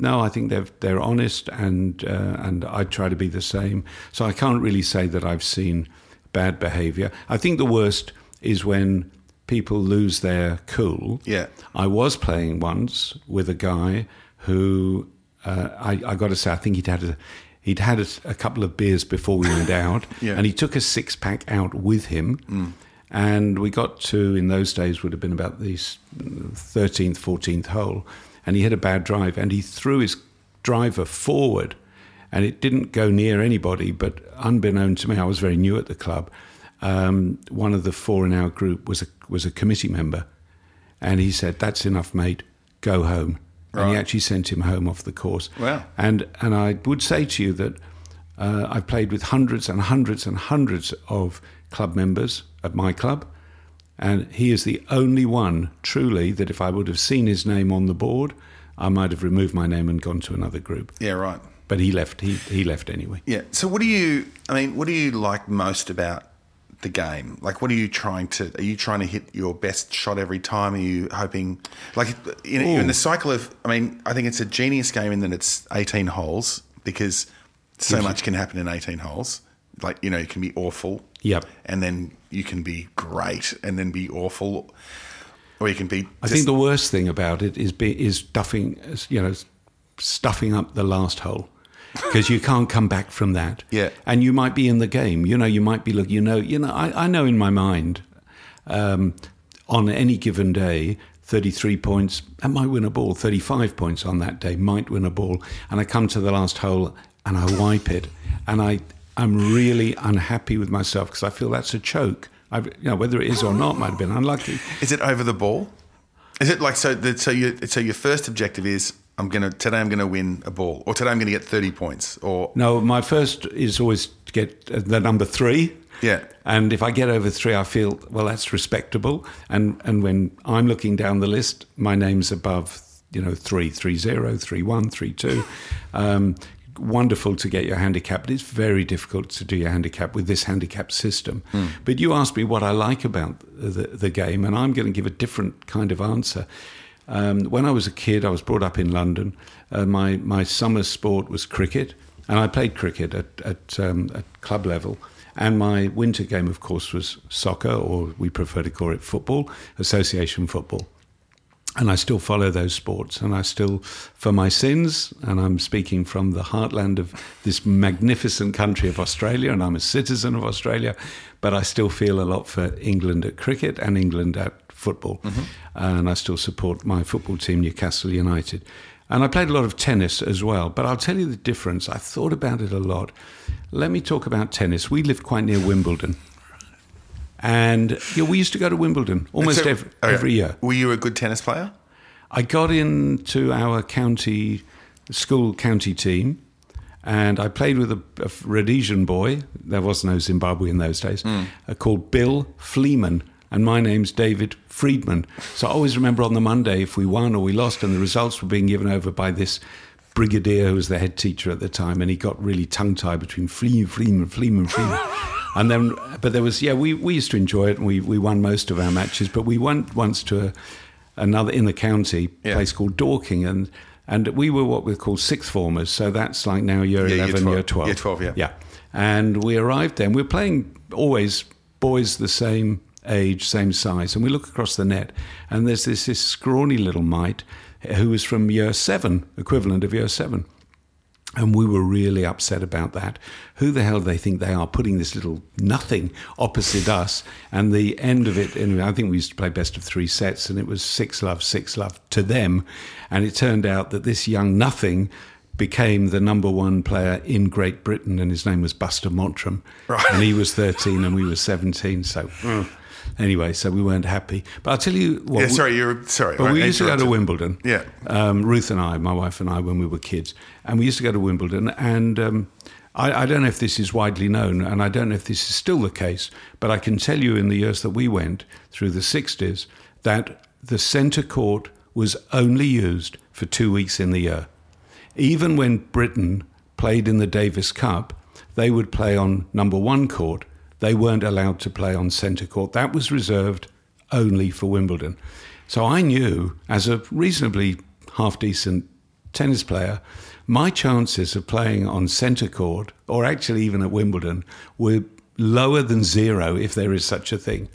no, 0.00 0.20
I 0.20 0.28
think 0.28 0.50
they're 0.50 0.66
they're 0.80 1.00
honest, 1.00 1.48
and 1.50 2.04
uh, 2.04 2.36
and 2.40 2.64
I 2.64 2.82
try 2.84 3.08
to 3.08 3.16
be 3.16 3.28
the 3.28 3.40
same. 3.40 3.84
So 4.12 4.24
I 4.24 4.32
can't 4.32 4.60
really 4.60 4.82
say 4.82 5.06
that 5.06 5.24
I've 5.24 5.44
seen 5.44 5.88
bad 6.32 6.58
behaviour. 6.58 7.10
I 7.28 7.36
think 7.38 7.58
the 7.58 7.64
worst 7.64 8.12
is 8.42 8.64
when 8.64 9.10
people 9.46 9.78
lose 9.78 10.20
their 10.20 10.58
cool. 10.66 11.20
Yeah. 11.24 11.46
I 11.74 11.86
was 11.86 12.16
playing 12.16 12.60
once 12.60 13.16
with 13.28 13.48
a 13.48 13.54
guy 13.54 14.06
who 14.38 15.06
uh, 15.44 15.68
I, 15.78 15.92
I 16.06 16.14
got 16.16 16.28
to 16.28 16.36
say 16.36 16.50
I 16.52 16.56
think 16.56 16.76
he'd 16.76 16.88
had 16.88 17.02
a 17.04 17.16
he'd 17.60 17.78
had 17.78 18.00
a, 18.00 18.06
a 18.24 18.34
couple 18.34 18.64
of 18.64 18.76
beers 18.76 19.04
before 19.04 19.38
we 19.38 19.48
went 19.48 19.70
out, 19.70 20.04
Yeah. 20.20 20.34
and 20.36 20.44
he 20.46 20.52
took 20.52 20.76
a 20.76 20.80
six 20.80 21.16
pack 21.16 21.44
out 21.50 21.72
with 21.74 22.06
him. 22.06 22.74
And 23.10 23.58
we 23.58 23.70
got 23.70 24.00
to, 24.02 24.34
in 24.34 24.48
those 24.48 24.72
days, 24.72 25.02
would 25.02 25.12
have 25.12 25.20
been 25.20 25.32
about 25.32 25.60
the 25.60 25.74
13th, 25.74 27.18
14th 27.18 27.66
hole. 27.66 28.06
And 28.44 28.56
he 28.56 28.62
hit 28.62 28.72
a 28.72 28.76
bad 28.76 29.04
drive 29.04 29.38
and 29.38 29.52
he 29.52 29.60
threw 29.60 29.98
his 29.98 30.16
driver 30.62 31.04
forward 31.04 31.76
and 32.32 32.44
it 32.44 32.60
didn't 32.60 32.92
go 32.92 33.10
near 33.10 33.40
anybody. 33.40 33.92
But 33.92 34.20
unbeknown 34.36 34.96
to 34.96 35.10
me, 35.10 35.16
I 35.16 35.24
was 35.24 35.38
very 35.38 35.56
new 35.56 35.78
at 35.78 35.86
the 35.86 35.94
club. 35.94 36.30
Um, 36.82 37.38
one 37.50 37.72
of 37.72 37.84
the 37.84 37.92
four 37.92 38.26
in 38.26 38.32
our 38.32 38.48
group 38.48 38.88
was 38.88 39.02
a, 39.02 39.06
was 39.28 39.46
a 39.46 39.50
committee 39.50 39.88
member. 39.88 40.26
And 41.00 41.20
he 41.20 41.30
said, 41.30 41.58
That's 41.58 41.86
enough, 41.86 42.14
mate. 42.14 42.42
Go 42.80 43.04
home. 43.04 43.38
And 43.72 43.90
he 43.90 43.96
actually 43.96 44.20
sent 44.20 44.50
him 44.50 44.62
home 44.62 44.88
off 44.88 45.02
the 45.02 45.12
course. 45.12 45.50
Wow. 45.58 45.84
And, 45.98 46.26
and 46.40 46.54
I 46.54 46.78
would 46.86 47.02
say 47.02 47.26
to 47.26 47.42
you 47.42 47.52
that 47.54 47.76
uh, 48.38 48.66
I've 48.70 48.86
played 48.86 49.12
with 49.12 49.22
hundreds 49.22 49.68
and 49.68 49.82
hundreds 49.82 50.26
and 50.26 50.36
hundreds 50.36 50.94
of 51.08 51.42
club 51.70 51.94
members 51.94 52.42
at 52.66 52.74
my 52.74 52.92
club, 52.92 53.24
and 53.98 54.30
he 54.30 54.50
is 54.50 54.64
the 54.64 54.82
only 54.90 55.24
one 55.24 55.70
truly 55.82 56.32
that 56.32 56.50
if 56.50 56.60
I 56.60 56.68
would 56.68 56.88
have 56.88 56.98
seen 56.98 57.26
his 57.26 57.46
name 57.46 57.72
on 57.72 57.86
the 57.86 57.94
board, 57.94 58.34
I 58.76 58.90
might 58.90 59.10
have 59.10 59.22
removed 59.22 59.54
my 59.54 59.66
name 59.66 59.88
and 59.88 60.02
gone 60.02 60.20
to 60.20 60.34
another 60.34 60.58
group. 60.58 60.92
Yeah, 61.00 61.12
right. 61.12 61.40
But 61.68 61.80
he 61.80 61.90
left. 61.92 62.20
He 62.20 62.34
he 62.34 62.62
left 62.62 62.90
anyway. 62.90 63.22
Yeah. 63.26 63.42
So, 63.50 63.66
what 63.66 63.80
do 63.80 63.86
you? 63.86 64.26
I 64.48 64.54
mean, 64.54 64.76
what 64.76 64.86
do 64.86 64.92
you 64.92 65.10
like 65.10 65.48
most 65.48 65.90
about 65.90 66.24
the 66.82 66.88
game? 66.88 67.38
Like, 67.40 67.60
what 67.60 67.70
are 67.70 67.74
you 67.74 67.88
trying 67.88 68.28
to? 68.28 68.52
Are 68.56 68.62
you 68.62 68.76
trying 68.76 69.00
to 69.00 69.06
hit 69.06 69.34
your 69.34 69.54
best 69.54 69.92
shot 69.92 70.18
every 70.18 70.38
time? 70.38 70.74
Are 70.74 70.78
you 70.78 71.08
hoping, 71.10 71.60
like, 71.96 72.08
in, 72.44 72.60
in 72.60 72.86
the 72.86 72.94
cycle 72.94 73.32
of? 73.32 73.52
I 73.64 73.68
mean, 73.68 74.00
I 74.06 74.12
think 74.12 74.28
it's 74.28 74.40
a 74.40 74.44
genius 74.44 74.92
game 74.92 75.10
in 75.10 75.20
that 75.20 75.32
it's 75.32 75.66
eighteen 75.72 76.06
holes 76.06 76.62
because 76.84 77.26
so 77.78 78.00
much 78.00 78.22
can 78.22 78.34
happen 78.34 78.60
in 78.60 78.68
eighteen 78.68 78.98
holes. 78.98 79.40
Like, 79.82 79.98
you 80.02 80.10
know, 80.10 80.18
it 80.18 80.28
can 80.28 80.40
be 80.40 80.52
awful. 80.54 81.02
Yep. 81.22 81.44
And 81.64 81.82
then 81.82 82.12
you 82.36 82.44
can 82.44 82.62
be 82.62 82.88
great, 82.96 83.54
and 83.62 83.78
then 83.78 83.90
be 83.90 84.08
awful, 84.10 84.74
or 85.58 85.68
you 85.68 85.74
can 85.74 85.86
be. 85.86 86.06
I 86.22 86.28
think 86.28 86.44
the 86.44 86.52
worst 86.52 86.90
thing 86.90 87.08
about 87.08 87.40
it 87.40 87.56
is 87.56 87.72
be, 87.72 87.98
is 87.98 88.18
stuffing, 88.18 88.78
you 89.08 89.22
know, 89.22 89.32
stuffing 89.98 90.54
up 90.54 90.74
the 90.74 90.84
last 90.84 91.20
hole 91.20 91.48
because 91.94 92.28
you 92.28 92.38
can't 92.38 92.68
come 92.68 92.88
back 92.88 93.10
from 93.10 93.32
that. 93.32 93.64
Yeah. 93.70 93.90
and 94.04 94.22
you 94.22 94.32
might 94.32 94.54
be 94.54 94.68
in 94.68 94.78
the 94.78 94.86
game. 94.86 95.24
You 95.24 95.38
know, 95.38 95.46
you 95.46 95.62
might 95.62 95.82
be 95.82 95.92
look. 95.92 96.10
You 96.10 96.20
know, 96.20 96.36
you 96.36 96.58
know. 96.58 96.70
I, 96.70 97.04
I 97.04 97.06
know 97.06 97.24
in 97.24 97.38
my 97.38 97.50
mind, 97.50 98.02
um, 98.66 99.14
on 99.68 99.88
any 99.88 100.16
given 100.16 100.52
day. 100.52 100.98
33 101.28 101.76
points, 101.78 102.22
I 102.40 102.46
might 102.46 102.68
win 102.68 102.84
a 102.84 102.90
ball. 102.90 103.12
35 103.12 103.74
points 103.74 104.06
on 104.06 104.20
that 104.20 104.38
day, 104.38 104.54
might 104.54 104.90
win 104.90 105.04
a 105.04 105.10
ball. 105.10 105.42
And 105.68 105.80
I 105.80 105.84
come 105.84 106.06
to 106.06 106.20
the 106.20 106.30
last 106.30 106.58
hole 106.58 106.94
and 107.24 107.36
I 107.36 107.58
wipe 107.58 107.90
it. 107.90 108.06
And 108.46 108.62
I, 108.62 108.78
I'm 109.16 109.54
really 109.54 109.94
unhappy 109.98 110.58
with 110.58 110.68
myself 110.68 111.08
because 111.08 111.22
I 111.22 111.30
feel 111.30 111.50
that's 111.50 111.74
a 111.74 111.78
choke. 111.78 112.28
I've, 112.50 112.66
you 112.66 112.90
know, 112.90 112.96
whether 112.96 113.20
it 113.20 113.28
is 113.28 113.42
or 113.42 113.52
not 113.52 113.78
might 113.78 113.90
have 113.90 113.98
been 113.98 114.12
unlucky. 114.12 114.58
Is 114.80 114.92
it 114.92 115.00
over 115.00 115.24
the 115.24 115.34
ball? 115.34 115.68
Is 116.40 116.50
it 116.50 116.60
like 116.60 116.76
so? 116.76 117.00
So 117.16 117.30
you 117.30 117.56
so 117.66 117.80
your 117.80 117.94
first 117.94 118.28
objective 118.28 118.66
is 118.66 118.92
I'm 119.18 119.28
gonna 119.28 119.50
today 119.50 119.78
I'm 119.78 119.88
gonna 119.88 120.06
win 120.06 120.42
a 120.44 120.50
ball, 120.50 120.82
or 120.86 120.94
today 120.94 121.10
I'm 121.10 121.18
gonna 121.18 121.30
get 121.30 121.44
30 121.44 121.72
points, 121.72 122.18
or 122.18 122.52
No, 122.54 122.80
my 122.80 123.00
first 123.00 123.46
is 123.46 123.80
always 123.80 124.08
to 124.26 124.32
get 124.32 124.70
uh, 124.70 124.80
the 124.80 125.00
number 125.00 125.24
three. 125.24 125.74
Yeah. 126.02 126.20
And 126.44 126.72
if 126.72 126.82
I 126.82 126.90
get 126.90 127.08
over 127.08 127.30
three, 127.30 127.54
I 127.54 127.64
feel, 127.64 127.98
well, 128.10 128.26
that's 128.26 128.52
respectable. 128.52 129.26
And 129.48 129.80
and 129.84 130.02
when 130.02 130.30
I'm 130.44 130.66
looking 130.66 130.94
down 130.94 131.20
the 131.20 131.26
list, 131.26 131.64
my 131.76 131.94
name's 131.94 132.30
above, 132.30 132.82
you 133.12 133.22
know, 133.22 133.34
three, 133.34 133.70
three 133.70 133.96
zero, 133.96 134.36
three 134.36 134.62
one, 134.62 134.90
three 134.90 135.12
two. 135.14 135.42
Um, 135.94 136.34
wonderful 136.78 137.36
to 137.36 137.48
get 137.48 137.64
your 137.64 137.76
handicap, 137.76 138.22
but 138.22 138.30
it's 138.30 138.42
very 138.42 138.84
difficult 138.84 139.28
to 139.30 139.44
do 139.44 139.56
your 139.56 139.70
handicap 139.70 140.14
with 140.14 140.26
this 140.26 140.44
handicap 140.44 140.92
system. 140.92 141.42
But 141.84 141.98
you 141.98 142.12
asked 142.12 142.36
me 142.36 142.44
what 142.44 142.62
I 142.62 142.70
like 142.70 143.04
about 143.04 143.40
the, 143.40 143.88
the 143.88 144.10
game, 144.10 144.44
and 144.44 144.56
I'm 144.56 144.72
going 144.72 144.86
to 144.86 144.92
give 144.92 145.06
a 145.06 145.10
different 145.10 145.66
kind 145.66 145.92
of 145.92 146.00
answer. 146.00 146.46
Um, 147.08 147.44
when 147.44 147.64
I 147.64 147.70
was 147.70 147.86
a 147.86 147.92
kid, 147.92 148.24
I 148.24 148.30
was 148.30 148.42
brought 148.42 148.62
up 148.62 148.78
in 148.78 148.90
London. 148.90 149.36
Uh, 149.70 149.86
my 149.86 150.16
my 150.18 150.44
summer 150.44 150.82
sport 150.82 151.28
was 151.28 151.46
cricket, 151.46 151.94
and 152.28 152.38
I 152.38 152.48
played 152.48 152.74
cricket 152.74 153.14
at 153.14 153.40
at, 153.44 153.78
um, 153.78 154.10
at 154.14 154.24
club 154.40 154.66
level. 154.66 154.96
And 155.38 155.58
my 155.58 155.88
winter 155.88 156.24
game, 156.24 156.48
of 156.48 156.60
course, 156.60 156.92
was 156.92 157.18
soccer, 157.28 157.70
or 157.72 158.14
we 158.18 158.30
prefer 158.30 158.62
to 158.62 158.70
call 158.70 158.90
it 158.92 159.02
football, 159.02 159.50
association 159.78 160.46
football. 160.46 160.88
And 161.78 161.90
I 161.90 161.94
still 161.96 162.18
follow 162.18 162.50
those 162.50 162.72
sports, 162.72 163.20
and 163.20 163.34
I 163.34 163.42
still, 163.42 163.80
for 164.14 164.32
my 164.32 164.48
sins, 164.48 165.12
and 165.22 165.38
I'm 165.38 165.58
speaking 165.58 166.06
from 166.06 166.30
the 166.30 166.42
heartland 166.42 166.98
of 166.98 167.12
this 167.42 167.66
magnificent 167.66 168.54
country 168.54 168.88
of 168.88 168.98
Australia, 168.98 169.52
and 169.52 169.62
I'm 169.62 169.76
a 169.76 169.80
citizen 169.80 170.34
of 170.34 170.42
Australia, 170.42 170.96
but 171.42 171.52
I 171.52 171.60
still 171.60 171.90
feel 171.90 172.18
a 172.18 172.24
lot 172.24 172.48
for 172.48 172.74
England 172.80 173.26
at 173.26 173.36
cricket 173.36 173.78
and 173.78 173.98
England 173.98 174.38
at 174.38 174.54
football. 174.72 175.20
Mm-hmm. 175.22 175.42
And 175.74 176.08
I 176.08 176.14
still 176.14 176.38
support 176.38 176.86
my 176.86 177.02
football 177.02 177.36
team, 177.36 177.60
Newcastle 177.60 178.10
United. 178.10 178.64
And 179.10 179.22
I 179.22 179.28
played 179.28 179.50
a 179.50 179.52
lot 179.52 179.64
of 179.64 179.76
tennis 179.76 180.22
as 180.22 180.42
well, 180.42 180.70
but 180.70 180.86
I'll 180.86 180.96
tell 180.96 181.18
you 181.18 181.26
the 181.26 181.36
difference. 181.36 181.88
I 181.90 181.98
thought 181.98 182.32
about 182.32 182.60
it 182.62 182.72
a 182.72 182.78
lot. 182.78 183.12
Let 183.70 183.90
me 183.90 184.00
talk 184.00 184.26
about 184.26 184.50
tennis. 184.50 184.90
We 184.90 185.02
lived 185.02 185.22
quite 185.22 185.44
near 185.44 185.60
Wimbledon. 185.60 186.16
And 187.40 187.98
yeah, 188.16 188.24
we 188.24 188.38
used 188.38 188.52
to 188.54 188.58
go 188.58 188.68
to 188.68 188.76
Wimbledon 188.76 189.28
almost 189.32 189.62
So- 189.62 189.70
every, 189.70 189.90
okay. 190.02 190.14
every 190.14 190.32
year. 190.32 190.56
Were 190.60 190.72
you 190.72 190.90
a 190.92 190.96
good 190.96 191.14
tennis 191.16 191.40
player? 191.40 191.72
I 192.30 192.42
got 192.42 192.70
into 192.70 193.52
our 193.52 193.82
county 193.82 194.62
school 195.10 195.54
county 195.54 195.94
team, 195.94 196.42
and 197.04 197.38
I 197.38 197.48
played 197.48 197.78
with 197.78 197.92
a, 197.92 198.02
a 198.20 198.30
Rhodesian 198.44 199.04
boy. 199.04 199.42
There 199.64 199.80
was 199.80 200.02
no 200.02 200.18
Zimbabwe 200.18 200.70
in 200.70 200.78
those 200.78 200.98
days. 201.00 201.24
uh, 201.24 201.44
called 201.78 202.10
Bill 202.10 202.48
Fleeman, 202.58 203.22
and 203.50 203.64
my 203.64 203.80
name's 203.80 204.10
David 204.10 204.56
Friedman. 204.68 205.24
So 205.54 205.68
I 205.68 205.70
always 205.70 205.96
remember 205.96 206.24
on 206.24 206.34
the 206.34 206.40
Monday 206.40 206.82
if 206.82 206.96
we 206.96 207.06
won 207.06 207.34
or 207.36 207.42
we 207.44 207.52
lost, 207.52 207.82
and 207.84 207.94
the 207.94 208.00
results 208.00 208.42
were 208.42 208.48
being 208.48 208.66
given 208.66 208.88
over 208.88 209.12
by 209.12 209.30
this 209.30 209.60
brigadier 210.14 210.68
who 210.68 210.74
was 210.74 210.88
the 210.88 210.98
head 210.98 211.16
teacher 211.16 211.50
at 211.52 211.60
the 211.60 211.68
time, 211.68 212.00
and 212.02 212.10
he 212.10 212.16
got 212.16 212.42
really 212.42 212.66
tongue 212.66 212.94
tied 212.96 213.20
between 213.20 213.46
Fleeman, 213.46 213.86
Fleeman, 213.86 214.26
Fleeman, 214.28 214.66
Fleeman. 214.66 214.98
And 215.56 215.70
then, 215.70 215.94
but 216.20 216.32
there 216.32 216.42
was, 216.42 216.60
yeah, 216.62 216.74
we, 216.74 216.94
we 216.94 217.14
used 217.14 217.30
to 217.32 217.36
enjoy 217.36 217.70
it 217.70 217.78
and 217.78 217.86
we, 217.86 218.00
we 218.00 218.18
won 218.18 218.42
most 218.42 218.70
of 218.70 218.78
our 218.78 218.90
matches. 218.90 219.28
But 219.28 219.42
we 219.42 219.58
went 219.58 219.94
once 219.96 220.22
to 220.24 220.48
a, 220.48 220.52
another 221.16 221.50
in 221.50 221.64
the 221.64 221.72
county 221.72 222.28
Yeah. 222.44 222.54
place 222.54 222.72
called 222.72 222.96
Dorking, 222.96 223.44
and 223.46 223.70
and 224.08 224.28
we 224.28 224.50
were 224.50 224.64
what 224.64 224.84
we 224.84 224.94
call 224.94 225.16
sixth 225.16 225.50
formers. 225.50 225.90
So 225.90 226.10
that's 226.10 226.46
like 226.46 226.62
now 226.62 226.82
year 226.82 227.08
Yeah, 227.08 227.24
year 227.26 227.36
11, 227.36 227.42
12. 227.42 227.54
year 227.56 227.62
12. 227.62 227.86
Year 227.88 227.94
12, 227.94 228.22
yeah. 228.22 228.32
Yeah. 228.36 228.50
And 228.92 229.42
we 229.42 229.56
arrived 229.56 229.96
there 229.96 230.06
and 230.06 230.14
we 230.14 230.22
were 230.22 230.28
playing 230.28 230.76
always 230.92 231.44
boys 231.80 232.16
the 232.18 232.28
same 232.28 232.80
age, 233.06 233.44
same 233.48 233.72
size. 233.72 234.14
And 234.14 234.22
we 234.24 234.30
look 234.30 234.46
across 234.48 234.76
the 234.76 234.84
net 234.84 235.10
and 235.50 235.66
there's 235.66 235.84
this, 235.86 236.06
this 236.06 236.20
scrawny 236.20 236.76
little 236.78 237.02
mite 237.02 237.42
who 237.96 238.10
was 238.10 238.22
from 238.24 238.50
year 238.50 238.72
seven, 238.72 239.26
equivalent 239.36 239.82
of 239.84 239.92
year 239.92 240.08
seven. 240.08 240.44
And 241.34 241.54
we 241.54 241.66
were 241.66 241.82
really 241.82 242.24
upset 242.24 242.62
about 242.62 242.92
that. 242.94 243.18
Who 243.56 243.70
the 243.70 243.82
hell 243.82 243.98
do 243.98 244.04
they 244.04 244.16
think 244.16 244.40
they 244.40 244.54
are 244.54 244.66
putting 244.66 244.96
this 244.96 245.14
little 245.14 245.42
nothing 245.58 246.10
opposite 246.38 246.88
us? 246.88 247.22
And 247.52 247.72
the 247.72 247.98
end 247.98 248.26
of 248.26 248.38
it, 248.38 248.56
anyway, 248.56 248.82
I 248.82 248.92
think 248.92 249.10
we 249.10 249.18
used 249.18 249.30
to 249.30 249.36
play 249.36 249.50
best 249.50 249.76
of 249.76 249.84
three 249.84 250.06
sets, 250.06 250.48
and 250.48 250.58
it 250.58 250.66
was 250.66 250.82
six 250.82 251.22
love, 251.22 251.42
six 251.42 251.76
love 251.76 252.00
to 252.10 252.22
them. 252.22 252.64
And 253.10 253.24
it 253.24 253.34
turned 253.34 253.66
out 253.66 253.90
that 253.90 254.04
this 254.04 254.26
young 254.26 254.56
nothing 254.56 255.10
became 255.56 256.08
the 256.08 256.20
number 256.20 256.50
one 256.50 256.82
player 256.82 257.20
in 257.24 257.48
Great 257.48 257.82
Britain, 257.82 258.18
and 258.18 258.30
his 258.30 258.46
name 258.46 258.62
was 258.62 258.72
Buster 258.72 259.10
Mottram. 259.10 259.62
Right. 259.88 260.04
And 260.12 260.22
he 260.22 260.32
was 260.32 260.54
13 260.54 261.04
and 261.04 261.14
we 261.14 261.24
were 261.24 261.36
17. 261.36 262.04
So, 262.04 262.26
mm. 262.26 262.68
Anyway, 263.18 263.52
so 263.52 263.70
we 263.70 263.82
weren't 263.82 264.04
happy. 264.04 264.44
But 264.62 264.70
I'll 264.72 264.78
tell 264.78 264.94
you 264.94 265.22
what. 265.26 265.42
Yeah, 265.42 265.48
sorry, 265.48 265.76
you're 265.76 266.02
sorry. 266.06 266.36
but 266.36 266.48
I 266.48 266.52
we 266.52 266.64
used 266.64 266.78
to 266.78 266.86
go 266.86 266.96
to. 266.96 267.06
Wimbledon. 267.06 267.58
Yeah. 267.64 267.84
Um, 268.06 268.44
Ruth 268.44 268.70
and 268.70 268.80
I, 268.80 268.98
my 268.98 269.12
wife 269.12 269.40
and 269.40 269.48
I, 269.48 269.60
when 269.60 269.78
we 269.78 269.86
were 269.86 269.98
kids, 269.98 270.34
and 270.64 270.78
we 270.78 270.84
used 270.84 270.98
to 270.98 271.04
go 271.04 271.12
to 271.12 271.20
Wimbledon. 271.20 271.70
And 271.70 272.18
um, 272.18 272.48
I, 272.94 273.22
I 273.22 273.26
don't 273.26 273.42
know 273.42 273.48
if 273.48 273.58
this 273.58 273.78
is 273.78 273.92
widely 273.92 274.28
known, 274.28 274.60
and 274.62 274.82
I 274.82 274.88
don't 274.88 275.10
know 275.10 275.14
if 275.14 275.24
this 275.24 275.48
is 275.48 275.54
still 275.54 275.78
the 275.78 275.90
case, 275.90 276.30
but 276.60 276.70
I 276.70 276.78
can 276.78 276.96
tell 276.96 277.22
you 277.22 277.36
in 277.36 277.48
the 277.48 277.56
years 277.56 277.82
that 277.82 277.90
we 277.90 278.08
went 278.08 278.44
through 278.70 278.90
the 278.90 279.00
60s 279.00 279.66
that 280.02 280.44
the 280.62 280.78
centre 280.78 281.22
court 281.22 281.68
was 281.94 282.16
only 282.32 282.66
used 282.66 283.18
for 283.32 283.46
two 283.46 283.70
weeks 283.72 284.00
in 284.00 284.10
the 284.10 284.20
year. 284.20 284.48
Even 285.14 285.56
when 285.56 285.78
Britain 285.78 286.44
played 286.76 287.08
in 287.08 287.18
the 287.18 287.26
Davis 287.26 287.72
Cup, 287.72 288.12
they 288.54 288.70
would 288.70 288.92
play 288.92 289.16
on 289.16 289.46
number 289.52 289.78
one 289.78 290.08
court. 290.08 290.44
They 290.80 290.94
weren't 290.94 291.24
allowed 291.24 291.60
to 291.60 291.70
play 291.70 291.94
on 291.94 292.10
centre 292.10 292.46
court. 292.46 292.72
That 292.72 292.92
was 292.92 293.10
reserved 293.10 293.68
only 294.12 294.50
for 294.50 294.70
Wimbledon. 294.70 295.16
So 295.68 295.84
I 295.84 296.00
knew, 296.00 296.56
as 296.68 296.88
a 296.88 297.02
reasonably 297.10 297.76
half 298.14 298.38
decent 298.38 298.88
tennis 299.32 299.62
player, 299.62 300.00
my 300.46 300.70
chances 300.70 301.34
of 301.34 301.46
playing 301.46 301.88
on 301.88 302.08
centre 302.08 302.48
court, 302.48 302.92
or 303.08 303.24
actually 303.24 303.64
even 303.64 303.82
at 303.82 303.90
Wimbledon, 303.90 304.44
were 304.78 305.04
lower 305.38 305.82
than 305.82 306.04
zero 306.04 306.56
if 306.56 306.74
there 306.74 306.92
is 306.92 307.04
such 307.04 307.32
a 307.32 307.38
thing. 307.38 307.68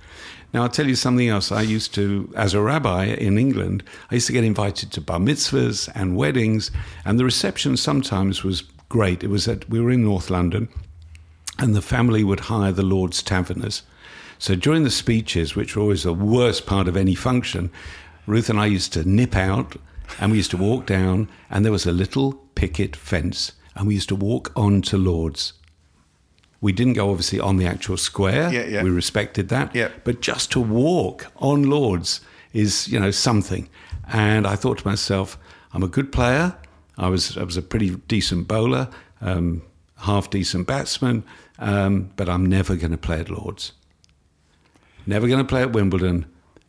Now, 0.53 0.63
I'll 0.63 0.69
tell 0.69 0.87
you 0.87 0.95
something 0.95 1.29
else. 1.29 1.51
I 1.51 1.61
used 1.61 1.93
to, 1.95 2.31
as 2.35 2.53
a 2.53 2.61
rabbi 2.61 3.05
in 3.05 3.37
England, 3.37 3.83
I 4.09 4.15
used 4.15 4.27
to 4.27 4.33
get 4.33 4.43
invited 4.43 4.91
to 4.91 5.01
bar 5.01 5.19
mitzvahs 5.19 5.89
and 5.95 6.17
weddings, 6.17 6.71
and 7.05 7.17
the 7.19 7.25
reception 7.25 7.77
sometimes 7.77 8.43
was 8.43 8.61
great. 8.89 9.23
It 9.23 9.29
was 9.29 9.47
at, 9.47 9.69
we 9.69 9.79
were 9.79 9.91
in 9.91 10.03
North 10.03 10.29
London, 10.29 10.67
and 11.59 11.75
the 11.75 11.81
family 11.81 12.23
would 12.23 12.41
hire 12.41 12.71
the 12.71 12.83
Lord's 12.83 13.21
Taverners. 13.21 13.83
So 14.39 14.55
during 14.55 14.83
the 14.83 14.89
speeches, 14.89 15.55
which 15.55 15.75
were 15.75 15.83
always 15.83 16.03
the 16.03 16.13
worst 16.13 16.65
part 16.65 16.87
of 16.87 16.97
any 16.97 17.15
function, 17.15 17.71
Ruth 18.25 18.49
and 18.49 18.59
I 18.59 18.65
used 18.65 18.93
to 18.93 19.07
nip 19.07 19.35
out 19.35 19.75
and 20.19 20.31
we 20.31 20.37
used 20.37 20.51
to 20.51 20.57
walk 20.57 20.85
down, 20.85 21.29
and 21.49 21.63
there 21.63 21.71
was 21.71 21.85
a 21.85 21.91
little 21.91 22.33
picket 22.55 22.95
fence, 22.95 23.53
and 23.75 23.87
we 23.87 23.93
used 23.93 24.09
to 24.09 24.15
walk 24.15 24.51
on 24.55 24.81
to 24.83 24.97
Lord's. 24.97 25.53
We 26.59 26.71
didn't 26.71 26.93
go 26.93 27.09
obviously 27.09 27.39
on 27.39 27.57
the 27.57 27.65
actual 27.65 27.97
square. 27.97 28.51
Yeah, 28.53 28.65
yeah. 28.65 28.83
We 28.83 28.89
respected 28.89 29.49
that. 29.49 29.75
Yeah. 29.75 29.89
But 30.03 30.21
just 30.21 30.51
to 30.51 30.59
walk 30.59 31.27
on 31.37 31.63
Lords 31.63 32.21
is, 32.53 32.87
you 32.87 32.99
know, 32.99 33.09
something. 33.09 33.67
And 34.11 34.45
I 34.45 34.55
thought 34.55 34.79
to 34.79 34.87
myself, 34.87 35.39
I'm 35.73 35.81
a 35.81 35.87
good 35.87 36.11
player. 36.11 36.55
I 36.97 37.07
was 37.07 37.37
I 37.37 37.43
was 37.43 37.57
a 37.57 37.61
pretty 37.61 37.95
decent 38.07 38.47
bowler, 38.47 38.89
um, 39.21 39.63
half 39.99 40.29
decent 40.29 40.67
batsman, 40.67 41.23
um, 41.61 42.11
but 42.17 42.27
I'm 42.27 42.45
never 42.45 42.75
going 42.75 42.91
to 42.91 42.97
play 42.97 43.19
at 43.21 43.29
Lords. 43.29 43.71
Never 45.05 45.27
going 45.27 45.39
to 45.39 45.47
play 45.47 45.61
at 45.61 45.71
Wimbledon. 45.71 46.25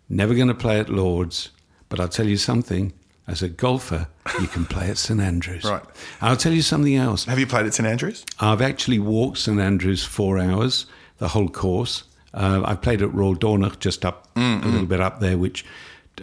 Never 0.08 0.34
going 0.34 0.48
to 0.48 0.54
play 0.54 0.78
at 0.78 0.88
Lords. 0.88 1.50
But 1.88 1.98
I'll 2.00 2.08
tell 2.08 2.26
you 2.28 2.36
something. 2.36 2.92
As 3.26 3.40
a 3.40 3.48
golfer, 3.48 4.08
you 4.40 4.48
can 4.48 4.66
play 4.66 4.90
at 4.90 4.98
St 4.98 5.20
Andrews. 5.20 5.64
Right. 5.64 5.82
I'll 6.20 6.36
tell 6.36 6.52
you 6.52 6.60
something 6.62 6.96
else. 6.96 7.24
Have 7.26 7.38
you 7.38 7.46
played 7.46 7.66
at 7.66 7.74
St 7.74 7.86
Andrews? 7.86 8.24
I've 8.40 8.60
actually 8.60 8.98
walked 8.98 9.38
St 9.38 9.60
Andrews 9.60 10.04
four 10.04 10.38
hours, 10.38 10.86
the 11.18 11.28
whole 11.28 11.48
course, 11.48 12.02
Uh, 12.34 12.62
I 12.64 12.74
played 12.74 13.00
at 13.02 13.12
Royal 13.14 13.34
Dornoch, 13.36 13.78
just 13.78 14.04
up 14.04 14.28
a 14.36 14.40
little 14.40 14.86
bit 14.86 15.00
up 15.00 15.20
there, 15.20 15.36
which 15.38 15.64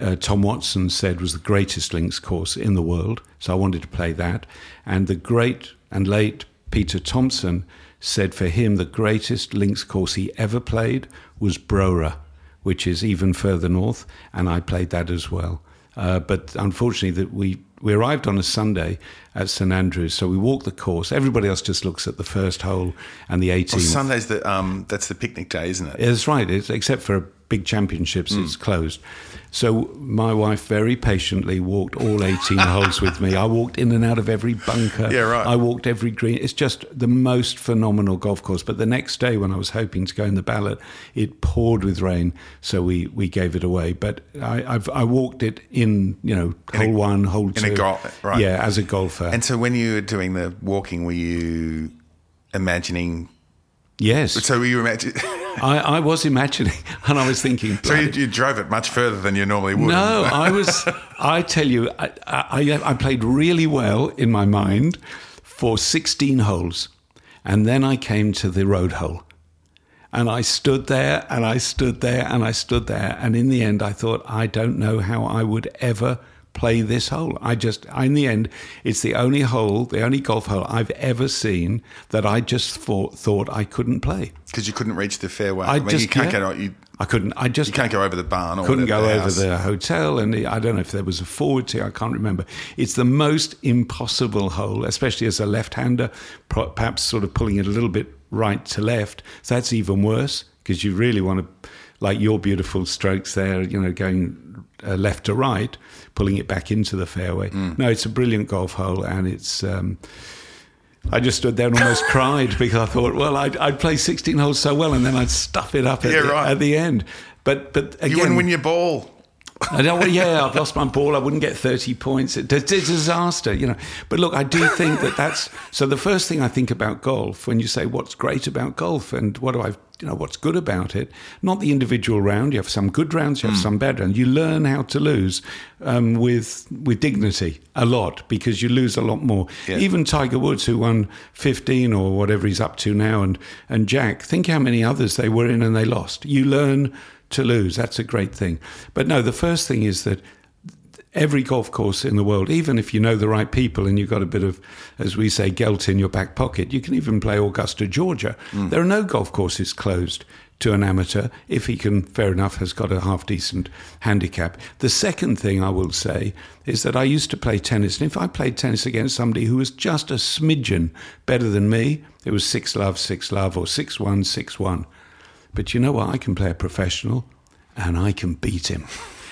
uh, 0.02 0.16
Tom 0.18 0.42
Watson 0.42 0.90
said 0.90 1.22
was 1.22 1.32
the 1.34 1.40
greatest 1.40 1.94
links 1.94 2.20
course 2.20 2.58
in 2.58 2.74
the 2.74 2.82
world. 2.82 3.22
So 3.40 3.54
I 3.54 3.56
wanted 3.56 3.82
to 3.84 3.88
play 3.88 4.12
that. 4.14 4.46
And 4.86 5.08
the 5.08 5.16
great 5.16 5.72
and 5.92 6.08
late 6.08 6.46
Peter 6.72 7.00
Thomson 7.00 7.64
said 8.00 8.34
for 8.34 8.48
him 8.48 8.76
the 8.76 8.86
greatest 8.86 9.54
links 9.54 9.84
course 9.84 10.14
he 10.14 10.32
ever 10.38 10.60
played 10.60 11.08
was 11.40 11.58
Brora, 11.58 12.16
which 12.64 12.88
is 12.88 13.04
even 13.04 13.34
further 13.34 13.70
north, 13.70 14.06
and 14.34 14.50
I 14.50 14.60
played 14.60 14.90
that 14.92 15.10
as 15.10 15.32
well. 15.32 15.62
Uh, 15.96 16.20
but 16.20 16.56
unfortunately, 16.56 17.12
that 17.12 17.34
we 17.34 17.60
we 17.82 17.94
arrived 17.94 18.28
on 18.28 18.38
a 18.38 18.44
Sunday 18.44 19.00
at 19.36 19.50
St 19.50 19.72
Andrews, 19.72 20.14
so 20.14 20.28
we 20.28 20.38
walked 20.38 20.66
the 20.66 20.72
course. 20.72 21.12
Everybody 21.12 21.48
else 21.48 21.62
just 21.62 21.84
looks 21.84 22.08
at 22.08 22.18
the 22.18 22.24
first 22.24 22.62
hole 22.62 22.94
and 23.28 23.42
the 23.42 23.50
18th. 23.50 23.74
Well, 23.74 23.82
Sunday's 23.82 24.28
the 24.28 24.50
um, 24.50 24.86
that's 24.88 25.08
the 25.08 25.16
picnic 25.16 25.50
day, 25.50 25.70
isn't 25.70 25.88
it? 25.88 25.98
That's 25.98 26.28
right. 26.28 26.50
It's, 26.50 26.70
except 26.70 27.02
for 27.02 27.30
big 27.50 27.66
championships, 27.66 28.32
it's 28.32 28.56
mm. 28.56 28.60
closed. 28.60 29.02
So 29.52 29.90
my 29.96 30.32
wife 30.32 30.68
very 30.68 30.96
patiently 30.96 31.60
walked 31.60 31.96
all 31.96 32.24
18 32.24 32.58
holes 32.60 33.02
with 33.02 33.20
me. 33.20 33.36
I 33.36 33.46
walked 33.46 33.80
in 33.80 33.92
and 33.92 34.06
out 34.06 34.20
of 34.20 34.30
every 34.30 34.54
bunker. 34.54 35.10
Yeah, 35.12 35.22
right. 35.22 35.46
I 35.46 35.56
walked 35.56 35.88
every 35.88 36.12
green. 36.12 36.38
It's 36.40 36.54
just 36.54 36.86
the 36.98 37.08
most 37.08 37.58
phenomenal 37.58 38.18
golf 38.18 38.44
course. 38.44 38.62
But 38.62 38.78
the 38.78 38.86
next 38.86 39.20
day, 39.20 39.38
when 39.38 39.52
I 39.52 39.58
was 39.58 39.72
hoping 39.72 40.06
to 40.06 40.14
go 40.14 40.24
in 40.24 40.36
the 40.36 40.44
ballot, 40.44 40.78
it 41.16 41.42
poured 41.42 41.84
with 41.84 42.00
rain, 42.00 42.32
so 42.62 42.84
we, 42.84 43.08
we 43.08 43.28
gave 43.28 43.56
it 43.56 43.64
away. 43.64 43.94
But 43.94 44.22
I, 44.40 44.64
I've 44.76 44.88
I 44.90 45.04
walked 45.04 45.42
it 45.42 45.62
in, 45.72 46.18
you 46.24 46.36
know, 46.36 46.54
In 46.74 46.82
a- 46.82 46.86
hole 46.86 46.94
one, 46.94 47.24
hole 47.24 47.48
in 47.48 47.54
two. 47.54 47.74
a 47.74 47.76
golf- 47.76 48.24
right. 48.24 48.40
Yeah, 48.40 48.64
as 48.64 48.78
a 48.78 48.84
golfer. 48.84 49.26
And 49.26 49.44
so 49.44 49.58
when 49.58 49.74
you 49.74 49.96
were 49.96 50.02
doing 50.02 50.34
the 50.34 50.56
walking, 50.62 51.06
were 51.06 51.12
you 51.12 51.92
imagining? 52.54 53.30
yes, 53.98 54.34
So 54.34 54.60
were 54.60 54.66
you 54.66 54.80
imagining? 54.80 55.16
I, 55.62 55.78
I 55.78 56.00
was 56.00 56.26
imagining, 56.26 56.74
and 57.08 57.20
I 57.20 57.28
was 57.28 57.42
thinking. 57.42 57.78
so 57.84 57.94
you, 57.94 58.10
you 58.12 58.28
drove 58.28 58.60
it 58.60 58.70
much 58.70 58.90
further 58.90 59.20
than 59.20 59.36
you 59.36 59.46
normally 59.46 59.76
would. 59.76 59.88
No, 59.88 60.24
I 60.32 60.52
was. 60.52 60.88
I 61.20 61.42
tell 61.42 61.68
you, 61.68 61.90
I, 62.00 62.12
I, 62.28 62.80
I 62.84 62.94
played 62.94 63.24
really 63.24 63.68
well 63.68 64.10
in 64.10 64.32
my 64.32 64.46
mind 64.46 64.98
for 65.44 65.78
16 65.78 66.40
holes, 66.40 66.90
and 67.44 67.66
then 67.66 67.84
I 67.84 67.96
came 67.98 68.32
to 68.34 68.50
the 68.50 68.66
road 68.66 68.94
hole, 68.94 69.24
and 70.12 70.30
I 70.30 70.42
stood 70.42 70.88
there 70.88 71.26
and 71.30 71.46
I 71.46 71.58
stood 71.58 72.02
there 72.02 72.26
and 72.28 72.44
I 72.44 72.52
stood 72.52 72.88
there, 72.88 73.18
and 73.20 73.36
in 73.36 73.50
the 73.50 73.62
end, 73.64 73.82
I 73.82 73.92
thought, 73.92 74.24
I 74.26 74.48
don't 74.48 74.78
know 74.78 75.00
how 75.00 75.26
I 75.26 75.44
would 75.44 75.70
ever 75.82 76.20
play 76.60 76.82
this 76.82 77.08
hole. 77.08 77.38
I 77.42 77.56
just, 77.56 77.86
in 77.86 78.14
the 78.14 78.28
end, 78.28 78.50
it's 78.84 79.02
the 79.02 79.16
only 79.16 79.42
hole, 79.42 79.86
the 79.86 80.02
only 80.02 80.20
golf 80.20 80.48
hole 80.48 80.66
I've 80.68 80.92
ever 80.92 81.30
seen 81.30 81.82
that 82.10 82.26
I 82.26 82.42
just 82.42 82.78
thought 82.78 83.18
thought 83.18 83.50
I 83.50 83.64
couldn't 83.64 84.02
play. 84.02 84.34
because 84.48 84.68
you 84.68 84.74
couldn't 84.74 84.96
reach 84.98 85.20
the 85.20 85.30
fairway. 85.30 85.66
I 85.66 85.78
I, 85.78 85.80
mean, 85.80 85.90
just- 85.90 86.04
you 86.04 86.10
can't 86.10 86.32
yeah. 86.32 86.52
get 86.52 86.60
you, 86.60 86.76
I 87.02 87.06
couldn't. 87.06 87.32
I 87.38 87.48
just 87.48 87.70
you 87.70 87.74
can't 87.74 87.90
go 87.90 88.04
over 88.04 88.14
the 88.18 88.26
barn. 88.26 88.60
Or 88.60 88.66
couldn't 88.66 88.88
go 88.88 89.02
the 89.04 89.14
over 89.14 89.32
the 89.32 89.58
hotel, 89.58 90.20
and 90.20 90.36
I 90.46 90.60
don't 90.60 90.76
know 90.76 90.82
if 90.82 90.92
there 90.92 91.06
was 91.06 91.22
a 91.22 91.26
forward 91.26 91.70
tee. 91.70 91.82
I 91.82 91.92
can't 91.92 92.12
remember. 92.12 92.46
It's 92.76 92.96
the 92.96 93.06
most 93.06 93.56
impossible 93.64 94.50
hole, 94.50 94.84
especially 94.84 95.26
as 95.28 95.40
a 95.40 95.46
left-hander, 95.46 96.12
perhaps 96.50 97.02
sort 97.02 97.24
of 97.24 97.34
pulling 97.34 97.56
it 97.56 97.68
a 97.68 97.70
little 97.70 97.88
bit 97.88 98.08
right 98.32 98.66
to 98.66 98.82
left. 98.82 99.24
So 99.44 99.56
that's 99.56 99.72
even 99.72 100.04
worse 100.04 100.44
because 100.62 100.84
you 100.84 100.94
really 100.94 101.22
want 101.22 101.40
to, 101.64 101.70
like 102.02 102.20
your 102.20 102.38
beautiful 102.38 102.86
strokes 102.86 103.34
there, 103.34 103.62
you 103.62 103.80
know, 103.82 103.94
going 103.94 104.49
uh, 104.86 104.96
left 104.96 105.26
to 105.26 105.34
right, 105.34 105.76
pulling 106.16 106.38
it 106.38 106.48
back 106.48 106.72
into 106.72 106.96
the 106.96 107.06
fairway. 107.06 107.50
Mm. 107.50 107.78
No, 107.78 107.90
it's 107.90 108.06
a 108.06 108.10
brilliant 108.10 108.48
golf 108.48 108.74
hole, 108.74 109.04
and 109.04 109.28
it's. 109.28 109.64
Um, 109.64 109.98
I 111.12 111.20
just 111.22 111.38
stood 111.38 111.56
there 111.56 111.68
and 111.68 111.78
almost 111.80 112.04
cried 112.10 112.58
because 112.60 112.76
I 112.76 112.86
thought, 112.86 113.16
well, 113.16 113.38
I'd, 113.38 113.56
I'd 113.58 113.80
play 113.80 113.96
16 113.96 114.38
holes 114.38 114.60
so 114.60 114.76
well, 114.76 114.94
and 114.94 115.06
then 115.06 115.16
I'd 115.16 115.30
stuff 115.30 115.74
it 115.74 115.88
up 115.88 116.04
at, 116.06 116.12
Yeah, 116.12 116.22
the, 116.24 116.28
right. 116.28 116.52
at 116.52 116.60
the 116.60 116.76
end. 116.78 117.06
But 117.46 117.72
but 117.74 117.96
again, 117.96 118.12
You 118.12 118.18
wouldn't 118.20 118.38
win 118.38 118.48
your 118.50 118.58
ball. 118.60 119.10
I 119.72 119.82
don't, 119.84 120.00
well, 120.00 120.08
yeah, 120.08 120.46
I've 120.46 120.56
lost 120.56 120.76
my 120.76 120.86
ball. 120.86 121.16
I 121.16 121.20
wouldn't 121.20 121.42
get 121.42 121.56
30 121.56 121.94
points. 121.96 122.36
It's 122.38 122.52
a 122.52 122.60
disaster, 122.60 123.54
you 123.54 123.68
know. 123.68 123.76
But 124.10 124.20
look, 124.20 124.34
I 124.34 124.44
do 124.44 124.68
think 124.70 125.02
that 125.02 125.16
that's 125.16 125.50
so. 125.72 125.86
The 125.86 125.98
first 125.98 126.28
thing 126.28 126.42
I 126.42 126.48
think 126.48 126.72
about 126.72 127.02
golf 127.02 127.48
when 127.48 127.60
you 127.60 127.68
say 127.68 127.86
what's 127.86 128.16
great 128.16 128.48
about 128.48 128.76
golf 128.76 129.14
and 129.14 129.38
what 129.38 129.52
do 129.52 129.62
I, 129.62 129.68
you 130.02 130.08
know, 130.08 130.16
what's 130.16 130.38
good 130.38 130.56
about 130.56 130.96
it, 130.96 131.12
not 131.42 131.60
the 131.60 131.72
individual 131.72 132.22
round. 132.22 132.54
You 132.54 132.60
have 132.60 132.70
some 132.70 132.90
good 132.90 133.14
rounds, 133.14 133.44
you 133.44 133.50
have 133.50 133.60
some 133.60 133.78
bad 133.78 134.00
rounds. 134.00 134.18
You 134.18 134.26
learn 134.26 134.66
how 134.66 134.84
to 134.84 135.00
lose 135.00 135.42
um, 135.82 136.16
with 136.16 136.66
with 136.72 137.00
dignity 137.00 137.62
a 137.76 137.86
lot 137.86 138.28
because 138.28 138.64
you 138.64 138.70
lose 138.70 138.98
a 138.98 139.02
lot 139.02 139.22
more. 139.22 139.48
Yeah. 139.68 139.78
Even 139.78 140.04
Tiger 140.04 140.40
Woods, 140.40 140.66
who 140.66 140.80
won 140.80 141.08
15 141.34 141.94
or 141.94 142.18
whatever 142.18 142.48
he's 142.48 142.60
up 142.60 142.78
to 142.78 142.94
now, 142.94 143.22
and 143.22 143.38
and 143.70 143.88
Jack, 143.88 144.24
think 144.24 144.48
how 144.48 144.60
many 144.60 144.84
others 144.84 145.16
they 145.16 145.30
were 145.30 145.48
in 145.48 145.62
and 145.62 145.76
they 145.76 145.86
lost. 145.86 146.26
You 146.26 146.46
learn 146.46 146.92
to 147.32 147.44
lose. 147.44 147.76
That's 147.76 148.00
a 148.00 148.04
great 148.04 148.34
thing. 148.34 148.60
But 148.94 149.08
no, 149.08 149.22
the 149.22 149.32
first 149.32 149.68
thing 149.68 149.84
is 149.84 150.04
that 150.04 150.22
every 151.14 151.42
golf 151.42 151.72
course 151.72 152.06
in 152.06 152.16
the 152.16 152.24
world, 152.24 152.50
even 152.50 152.78
if 152.78 152.94
you 152.94 153.00
know 153.00 153.16
the 153.16 153.28
right 153.28 153.52
people 153.52 153.88
and 153.88 153.98
you've 153.98 154.10
got 154.10 154.22
a 154.22 154.28
bit 154.28 154.44
of, 154.44 154.62
as 155.00 155.18
we 155.18 155.30
say, 155.30 155.50
gelt 155.50 155.90
in 155.90 155.98
your 155.98 156.10
back 156.10 156.36
pocket, 156.36 156.72
you 156.72 156.82
can 156.82 156.94
even 156.94 157.20
play 157.20 157.38
Augusta, 157.38 157.88
Georgia. 157.88 158.36
Mm. 158.52 158.70
There 158.70 158.82
are 158.82 158.86
no 158.86 159.04
golf 159.04 159.32
courses 159.32 159.74
closed 159.74 160.26
to 160.60 160.74
an 160.74 160.84
amateur 160.84 161.30
if 161.48 161.66
he 161.66 161.78
can, 161.78 162.04
fair 162.04 162.32
enough, 162.32 162.58
has 162.58 162.74
got 162.74 162.92
a 162.92 163.00
half 163.00 163.26
decent 163.26 163.70
handicap. 164.02 164.58
The 164.80 164.90
second 164.90 165.40
thing 165.40 165.64
I 165.64 165.70
will 165.70 165.92
say 165.92 166.34
is 166.66 166.84
that 166.84 166.96
I 166.96 167.04
used 167.04 167.32
to 167.32 167.38
play 167.38 167.60
tennis, 167.60 168.00
and 168.00 168.12
if 168.12 168.18
I 168.18 168.28
played 168.28 168.58
tennis 168.58 168.86
against 168.86 169.16
somebody 169.16 169.46
who 169.46 169.58
was 169.58 169.72
just 169.72 170.12
a 170.12 170.16
smidgen 170.16 170.92
better 171.26 171.50
than 171.50 171.70
me, 171.70 172.04
it 172.26 172.32
was 172.32 172.46
six 172.46 172.76
love, 172.76 173.00
six 173.00 173.32
love, 173.32 173.58
or 173.58 173.66
six 173.66 174.00
one, 174.00 174.24
six 174.26 174.60
one. 174.60 174.86
But 175.54 175.74
you 175.74 175.80
know 175.80 175.92
what? 175.92 176.10
I 176.10 176.18
can 176.18 176.36
play 176.36 176.50
a 176.50 176.56
professional, 176.56 177.26
and 177.76 177.98
I 177.98 178.12
can 178.12 178.36
beat 178.36 178.70
him. 178.70 178.86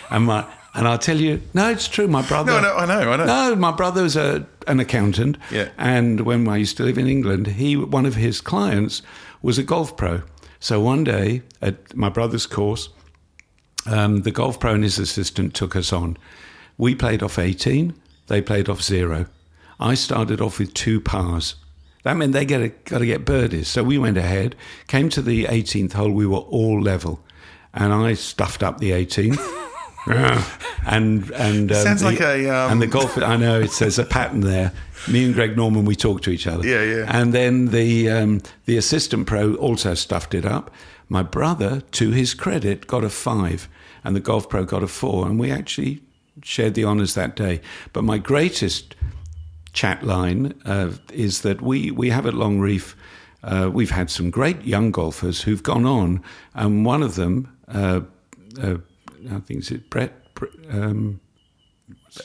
And 0.09 0.25
my 0.25 0.45
and 0.73 0.87
I'll 0.87 0.99
tell 0.99 1.17
you, 1.17 1.41
no, 1.55 1.69
it's 1.69 1.87
true. 1.87 2.07
My 2.07 2.21
brother. 2.21 2.51
No, 2.51 2.61
no, 2.61 2.75
I 2.75 2.85
know, 2.85 3.11
I 3.11 3.17
know. 3.17 3.25
No, 3.25 3.55
my 3.55 3.71
brother's 3.71 4.15
a 4.15 4.45
an 4.67 4.79
accountant. 4.79 5.37
Yeah. 5.51 5.69
And 5.77 6.21
when 6.21 6.47
I 6.47 6.57
used 6.57 6.77
to 6.77 6.83
live 6.83 6.97
in 6.97 7.07
England, 7.07 7.47
he 7.47 7.75
one 7.75 8.05
of 8.05 8.15
his 8.15 8.41
clients 8.41 9.01
was 9.41 9.57
a 9.57 9.63
golf 9.63 9.97
pro. 9.97 10.21
So 10.59 10.79
one 10.79 11.03
day 11.03 11.41
at 11.61 11.95
my 11.95 12.09
brother's 12.09 12.45
course, 12.45 12.89
um, 13.85 14.21
the 14.21 14.31
golf 14.31 14.59
pro 14.59 14.73
and 14.73 14.83
his 14.83 14.99
assistant 14.99 15.53
took 15.53 15.75
us 15.75 15.93
on. 15.93 16.17
We 16.77 16.93
played 16.95 17.23
off 17.23 17.39
18, 17.39 17.93
they 18.27 18.41
played 18.41 18.69
off 18.69 18.81
zero. 18.81 19.25
I 19.79 19.93
started 19.95 20.41
off 20.41 20.59
with 20.59 20.73
two 20.73 20.99
pars. 20.99 21.55
That 22.07 22.15
meant 22.15 22.31
they 22.31 22.45
got 22.45 22.59
to 22.99 23.05
get 23.05 23.25
birdies. 23.25 23.67
So 23.67 23.83
we 23.83 23.97
went 23.97 24.17
ahead, 24.17 24.55
came 24.87 25.09
to 25.09 25.21
the 25.21 25.43
18th 25.43 25.91
hole, 25.91 26.09
we 26.09 26.25
were 26.25 26.37
all 26.37 26.81
level. 26.81 27.19
And 27.73 27.93
I 27.93 28.13
stuffed 28.13 28.63
up 28.63 28.77
the 28.77 28.91
18th. 28.91 29.37
and 30.87 31.29
and 31.31 31.69
um, 31.69 31.77
Sounds 31.83 31.99
the- 31.99 32.05
like 32.07 32.21
a, 32.21 32.49
um, 32.49 32.71
and 32.71 32.81
the 32.81 32.87
golf. 32.87 33.17
I 33.17 33.35
know 33.35 33.59
it's 33.59 33.79
there's 33.79 33.99
a 33.99 34.05
pattern 34.05 34.39
there. 34.39 34.71
Me 35.09 35.25
and 35.25 35.33
Greg 35.33 35.57
Norman, 35.57 35.83
we 35.83 35.97
talk 35.97 36.21
to 36.21 36.29
each 36.29 36.47
other. 36.47 36.65
Yeah, 36.65 36.81
yeah. 36.81 37.05
And 37.09 37.33
then 37.33 37.65
the 37.71 38.09
um, 38.09 38.41
the 38.63 38.77
assistant 38.77 39.27
pro 39.27 39.55
also 39.55 39.93
stuffed 39.93 40.33
it 40.33 40.45
up. 40.45 40.71
My 41.09 41.23
brother, 41.23 41.81
to 41.91 42.11
his 42.11 42.33
credit, 42.33 42.87
got 42.87 43.03
a 43.03 43.09
five, 43.09 43.67
and 44.05 44.15
the 44.15 44.21
golf 44.21 44.47
pro 44.47 44.63
got 44.63 44.81
a 44.81 44.87
four, 44.87 45.25
and 45.27 45.37
we 45.37 45.51
actually 45.51 46.01
shared 46.41 46.73
the 46.75 46.85
honours 46.85 47.15
that 47.15 47.35
day. 47.35 47.59
But 47.91 48.05
my 48.05 48.17
greatest 48.17 48.95
chat 49.77 50.01
line 50.03 50.53
uh, 50.65 50.89
is 51.13 51.41
that 51.41 51.61
we 51.61 51.91
we 51.91 52.09
have 52.09 52.25
at 52.25 52.33
Long 52.33 52.59
Reef. 52.59 52.95
Uh, 53.43 53.69
we've 53.71 53.91
had 53.91 54.09
some 54.09 54.31
great 54.31 54.63
young 54.65 54.91
golfers 54.91 55.43
who've 55.43 55.61
gone 55.63 55.85
on, 55.85 56.21
and 56.55 56.83
one 56.85 57.03
of 57.05 57.13
them, 57.15 57.47
uh, 57.67 58.01
uh, 58.61 58.77
I 59.31 59.39
think 59.45 59.59
it's 59.59 59.71
Brett. 59.89 60.11
Bre- 60.33 60.45
Um, 60.71 61.19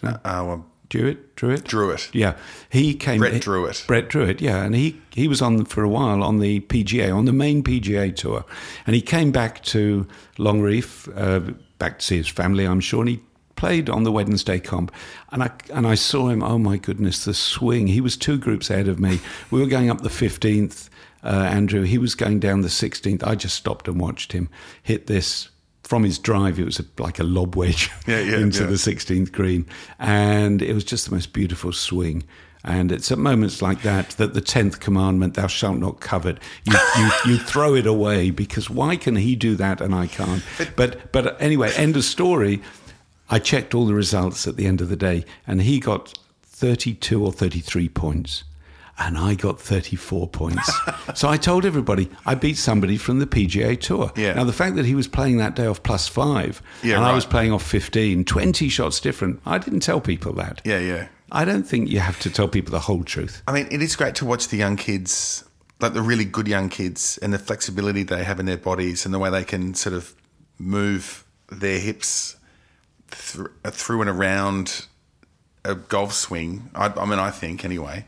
Uh, 0.03 0.17
well, 0.25 0.67
Drewitt, 0.89 1.19
Drewitt, 1.37 1.65
Drewitt. 1.65 2.09
Yeah, 2.15 2.35
he 2.71 2.95
came. 2.95 3.19
Brett 3.21 3.43
Drewitt. 3.43 3.87
Brett 3.87 4.09
Drewitt, 4.09 4.41
yeah, 4.41 4.65
and 4.65 4.75
he 4.75 4.97
he 5.15 5.29
was 5.29 5.43
on 5.43 5.65
for 5.67 5.83
a 5.85 5.89
while 5.89 6.23
on 6.23 6.39
the 6.41 6.61
PGA, 6.61 7.13
on 7.15 7.25
the 7.27 7.33
main 7.33 7.63
PGA 7.63 8.11
tour, 8.17 8.45
and 8.87 8.95
he 8.97 9.03
came 9.03 9.31
back 9.33 9.63
to 9.65 10.07
Long 10.39 10.63
Reef, 10.63 11.09
uh, 11.15 11.41
back 11.79 11.99
to 11.99 12.05
see 12.05 12.17
his 12.17 12.29
family, 12.29 12.65
I'm 12.67 12.81
sure, 12.81 13.01
and 13.01 13.11
he 13.11 13.21
played 13.63 13.89
on 13.89 14.03
the 14.03 14.11
Wednesday 14.11 14.59
comp, 14.59 14.91
and 15.31 15.41
I 15.41 15.51
and 15.73 15.87
I 15.87 15.95
saw 15.95 16.31
him. 16.31 16.43
Oh 16.43 16.59
my 16.59 16.79
goodness, 16.79 17.25
the 17.25 17.33
swing! 17.33 17.87
He 17.87 18.01
was 18.01 18.17
two 18.17 18.37
groups 18.37 18.71
ahead 18.71 18.89
of 18.89 18.99
me. 18.99 19.21
We 19.53 19.61
were 19.61 19.69
going 19.69 19.89
up 19.89 20.01
the 20.01 20.11
fifteenth. 20.11 20.91
Uh, 21.23 21.49
Andrew, 21.49 21.83
he 21.83 21.97
was 21.97 22.17
going 22.17 22.41
down 22.41 22.63
the 22.63 22.69
16th. 22.69 23.25
I 23.25 23.37
just 23.37 23.55
stopped 23.55 23.87
and 23.87 24.01
watched 24.01 24.33
him 24.33 24.49
hit 24.83 25.07
this 25.07 25.51
from 25.85 26.03
his 26.03 26.19
drive. 26.19 26.59
It 26.59 26.65
was 26.65 26.81
a, 26.81 26.85
like 26.99 27.21
a 27.21 27.23
lob 27.23 27.55
wedge 27.55 27.93
Yeah, 28.09 28.19
yeah, 28.19 28.39
into 28.39 28.65
yeah. 28.65 28.71
the 28.71 28.75
16th 28.75 29.31
green. 29.31 29.65
And 30.01 30.61
it 30.61 30.75
was 30.75 30.83
just 30.83 31.05
the 31.05 31.15
most 31.15 31.33
beautiful 31.33 31.71
swing. 31.71 32.25
And 32.65 32.91
it's 32.91 33.13
at 33.13 33.19
moments 33.19 33.63
like 33.63 33.83
that 33.83 34.11
that 34.11 34.35
the 34.35 34.43
10th 34.43 34.81
commandment, 34.81 35.35
thou 35.35 35.47
shalt 35.47 35.79
not 35.79 36.01
covet, 36.01 36.39
you, 36.65 36.77
you, 36.97 37.11
you 37.27 37.39
throw 37.39 37.77
it 37.77 37.87
away 37.87 38.31
because 38.31 38.69
why 38.69 38.97
can 38.97 39.15
he 39.15 39.37
do 39.37 39.55
that 39.57 39.81
and 39.81 39.95
I 39.95 40.09
can't? 40.09 40.43
But, 40.77 41.13
but 41.13 41.41
anyway, 41.41 41.73
end 41.77 41.97
of 41.97 42.03
story. 42.05 42.63
I 43.33 43.39
checked 43.39 43.75
all 43.75 43.87
the 43.87 43.95
results 43.95 44.47
at 44.47 44.57
the 44.57 44.67
end 44.67 44.83
of 44.83 44.91
the 44.91 44.97
day 44.97 45.25
and 45.47 45.63
he 45.63 45.81
got 45.81 46.13
32 46.43 47.25
or 47.25 47.33
33 47.33 47.89
points. 47.89 48.45
and 48.99 49.17
I 49.17 49.35
got 49.35 49.59
34 49.59 50.29
points. 50.29 50.71
so 51.15 51.31
I 51.31 51.39
told 51.39 51.65
everybody 51.65 52.11
I 52.27 52.35
beat 52.35 52.59
somebody 52.59 52.99
from 52.99 53.21
the 53.21 53.27
PGA 53.27 53.81
Tour. 53.81 54.13
Yeah. 54.17 54.35
Now, 54.35 54.45
the 54.45 54.53
fact 54.53 54.77
that 54.77 54.85
he 54.85 54.95
was 54.95 55.09
playing 55.09 55.39
that 55.39 55.57
day 55.57 55.65
off 55.65 55.83
plus 55.83 56.07
five 56.09 56.61
Yeah, 56.83 56.97
and 56.97 57.07
I 57.07 57.15
was 57.15 57.25
playing 57.25 57.53
off 57.53 57.63
15, 57.63 58.27
20 58.27 58.69
shots 58.69 59.01
different, 59.01 59.41
I 59.47 59.57
didn't 59.57 59.81
tell 59.81 60.03
people 60.03 60.35
that. 60.35 60.61
Yeah, 60.67 60.79
yeah. 60.79 61.09
I 61.33 61.47
don't 61.47 61.67
think 61.67 61.89
you 61.89 62.01
have 62.01 62.21
to 62.21 62.31
tell 62.31 62.49
people 62.49 62.73
the 62.73 62.81
whole 62.81 63.03
truth. 63.03 63.43
I 63.49 63.53
mean, 63.53 63.67
it 63.71 63.81
is 63.81 63.97
great 63.97 64.15
to 64.17 64.27
watch 64.27 64.49
the 64.49 64.59
young 64.59 64.77
kids, 64.77 65.43
like 65.81 65.95
the 65.95 66.03
really 66.03 66.27
good 66.27 66.47
young 66.47 66.69
kids, 66.69 67.19
and 67.23 67.33
the 67.33 67.39
flexibility 67.39 68.03
they 68.03 68.25
have 68.25 68.39
in 68.39 68.45
their 68.45 68.59
bodies 68.59 69.07
and 69.07 69.15
the 69.15 69.19
way 69.19 69.31
they 69.31 69.45
can 69.45 69.73
sort 69.73 69.95
of 69.95 70.15
move 70.59 71.25
their 71.49 71.79
hips 71.79 72.37
thr 73.15 73.47
uh, 73.65 73.71
through 73.71 74.01
and 74.03 74.11
around 74.11 74.87
a 75.65 75.75
golf 75.75 76.13
swing. 76.13 76.71
I, 76.75 76.87
I 76.89 77.07
mean, 77.07 77.19
I 77.19 77.31
think 77.31 77.65
anyway, 77.65 78.05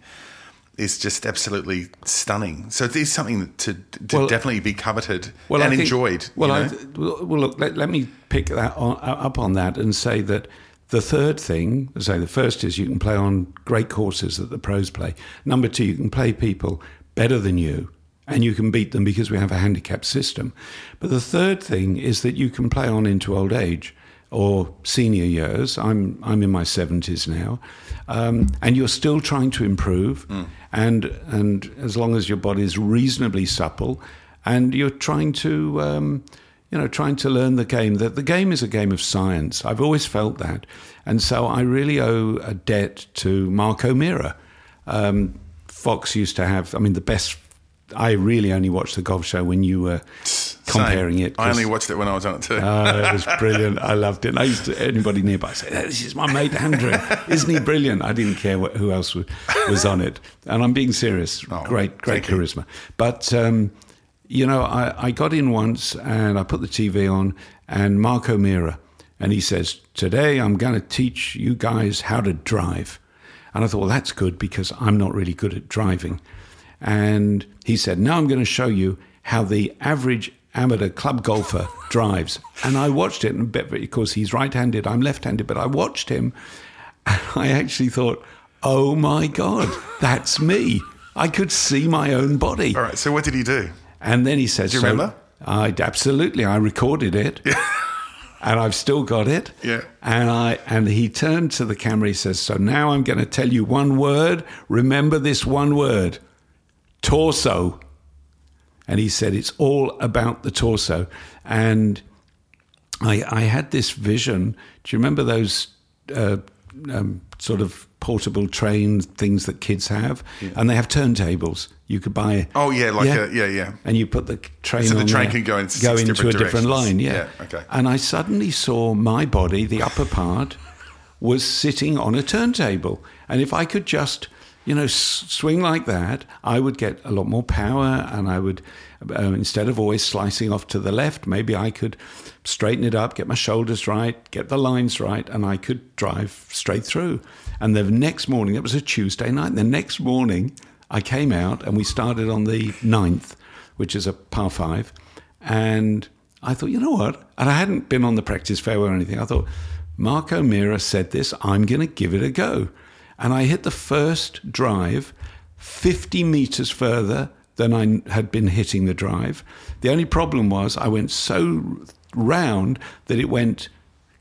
is 0.76 0.98
just 0.98 1.24
absolutely 1.24 1.86
stunning. 2.04 2.68
So 2.70 2.84
it 2.86 2.96
is 2.96 3.12
something 3.12 3.52
to, 3.58 3.74
to 4.08 4.16
Well- 4.16 4.26
definitely 4.26 4.60
be 4.60 4.74
coveted 4.74 5.32
I 5.50 5.54
and 5.54 5.68
think- 5.70 5.80
enjoyed. 5.82 6.28
Well, 6.36 6.50
I, 6.52 6.68
well, 6.96 7.38
look, 7.38 7.58
let, 7.60 7.76
let 7.76 7.88
me 7.88 8.08
pick 8.28 8.46
that 8.46 8.76
on, 8.76 8.98
up 9.00 9.38
on 9.38 9.52
that 9.52 9.76
and 9.78 9.94
say 9.94 10.20
that 10.22 10.48
the 10.88 11.00
third 11.00 11.38
thing, 11.40 11.90
say 11.98 12.18
the 12.18 12.26
first 12.26 12.64
is 12.64 12.76
you 12.78 12.86
can 12.86 12.98
play 12.98 13.14
on 13.16 13.52
great 13.64 13.88
courses 13.88 14.36
that 14.36 14.50
the 14.50 14.58
pros 14.58 14.90
play. 14.90 15.14
Number 15.44 15.68
two, 15.68 15.84
you 15.84 15.94
can 15.94 16.10
play 16.10 16.32
people 16.32 16.82
better 17.14 17.38
than 17.38 17.56
you 17.58 17.90
and 18.26 18.42
you 18.42 18.54
can 18.54 18.70
beat 18.70 18.92
them 18.92 19.04
because 19.04 19.30
we 19.30 19.38
have 19.38 19.52
a 19.52 19.58
handicap 19.58 20.04
system. 20.04 20.52
But 20.98 21.10
the 21.10 21.20
third 21.20 21.62
thing 21.62 21.96
is 21.98 22.22
that 22.22 22.36
you 22.36 22.50
can 22.50 22.68
play 22.70 22.88
on 22.88 23.06
into 23.06 23.36
old 23.36 23.52
age 23.52 23.94
or 24.34 24.74
senior 24.82 25.24
years. 25.24 25.78
I'm 25.78 26.18
I'm 26.22 26.42
in 26.42 26.50
my 26.50 26.64
seventies 26.64 27.28
now, 27.28 27.60
um, 28.08 28.48
and 28.60 28.76
you're 28.76 28.88
still 28.88 29.20
trying 29.20 29.50
to 29.52 29.64
improve. 29.64 30.26
And 30.72 31.04
and 31.28 31.70
as 31.78 31.96
long 31.96 32.16
as 32.16 32.28
your 32.28 32.36
body 32.38 32.62
is 32.62 32.76
reasonably 32.76 33.46
supple, 33.46 34.00
and 34.44 34.74
you're 34.74 34.90
trying 34.90 35.32
to. 35.34 35.80
Um, 35.80 36.24
you 36.70 36.80
know, 36.80 36.88
trying 36.88 37.14
to 37.14 37.30
learn 37.30 37.54
the 37.54 37.64
game. 37.64 37.96
That 37.96 38.16
the 38.16 38.22
game 38.22 38.50
is 38.50 38.60
a 38.60 38.66
game 38.66 38.90
of 38.90 39.00
science. 39.00 39.64
I've 39.64 39.80
always 39.80 40.06
felt 40.06 40.38
that, 40.38 40.66
and 41.06 41.22
so 41.22 41.46
I 41.46 41.60
really 41.60 42.00
owe 42.00 42.38
a 42.38 42.54
debt 42.54 43.06
to 43.22 43.48
Mark 43.50 43.84
O'Meara. 43.84 44.34
Um, 44.88 45.38
Fox 45.68 46.16
used 46.16 46.34
to 46.34 46.46
have. 46.46 46.74
I 46.74 46.80
mean, 46.80 46.94
the 46.94 47.00
best. 47.00 47.36
I 47.96 48.12
really 48.12 48.52
only 48.52 48.70
watched 48.70 48.96
the 48.96 49.02
golf 49.02 49.24
show 49.24 49.44
when 49.44 49.64
you 49.64 49.82
were 49.82 50.00
comparing 50.66 51.18
Same. 51.18 51.26
it. 51.26 51.34
I 51.38 51.50
only 51.50 51.66
watched 51.66 51.90
it 51.90 51.96
when 51.96 52.08
I 52.08 52.14
was 52.14 52.26
on 52.26 52.36
it 52.36 52.42
too. 52.42 52.58
Oh, 52.60 52.98
it 52.98 53.12
was 53.12 53.26
brilliant. 53.38 53.78
I 53.78 53.94
loved 53.94 54.24
it. 54.24 54.30
And 54.30 54.38
I 54.38 54.44
used 54.44 54.64
to, 54.66 54.80
anybody 54.80 55.22
nearby 55.22 55.52
say, 55.52 55.68
"This 55.70 56.02
is 56.04 56.14
my 56.14 56.30
mate 56.32 56.54
Andrew. 56.60 56.92
Isn't 57.28 57.50
he 57.50 57.60
brilliant?" 57.60 58.02
I 58.02 58.12
didn't 58.12 58.36
care 58.36 58.58
what, 58.58 58.76
who 58.76 58.92
else 58.92 59.14
was, 59.14 59.26
was 59.68 59.84
on 59.84 60.00
it, 60.00 60.20
and 60.46 60.62
I'm 60.62 60.72
being 60.72 60.92
serious. 60.92 61.44
Oh, 61.50 61.62
great, 61.64 61.98
great 61.98 62.24
thank 62.24 62.30
you. 62.30 62.36
charisma. 62.36 62.64
But 62.96 63.32
um, 63.32 63.70
you 64.28 64.46
know, 64.46 64.62
I, 64.62 65.06
I 65.06 65.10
got 65.10 65.32
in 65.32 65.50
once 65.50 65.94
and 65.96 66.38
I 66.38 66.42
put 66.42 66.60
the 66.60 66.68
TV 66.68 67.10
on, 67.10 67.34
and 67.68 68.00
Mark 68.00 68.28
O'Meara, 68.28 68.78
and 69.20 69.32
he 69.32 69.40
says, 69.40 69.80
"Today 69.94 70.40
I'm 70.40 70.56
going 70.56 70.74
to 70.74 70.86
teach 70.86 71.36
you 71.36 71.54
guys 71.54 72.02
how 72.02 72.20
to 72.20 72.32
drive." 72.32 72.98
And 73.54 73.62
I 73.62 73.68
thought, 73.68 73.78
well, 73.78 73.88
that's 73.88 74.10
good 74.10 74.36
because 74.36 74.72
I'm 74.80 74.96
not 74.96 75.14
really 75.14 75.32
good 75.32 75.54
at 75.54 75.68
driving. 75.68 76.20
And 76.84 77.44
he 77.64 77.76
said, 77.76 77.98
now 77.98 78.18
I'm 78.18 78.28
going 78.28 78.38
to 78.40 78.44
show 78.44 78.66
you 78.66 78.98
how 79.22 79.42
the 79.42 79.74
average 79.80 80.30
amateur 80.54 80.90
club 80.90 81.24
golfer 81.24 81.66
drives. 81.88 82.38
And 82.62 82.76
I 82.76 82.90
watched 82.90 83.24
it, 83.24 83.34
and 83.34 83.50
bet- 83.50 83.70
because 83.70 84.12
he's 84.12 84.32
right 84.34 84.52
handed, 84.52 84.86
I'm 84.86 85.00
left 85.00 85.24
handed, 85.24 85.46
but 85.46 85.56
I 85.56 85.66
watched 85.66 86.08
him. 86.10 86.32
And 87.06 87.20
I 87.36 87.48
actually 87.48 87.90
thought, 87.90 88.24
oh 88.62 88.94
my 88.96 89.26
God, 89.26 89.68
that's 90.00 90.40
me. 90.40 90.80
I 91.14 91.28
could 91.28 91.52
see 91.52 91.86
my 91.86 92.14
own 92.14 92.38
body. 92.38 92.74
All 92.74 92.80
right. 92.82 92.96
So 92.96 93.12
what 93.12 93.24
did 93.24 93.34
he 93.34 93.42
do? 93.42 93.68
And 94.00 94.26
then 94.26 94.38
he 94.38 94.46
says, 94.46 94.70
Do 94.70 94.78
you 94.78 94.80
so- 94.80 94.86
remember? 94.90 95.14
I 95.46 95.74
absolutely. 95.78 96.44
I 96.46 96.56
recorded 96.56 97.14
it, 97.14 97.42
and 98.40 98.58
I've 98.58 98.74
still 98.74 99.02
got 99.02 99.28
it. 99.28 99.50
Yeah. 99.62 99.82
And 100.00 100.30
I 100.30 100.58
and 100.66 100.88
he 100.88 101.10
turned 101.10 101.52
to 101.52 101.66
the 101.66 101.76
camera. 101.76 102.08
He 102.08 102.14
says, 102.14 102.40
"So 102.40 102.54
now 102.56 102.90
I'm 102.90 103.02
going 103.04 103.18
to 103.18 103.26
tell 103.26 103.52
you 103.52 103.62
one 103.64 103.98
word. 103.98 104.44
Remember 104.70 105.18
this 105.18 105.44
one 105.44 105.76
word: 105.76 106.18
torso." 107.04 107.80
And 108.86 109.00
he 109.00 109.08
said, 109.08 109.34
"It's 109.34 109.52
all 109.58 109.90
about 110.00 110.42
the 110.42 110.50
torso." 110.50 111.06
And 111.44 112.02
I, 113.00 113.24
I 113.30 113.40
had 113.42 113.70
this 113.70 113.90
vision. 113.90 114.56
Do 114.82 114.96
you 114.96 114.98
remember 114.98 115.22
those 115.22 115.68
uh, 116.14 116.38
um, 116.90 117.20
sort 117.38 117.60
of 117.60 117.86
portable 118.00 118.48
train 118.48 119.00
things 119.00 119.46
that 119.46 119.60
kids 119.60 119.88
have? 119.88 120.22
And 120.56 120.68
they 120.68 120.74
have 120.74 120.88
turntables. 120.88 121.68
You 121.86 122.00
could 122.00 122.14
buy. 122.14 122.48
Oh 122.54 122.70
yeah, 122.70 122.90
like 122.90 123.08
a 123.08 123.30
yeah, 123.32 123.46
yeah. 123.46 123.72
And 123.84 123.96
you 123.96 124.06
put 124.06 124.26
the 124.26 124.36
train 124.62 124.84
So 124.84 124.94
the 124.94 125.04
train 125.04 125.24
there, 125.24 125.32
can 125.32 125.44
go 125.44 125.58
in 125.58 125.68
go 125.82 125.96
into 125.96 126.14
different 126.14 126.34
a 126.34 126.38
different 126.38 126.66
line. 126.66 126.98
Yeah. 126.98 127.12
Yeah, 127.12 127.44
okay. 127.44 127.64
And 127.70 127.88
I 127.88 127.96
suddenly 127.96 128.50
saw 128.50 128.94
my 128.94 129.26
body, 129.26 129.66
the 129.66 129.82
upper 129.82 130.06
part, 130.06 130.56
was 131.20 131.44
sitting 131.44 131.98
on 131.98 132.14
a 132.14 132.22
turntable, 132.22 133.04
and 133.28 133.40
if 133.40 133.52
I 133.52 133.64
could 133.64 133.86
just, 133.86 134.28
you 134.64 134.74
know, 134.74 134.86
swing 134.86 135.60
like 135.60 135.86
that, 135.86 136.24
I 136.42 136.60
would 136.60 136.78
get 136.78 137.00
a 137.04 137.12
lot 137.12 137.26
more 137.26 137.42
power, 137.42 138.08
and 138.10 138.28
I 138.28 138.38
would, 138.38 138.62
uh, 139.10 139.32
instead 139.32 139.68
of 139.68 139.78
always 139.78 140.02
slicing 140.02 140.52
off 140.52 140.66
to 140.68 140.78
the 140.78 140.92
left, 140.92 141.26
maybe 141.26 141.54
I 141.54 141.70
could 141.70 141.96
straighten 142.44 142.84
it 142.84 142.94
up, 142.94 143.14
get 143.14 143.26
my 143.26 143.34
shoulders 143.34 143.86
right, 143.86 144.30
get 144.30 144.48
the 144.48 144.58
lines 144.58 145.00
right, 145.00 145.28
and 145.28 145.44
I 145.44 145.56
could 145.56 145.94
drive 145.96 146.46
straight 146.50 146.84
through. 146.84 147.20
And 147.60 147.76
the 147.76 147.84
next 147.84 148.28
morning, 148.28 148.54
it 148.54 148.62
was 148.62 148.74
a 148.74 148.80
Tuesday 148.80 149.30
night. 149.30 149.54
The 149.54 149.64
next 149.64 150.00
morning, 150.00 150.52
I 150.90 151.00
came 151.00 151.32
out 151.32 151.62
and 151.62 151.76
we 151.76 151.84
started 151.84 152.28
on 152.28 152.44
the 152.44 152.72
ninth, 152.82 153.36
which 153.76 153.96
is 153.96 154.06
a 154.06 154.12
par 154.12 154.50
five. 154.50 154.92
And 155.40 156.08
I 156.42 156.54
thought, 156.54 156.70
you 156.70 156.80
know 156.80 156.90
what? 156.90 157.28
And 157.38 157.48
I 157.48 157.54
hadn't 157.54 157.88
been 157.88 158.04
on 158.04 158.14
the 158.14 158.22
practice 158.22 158.60
fairway 158.60 158.88
or 158.88 158.94
anything. 158.94 159.18
I 159.18 159.24
thought, 159.24 159.46
Mark 159.96 160.32
O'Meara 160.32 160.78
said 160.80 161.10
this, 161.10 161.32
I'm 161.40 161.66
going 161.66 161.80
to 161.80 161.86
give 161.86 162.14
it 162.14 162.22
a 162.22 162.30
go. 162.30 162.68
And 163.18 163.32
I 163.32 163.44
hit 163.44 163.62
the 163.62 163.70
first 163.70 164.50
drive 164.50 165.12
50 165.56 166.24
meters 166.24 166.70
further 166.70 167.30
than 167.56 167.72
I 167.72 168.10
had 168.10 168.30
been 168.30 168.48
hitting 168.48 168.84
the 168.86 168.94
drive. 168.94 169.44
The 169.80 169.90
only 169.90 170.04
problem 170.04 170.50
was 170.50 170.76
I 170.76 170.88
went 170.88 171.10
so 171.10 171.78
round 172.14 172.78
that 173.06 173.18
it 173.18 173.28
went 173.28 173.68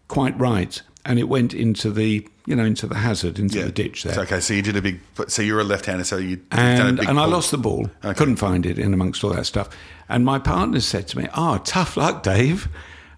quite 0.08 0.38
right 0.40 0.82
and 1.06 1.18
it 1.20 1.28
went 1.28 1.54
into 1.54 1.92
the 1.92 2.28
you 2.46 2.56
know 2.56 2.66
into 2.66 2.86
the 2.88 2.96
hazard 2.96 3.40
into 3.40 3.58
Yeah. 3.58 3.66
the 3.66 3.72
ditch 3.72 4.04
there 4.04 4.14
So, 4.14 4.22
okay, 4.24 4.40
so 4.42 4.54
you 4.54 4.62
did 4.62 4.76
a 4.76 4.82
big. 4.82 5.00
So 5.28 5.42
you're 5.42 5.62
a 5.62 5.64
left-hander, 5.64 6.04
so 6.04 6.18
you 6.18 6.30
you've 6.30 6.50
done 6.50 6.60
a 6.60 6.90
and, 6.90 6.98
big 6.98 7.10
and 7.10 7.20
I 7.20 7.26
lost 7.26 7.52
the 7.52 7.58
ball. 7.58 7.90
I 8.04 8.14
couldn't 8.14 8.36
find 8.36 8.66
it 8.66 8.78
in 8.78 8.94
amongst 8.94 9.24
all 9.24 9.32
that 9.34 9.46
stuff. 9.46 9.70
And 10.10 10.26
my 10.26 10.40
partner 10.40 10.80
said 10.82 11.08
to 11.10 11.18
me, 11.18 11.28
"Oh, 11.36 11.58
tough 11.64 11.96
luck, 11.98 12.22
Dave." 12.24 12.68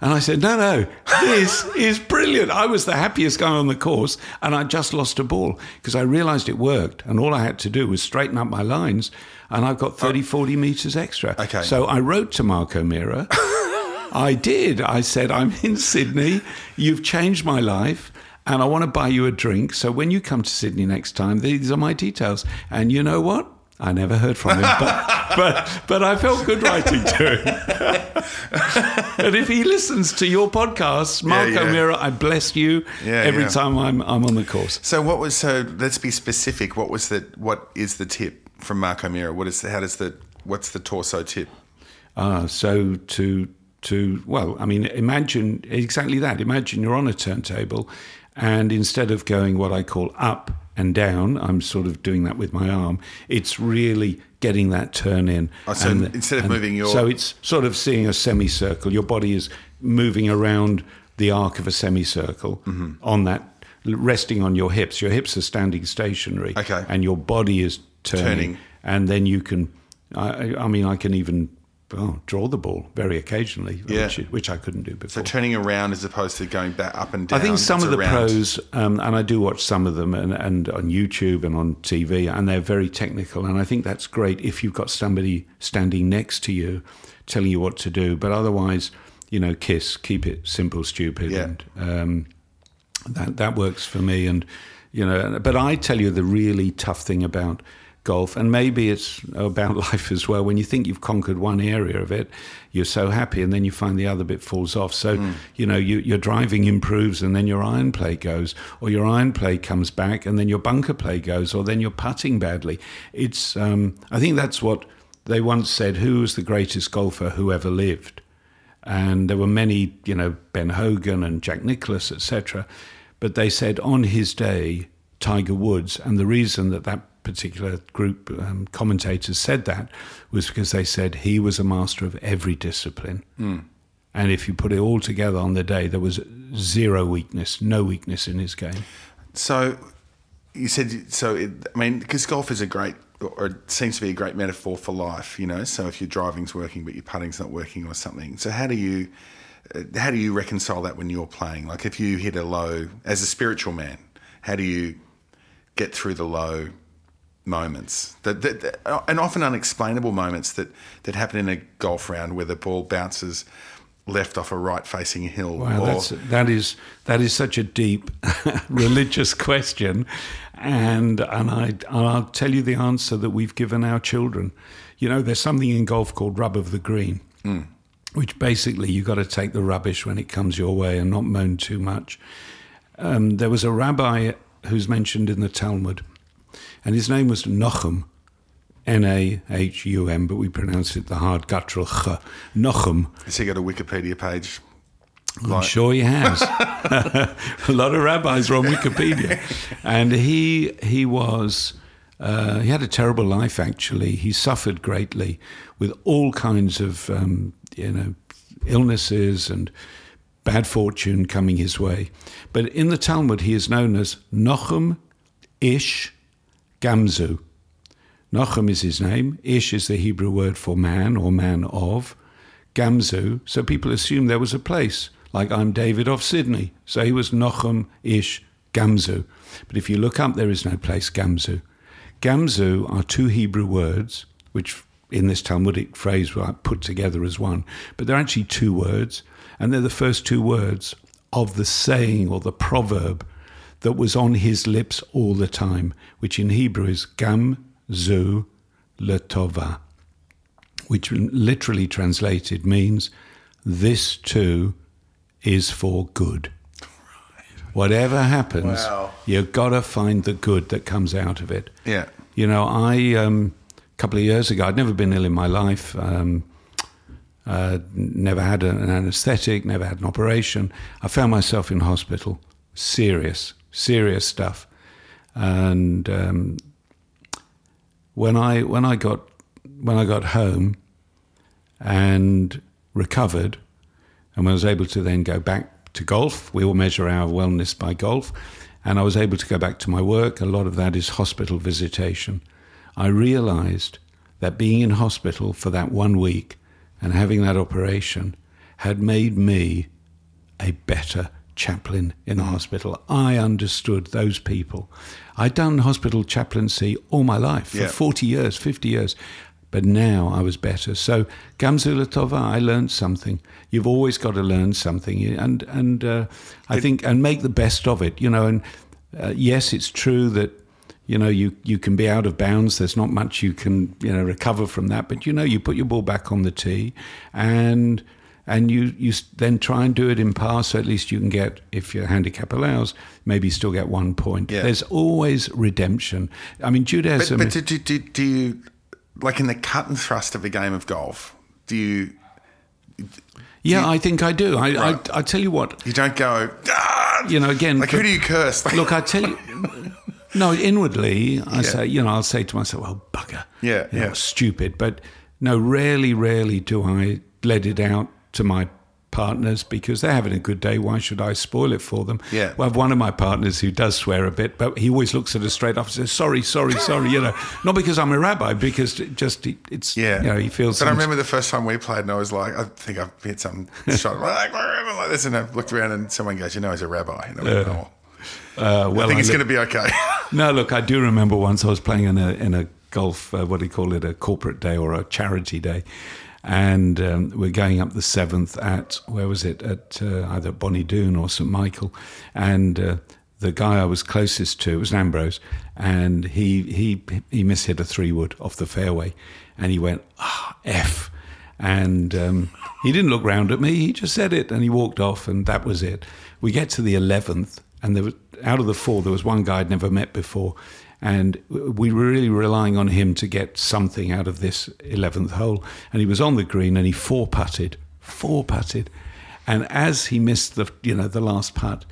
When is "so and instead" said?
55.74-56.40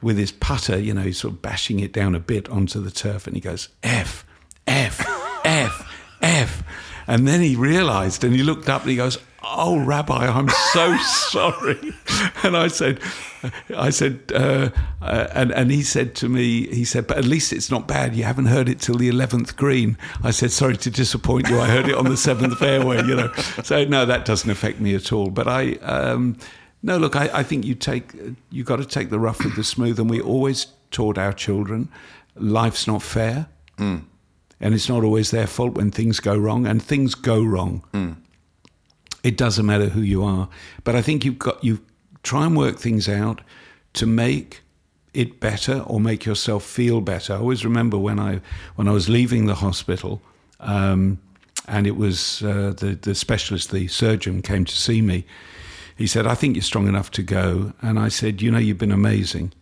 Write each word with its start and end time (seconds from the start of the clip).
with 0.00 0.16
his 0.16 0.30
putter, 0.30 0.78
you 0.78 0.94
know, 0.94 1.00
he's 1.00 1.18
sort 1.18 1.34
of 1.34 1.42
bashing 1.42 1.80
it 1.80 1.92
down 1.92 2.14
a 2.14 2.20
bit 2.20 2.48
onto 2.48 2.80
the 2.80 2.92
turf, 2.92 3.26
and 3.26 3.34
he 3.34 3.40
goes 3.40 3.70
F, 3.82 4.24
F, 4.68 5.04
F, 5.44 6.16
F. 6.22 6.62
And 7.08 7.26
then 7.26 7.40
he 7.40 7.56
realized 7.56 8.22
and 8.22 8.34
he 8.34 8.44
looked 8.44 8.68
up 8.68 8.82
and 8.82 8.90
he 8.90 8.96
goes, 8.96 9.18
Oh, 9.46 9.78
Rabbi, 9.78 10.26
I'm 10.26 10.48
so 10.72 10.96
sorry. 11.28 11.94
And 12.42 12.56
I 12.56 12.68
said, 12.68 13.00
I 13.76 13.90
said, 13.90 14.20
uh, 14.34 14.70
uh, 15.02 15.28
and, 15.34 15.52
and 15.52 15.70
he 15.70 15.82
said 15.82 16.14
to 16.16 16.28
me, 16.28 16.66
he 16.68 16.84
said, 16.84 17.06
but 17.06 17.18
at 17.18 17.24
least 17.24 17.52
it's 17.52 17.70
not 17.70 17.86
bad. 17.86 18.14
You 18.14 18.24
haven't 18.24 18.46
heard 18.46 18.68
it 18.68 18.80
till 18.80 18.96
the 18.96 19.10
11th 19.10 19.56
green. 19.56 19.98
I 20.22 20.30
said, 20.30 20.50
sorry 20.50 20.76
to 20.78 20.90
disappoint 20.90 21.48
you. 21.48 21.60
I 21.60 21.66
heard 21.66 21.88
it 21.88 21.94
on 21.94 22.06
the 22.06 22.16
seventh 22.16 22.58
fairway, 22.58 23.04
you 23.04 23.14
know. 23.14 23.32
So, 23.62 23.84
no, 23.84 24.06
that 24.06 24.24
doesn't 24.24 24.50
affect 24.50 24.80
me 24.80 24.94
at 24.94 25.12
all. 25.12 25.30
But 25.30 25.46
I, 25.46 25.74
um, 25.82 26.38
no, 26.82 26.96
look, 26.96 27.16
I, 27.16 27.30
I 27.32 27.42
think 27.42 27.64
you 27.64 27.74
take, 27.74 28.12
you 28.50 28.64
got 28.64 28.76
to 28.76 28.84
take 28.86 29.10
the 29.10 29.18
rough 29.18 29.44
with 29.44 29.56
the 29.56 29.64
smooth. 29.64 29.98
And 30.00 30.08
we 30.08 30.20
always 30.20 30.68
taught 30.90 31.18
our 31.18 31.32
children, 31.32 31.88
life's 32.36 32.86
not 32.86 33.02
fair 33.02 33.46
and 34.60 34.72
it's 34.74 34.88
not 34.88 35.02
always 35.02 35.30
their 35.32 35.46
fault 35.48 35.74
when 35.74 35.90
things 35.90 36.20
go 36.20 36.36
wrong 36.36 36.66
and 36.66 36.80
things 36.82 37.14
go 37.14 37.42
wrong 37.42 37.82
it 39.24 39.36
doesn't 39.36 39.66
matter 39.66 39.88
who 39.88 40.02
you 40.02 40.22
are. 40.22 40.48
But 40.84 40.94
i 40.94 41.02
think 41.02 41.24
you've 41.24 41.40
got 41.40 41.64
you 41.64 41.80
try 42.22 42.46
and 42.46 42.56
work 42.56 42.78
things 42.78 43.08
out 43.08 43.40
to 43.94 44.06
make 44.06 44.60
it 45.12 45.40
better 45.40 45.80
or 45.86 46.00
make 46.00 46.24
yourself 46.24 46.64
feel 46.64 47.00
better. 47.00 47.32
I 47.32 47.38
always 47.38 47.64
remember 47.64 47.98
when 47.98 48.20
i 48.20 48.40
when 48.76 48.86
i 48.86 48.92
was 48.92 49.08
leaving 49.08 49.46
the 49.46 49.56
hospital 49.56 50.22
um, 50.60 51.18
and 51.66 51.86
it 51.86 51.96
was 51.96 52.42
uh, 52.42 52.74
the 52.76 52.98
the 53.00 53.14
specialist 53.14 53.72
the 53.72 53.88
surgeon 53.88 54.42
came 54.42 54.64
to 54.66 54.76
see 54.76 55.00
me. 55.00 55.24
He 55.96 56.06
said 56.06 56.26
i 56.26 56.34
think 56.34 56.54
you're 56.54 56.62
strong 56.62 56.86
enough 56.86 57.10
to 57.12 57.22
go. 57.22 57.72
And 57.82 57.98
i 57.98 58.08
said 58.08 58.42
you 58.42 58.50
know 58.50 58.58
you've 58.58 58.78
been 58.78 58.92
amazing 58.92 59.52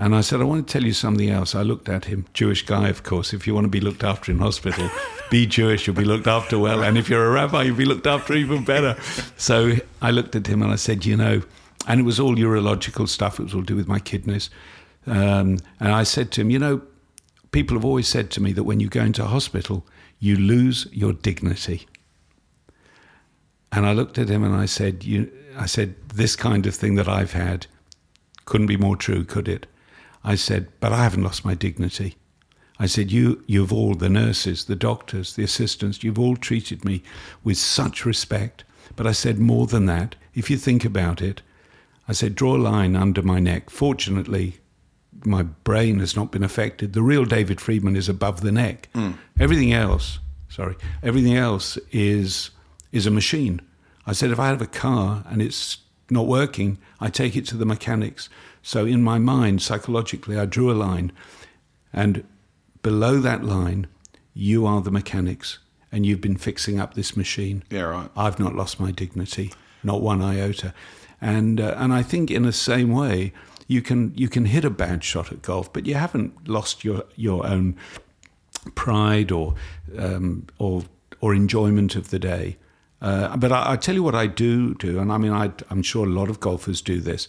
and 0.00 0.16
I 0.16 0.22
said, 0.22 0.40
I 0.40 0.44
want 0.44 0.66
to 0.66 0.72
tell 0.72 0.82
you 0.82 0.94
something 0.94 1.28
else. 1.28 1.54
I 1.54 1.60
looked 1.60 1.90
at 1.90 2.06
him, 2.06 2.24
Jewish 2.32 2.64
guy, 2.64 2.88
of 2.88 3.02
course. 3.02 3.34
If 3.34 3.46
you 3.46 3.54
want 3.54 3.66
to 3.66 3.70
be 3.70 3.82
looked 3.82 4.02
after 4.02 4.32
in 4.32 4.38
hospital, 4.38 4.88
be 5.28 5.46
Jewish, 5.58 5.86
you'll 5.86 5.94
be 5.94 6.06
looked 6.06 6.26
after 6.26 6.58
well. 6.58 6.82
And 6.82 6.96
if 6.96 7.10
you're 7.10 7.26
a 7.26 7.30
rabbi, 7.30 7.64
you'll 7.64 7.76
be 7.76 7.84
looked 7.84 8.06
after 8.06 8.32
even 8.32 8.64
better. 8.64 8.96
So 9.36 9.74
I 10.00 10.10
looked 10.10 10.34
at 10.34 10.46
him 10.46 10.62
and 10.62 10.72
I 10.72 10.76
said, 10.76 11.04
you 11.04 11.18
know, 11.18 11.42
and 11.86 12.00
it 12.00 12.04
was 12.04 12.18
all 12.18 12.34
urological 12.34 13.06
stuff. 13.06 13.38
It 13.38 13.42
was 13.42 13.54
all 13.54 13.60
to 13.60 13.66
do 13.66 13.76
with 13.76 13.88
my 13.88 13.98
kidneys. 13.98 14.48
Um, 15.06 15.58
and 15.78 15.92
I 15.92 16.04
said 16.04 16.32
to 16.32 16.40
him, 16.40 16.48
you 16.48 16.58
know, 16.58 16.80
people 17.52 17.76
have 17.76 17.84
always 17.84 18.08
said 18.08 18.30
to 18.30 18.40
me 18.40 18.52
that 18.52 18.64
when 18.64 18.80
you 18.80 18.88
go 18.88 19.02
into 19.02 19.26
hospital, 19.26 19.86
you 20.18 20.34
lose 20.34 20.86
your 20.92 21.12
dignity. 21.12 21.86
And 23.70 23.84
I 23.84 23.92
looked 23.92 24.16
at 24.16 24.30
him 24.30 24.42
and 24.44 24.54
I 24.54 24.64
said, 24.64 25.04
you, 25.04 25.30
I 25.58 25.66
said, 25.66 25.94
this 26.08 26.36
kind 26.36 26.64
of 26.64 26.74
thing 26.74 26.94
that 26.94 27.06
I've 27.06 27.32
had 27.32 27.66
couldn't 28.46 28.66
be 28.66 28.78
more 28.78 28.96
true, 28.96 29.24
could 29.24 29.46
it? 29.46 29.66
I 30.22 30.34
said, 30.34 30.68
but 30.80 30.92
I 30.92 31.02
haven't 31.02 31.22
lost 31.22 31.44
my 31.44 31.54
dignity. 31.54 32.16
I 32.78 32.86
said, 32.86 33.12
you, 33.12 33.42
you've 33.46 33.72
all, 33.72 33.94
the 33.94 34.08
nurses, 34.08 34.64
the 34.64 34.76
doctors, 34.76 35.34
the 35.34 35.44
assistants, 35.44 36.02
you've 36.02 36.18
all 36.18 36.36
treated 36.36 36.84
me 36.84 37.02
with 37.44 37.58
such 37.58 38.06
respect. 38.06 38.64
But 38.96 39.06
I 39.06 39.12
said, 39.12 39.38
more 39.38 39.66
than 39.66 39.86
that, 39.86 40.16
if 40.34 40.50
you 40.50 40.56
think 40.56 40.84
about 40.84 41.20
it, 41.20 41.42
I 42.08 42.12
said, 42.12 42.34
draw 42.34 42.56
a 42.56 42.58
line 42.58 42.96
under 42.96 43.22
my 43.22 43.38
neck. 43.38 43.70
Fortunately, 43.70 44.60
my 45.24 45.42
brain 45.42 45.98
has 46.00 46.16
not 46.16 46.32
been 46.32 46.42
affected. 46.42 46.92
The 46.92 47.02
real 47.02 47.24
David 47.24 47.60
Friedman 47.60 47.96
is 47.96 48.08
above 48.08 48.40
the 48.40 48.52
neck. 48.52 48.88
Hmm. 48.94 49.12
Everything 49.38 49.72
else, 49.72 50.18
sorry, 50.48 50.76
everything 51.02 51.36
else 51.36 51.78
is 51.92 52.50
is 52.92 53.06
a 53.06 53.10
machine. 53.10 53.60
I 54.06 54.12
said, 54.12 54.30
if 54.30 54.40
I 54.40 54.48
have 54.48 54.62
a 54.62 54.66
car 54.66 55.22
and 55.28 55.40
it's 55.40 55.78
not 56.10 56.26
working, 56.26 56.78
I 56.98 57.08
take 57.08 57.36
it 57.36 57.46
to 57.46 57.56
the 57.56 57.66
mechanics. 57.66 58.28
So 58.62 58.84
in 58.86 59.02
my 59.02 59.18
mind, 59.18 59.62
psychologically, 59.62 60.38
I 60.38 60.46
drew 60.46 60.70
a 60.70 60.74
line, 60.74 61.12
and 61.92 62.24
below 62.82 63.18
that 63.20 63.44
line, 63.44 63.86
you 64.34 64.66
are 64.66 64.80
the 64.80 64.90
mechanics, 64.90 65.58
and 65.90 66.06
you've 66.06 66.20
been 66.20 66.36
fixing 66.36 66.78
up 66.78 66.94
this 66.94 67.16
machine. 67.16 67.64
Yeah, 67.70 67.82
right. 67.82 68.10
I've 68.16 68.38
not 68.38 68.54
lost 68.54 68.78
my 68.78 68.90
dignity, 68.90 69.52
not 69.82 70.02
one 70.02 70.22
iota, 70.22 70.74
and 71.20 71.60
uh, 71.60 71.74
and 71.76 71.92
I 71.92 72.02
think 72.02 72.30
in 72.30 72.42
the 72.42 72.52
same 72.52 72.92
way, 72.92 73.32
you 73.66 73.82
can 73.82 74.12
you 74.14 74.28
can 74.28 74.46
hit 74.46 74.64
a 74.64 74.70
bad 74.70 75.04
shot 75.04 75.32
at 75.32 75.42
golf, 75.42 75.72
but 75.72 75.86
you 75.86 75.94
haven't 75.94 76.48
lost 76.48 76.84
your 76.84 77.04
your 77.16 77.46
own 77.46 77.76
pride 78.74 79.30
or 79.30 79.54
um, 79.98 80.46
or 80.58 80.82
or 81.20 81.34
enjoyment 81.34 81.96
of 81.96 82.10
the 82.10 82.18
day. 82.18 82.56
Uh, 83.02 83.34
but 83.36 83.50
I, 83.50 83.72
I 83.72 83.76
tell 83.76 83.94
you 83.94 84.02
what 84.02 84.14
I 84.14 84.26
do 84.26 84.74
do, 84.74 84.98
and 84.98 85.12
I 85.12 85.18
mean 85.18 85.32
I, 85.32 85.52
I'm 85.70 85.82
sure 85.82 86.06
a 86.06 86.10
lot 86.10 86.28
of 86.28 86.40
golfers 86.40 86.82
do 86.82 87.00
this. 87.00 87.28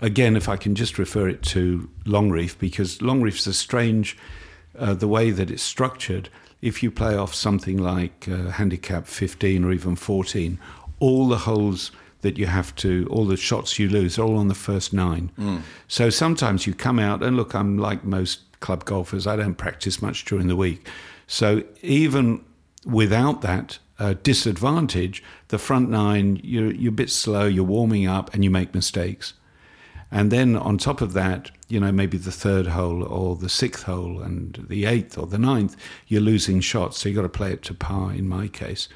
Again, 0.00 0.36
if 0.36 0.48
I 0.48 0.56
can 0.56 0.74
just 0.74 0.98
refer 0.98 1.28
it 1.28 1.42
to 1.44 1.88
Long 2.06 2.30
Reef, 2.30 2.58
because 2.58 3.02
Long 3.02 3.20
Reef's 3.22 3.46
a 3.46 3.52
strange 3.52 4.16
uh, 4.78 4.94
the 4.94 5.08
way 5.08 5.30
that 5.30 5.50
it's 5.50 5.62
structured. 5.62 6.28
If 6.62 6.82
you 6.82 6.90
play 6.90 7.16
off 7.16 7.34
something 7.34 7.78
like 7.78 8.28
uh, 8.28 8.50
handicap 8.50 9.06
15 9.06 9.64
or 9.64 9.72
even 9.72 9.96
14, 9.96 10.58
all 10.98 11.28
the 11.28 11.38
holes 11.38 11.90
that 12.20 12.38
you 12.38 12.46
have 12.46 12.74
to, 12.76 13.06
all 13.10 13.24
the 13.24 13.36
shots 13.36 13.78
you 13.78 13.88
lose, 13.88 14.18
are 14.18 14.22
all 14.22 14.36
on 14.36 14.48
the 14.48 14.54
first 14.54 14.92
nine. 14.92 15.30
So 15.88 16.10
sometimes 16.10 16.66
you 16.66 16.74
come 16.74 16.98
out, 16.98 17.22
and 17.22 17.36
look, 17.36 17.54
I'm 17.54 17.78
like 17.78 18.04
most 18.04 18.40
club 18.60 18.84
golfers, 18.84 19.26
I 19.26 19.36
don't 19.36 19.54
practice 19.54 20.02
much 20.02 20.24
during 20.26 20.48
the 20.48 20.56
week. 20.56 20.86
So 21.26 21.64
even 21.82 22.44
without 22.84 23.40
that 23.40 23.78
uh, 23.98 24.14
disadvantage, 24.22 25.22
the 25.48 25.58
front 25.58 25.88
nine, 25.88 26.40
you're, 26.42 26.72
you're 26.72 26.90
a 26.90 26.92
bit 26.92 27.10
slow, 27.10 27.46
you're 27.46 27.64
warming 27.64 28.06
up, 28.06 28.34
and 28.34 28.44
you 28.44 28.50
make 28.50 28.74
mistakes. 28.74 29.32
And 30.12 30.30
then 30.30 30.56
on 30.56 30.76
top 30.76 31.00
of 31.00 31.12
that, 31.12 31.50
you 31.68 31.78
know, 31.78 31.92
maybe 31.92 32.18
the 32.18 32.32
third 32.32 32.66
hole 32.66 33.04
or 33.04 33.36
the 33.36 33.48
sixth 33.48 33.84
hole 33.84 34.20
and 34.20 34.66
the 34.68 34.84
eighth 34.84 35.16
or 35.16 35.26
the 35.26 35.38
ninth, 35.38 35.76
you're 36.08 36.20
losing 36.20 36.60
shots. 36.60 36.98
So 36.98 37.08
you've 37.08 37.16
got 37.16 37.22
to 37.22 37.28
play 37.28 37.52
it 37.52 37.62
to 37.64 37.74
par 37.74 38.12
in 38.12 38.28
my 38.28 38.48
case. 38.48 38.88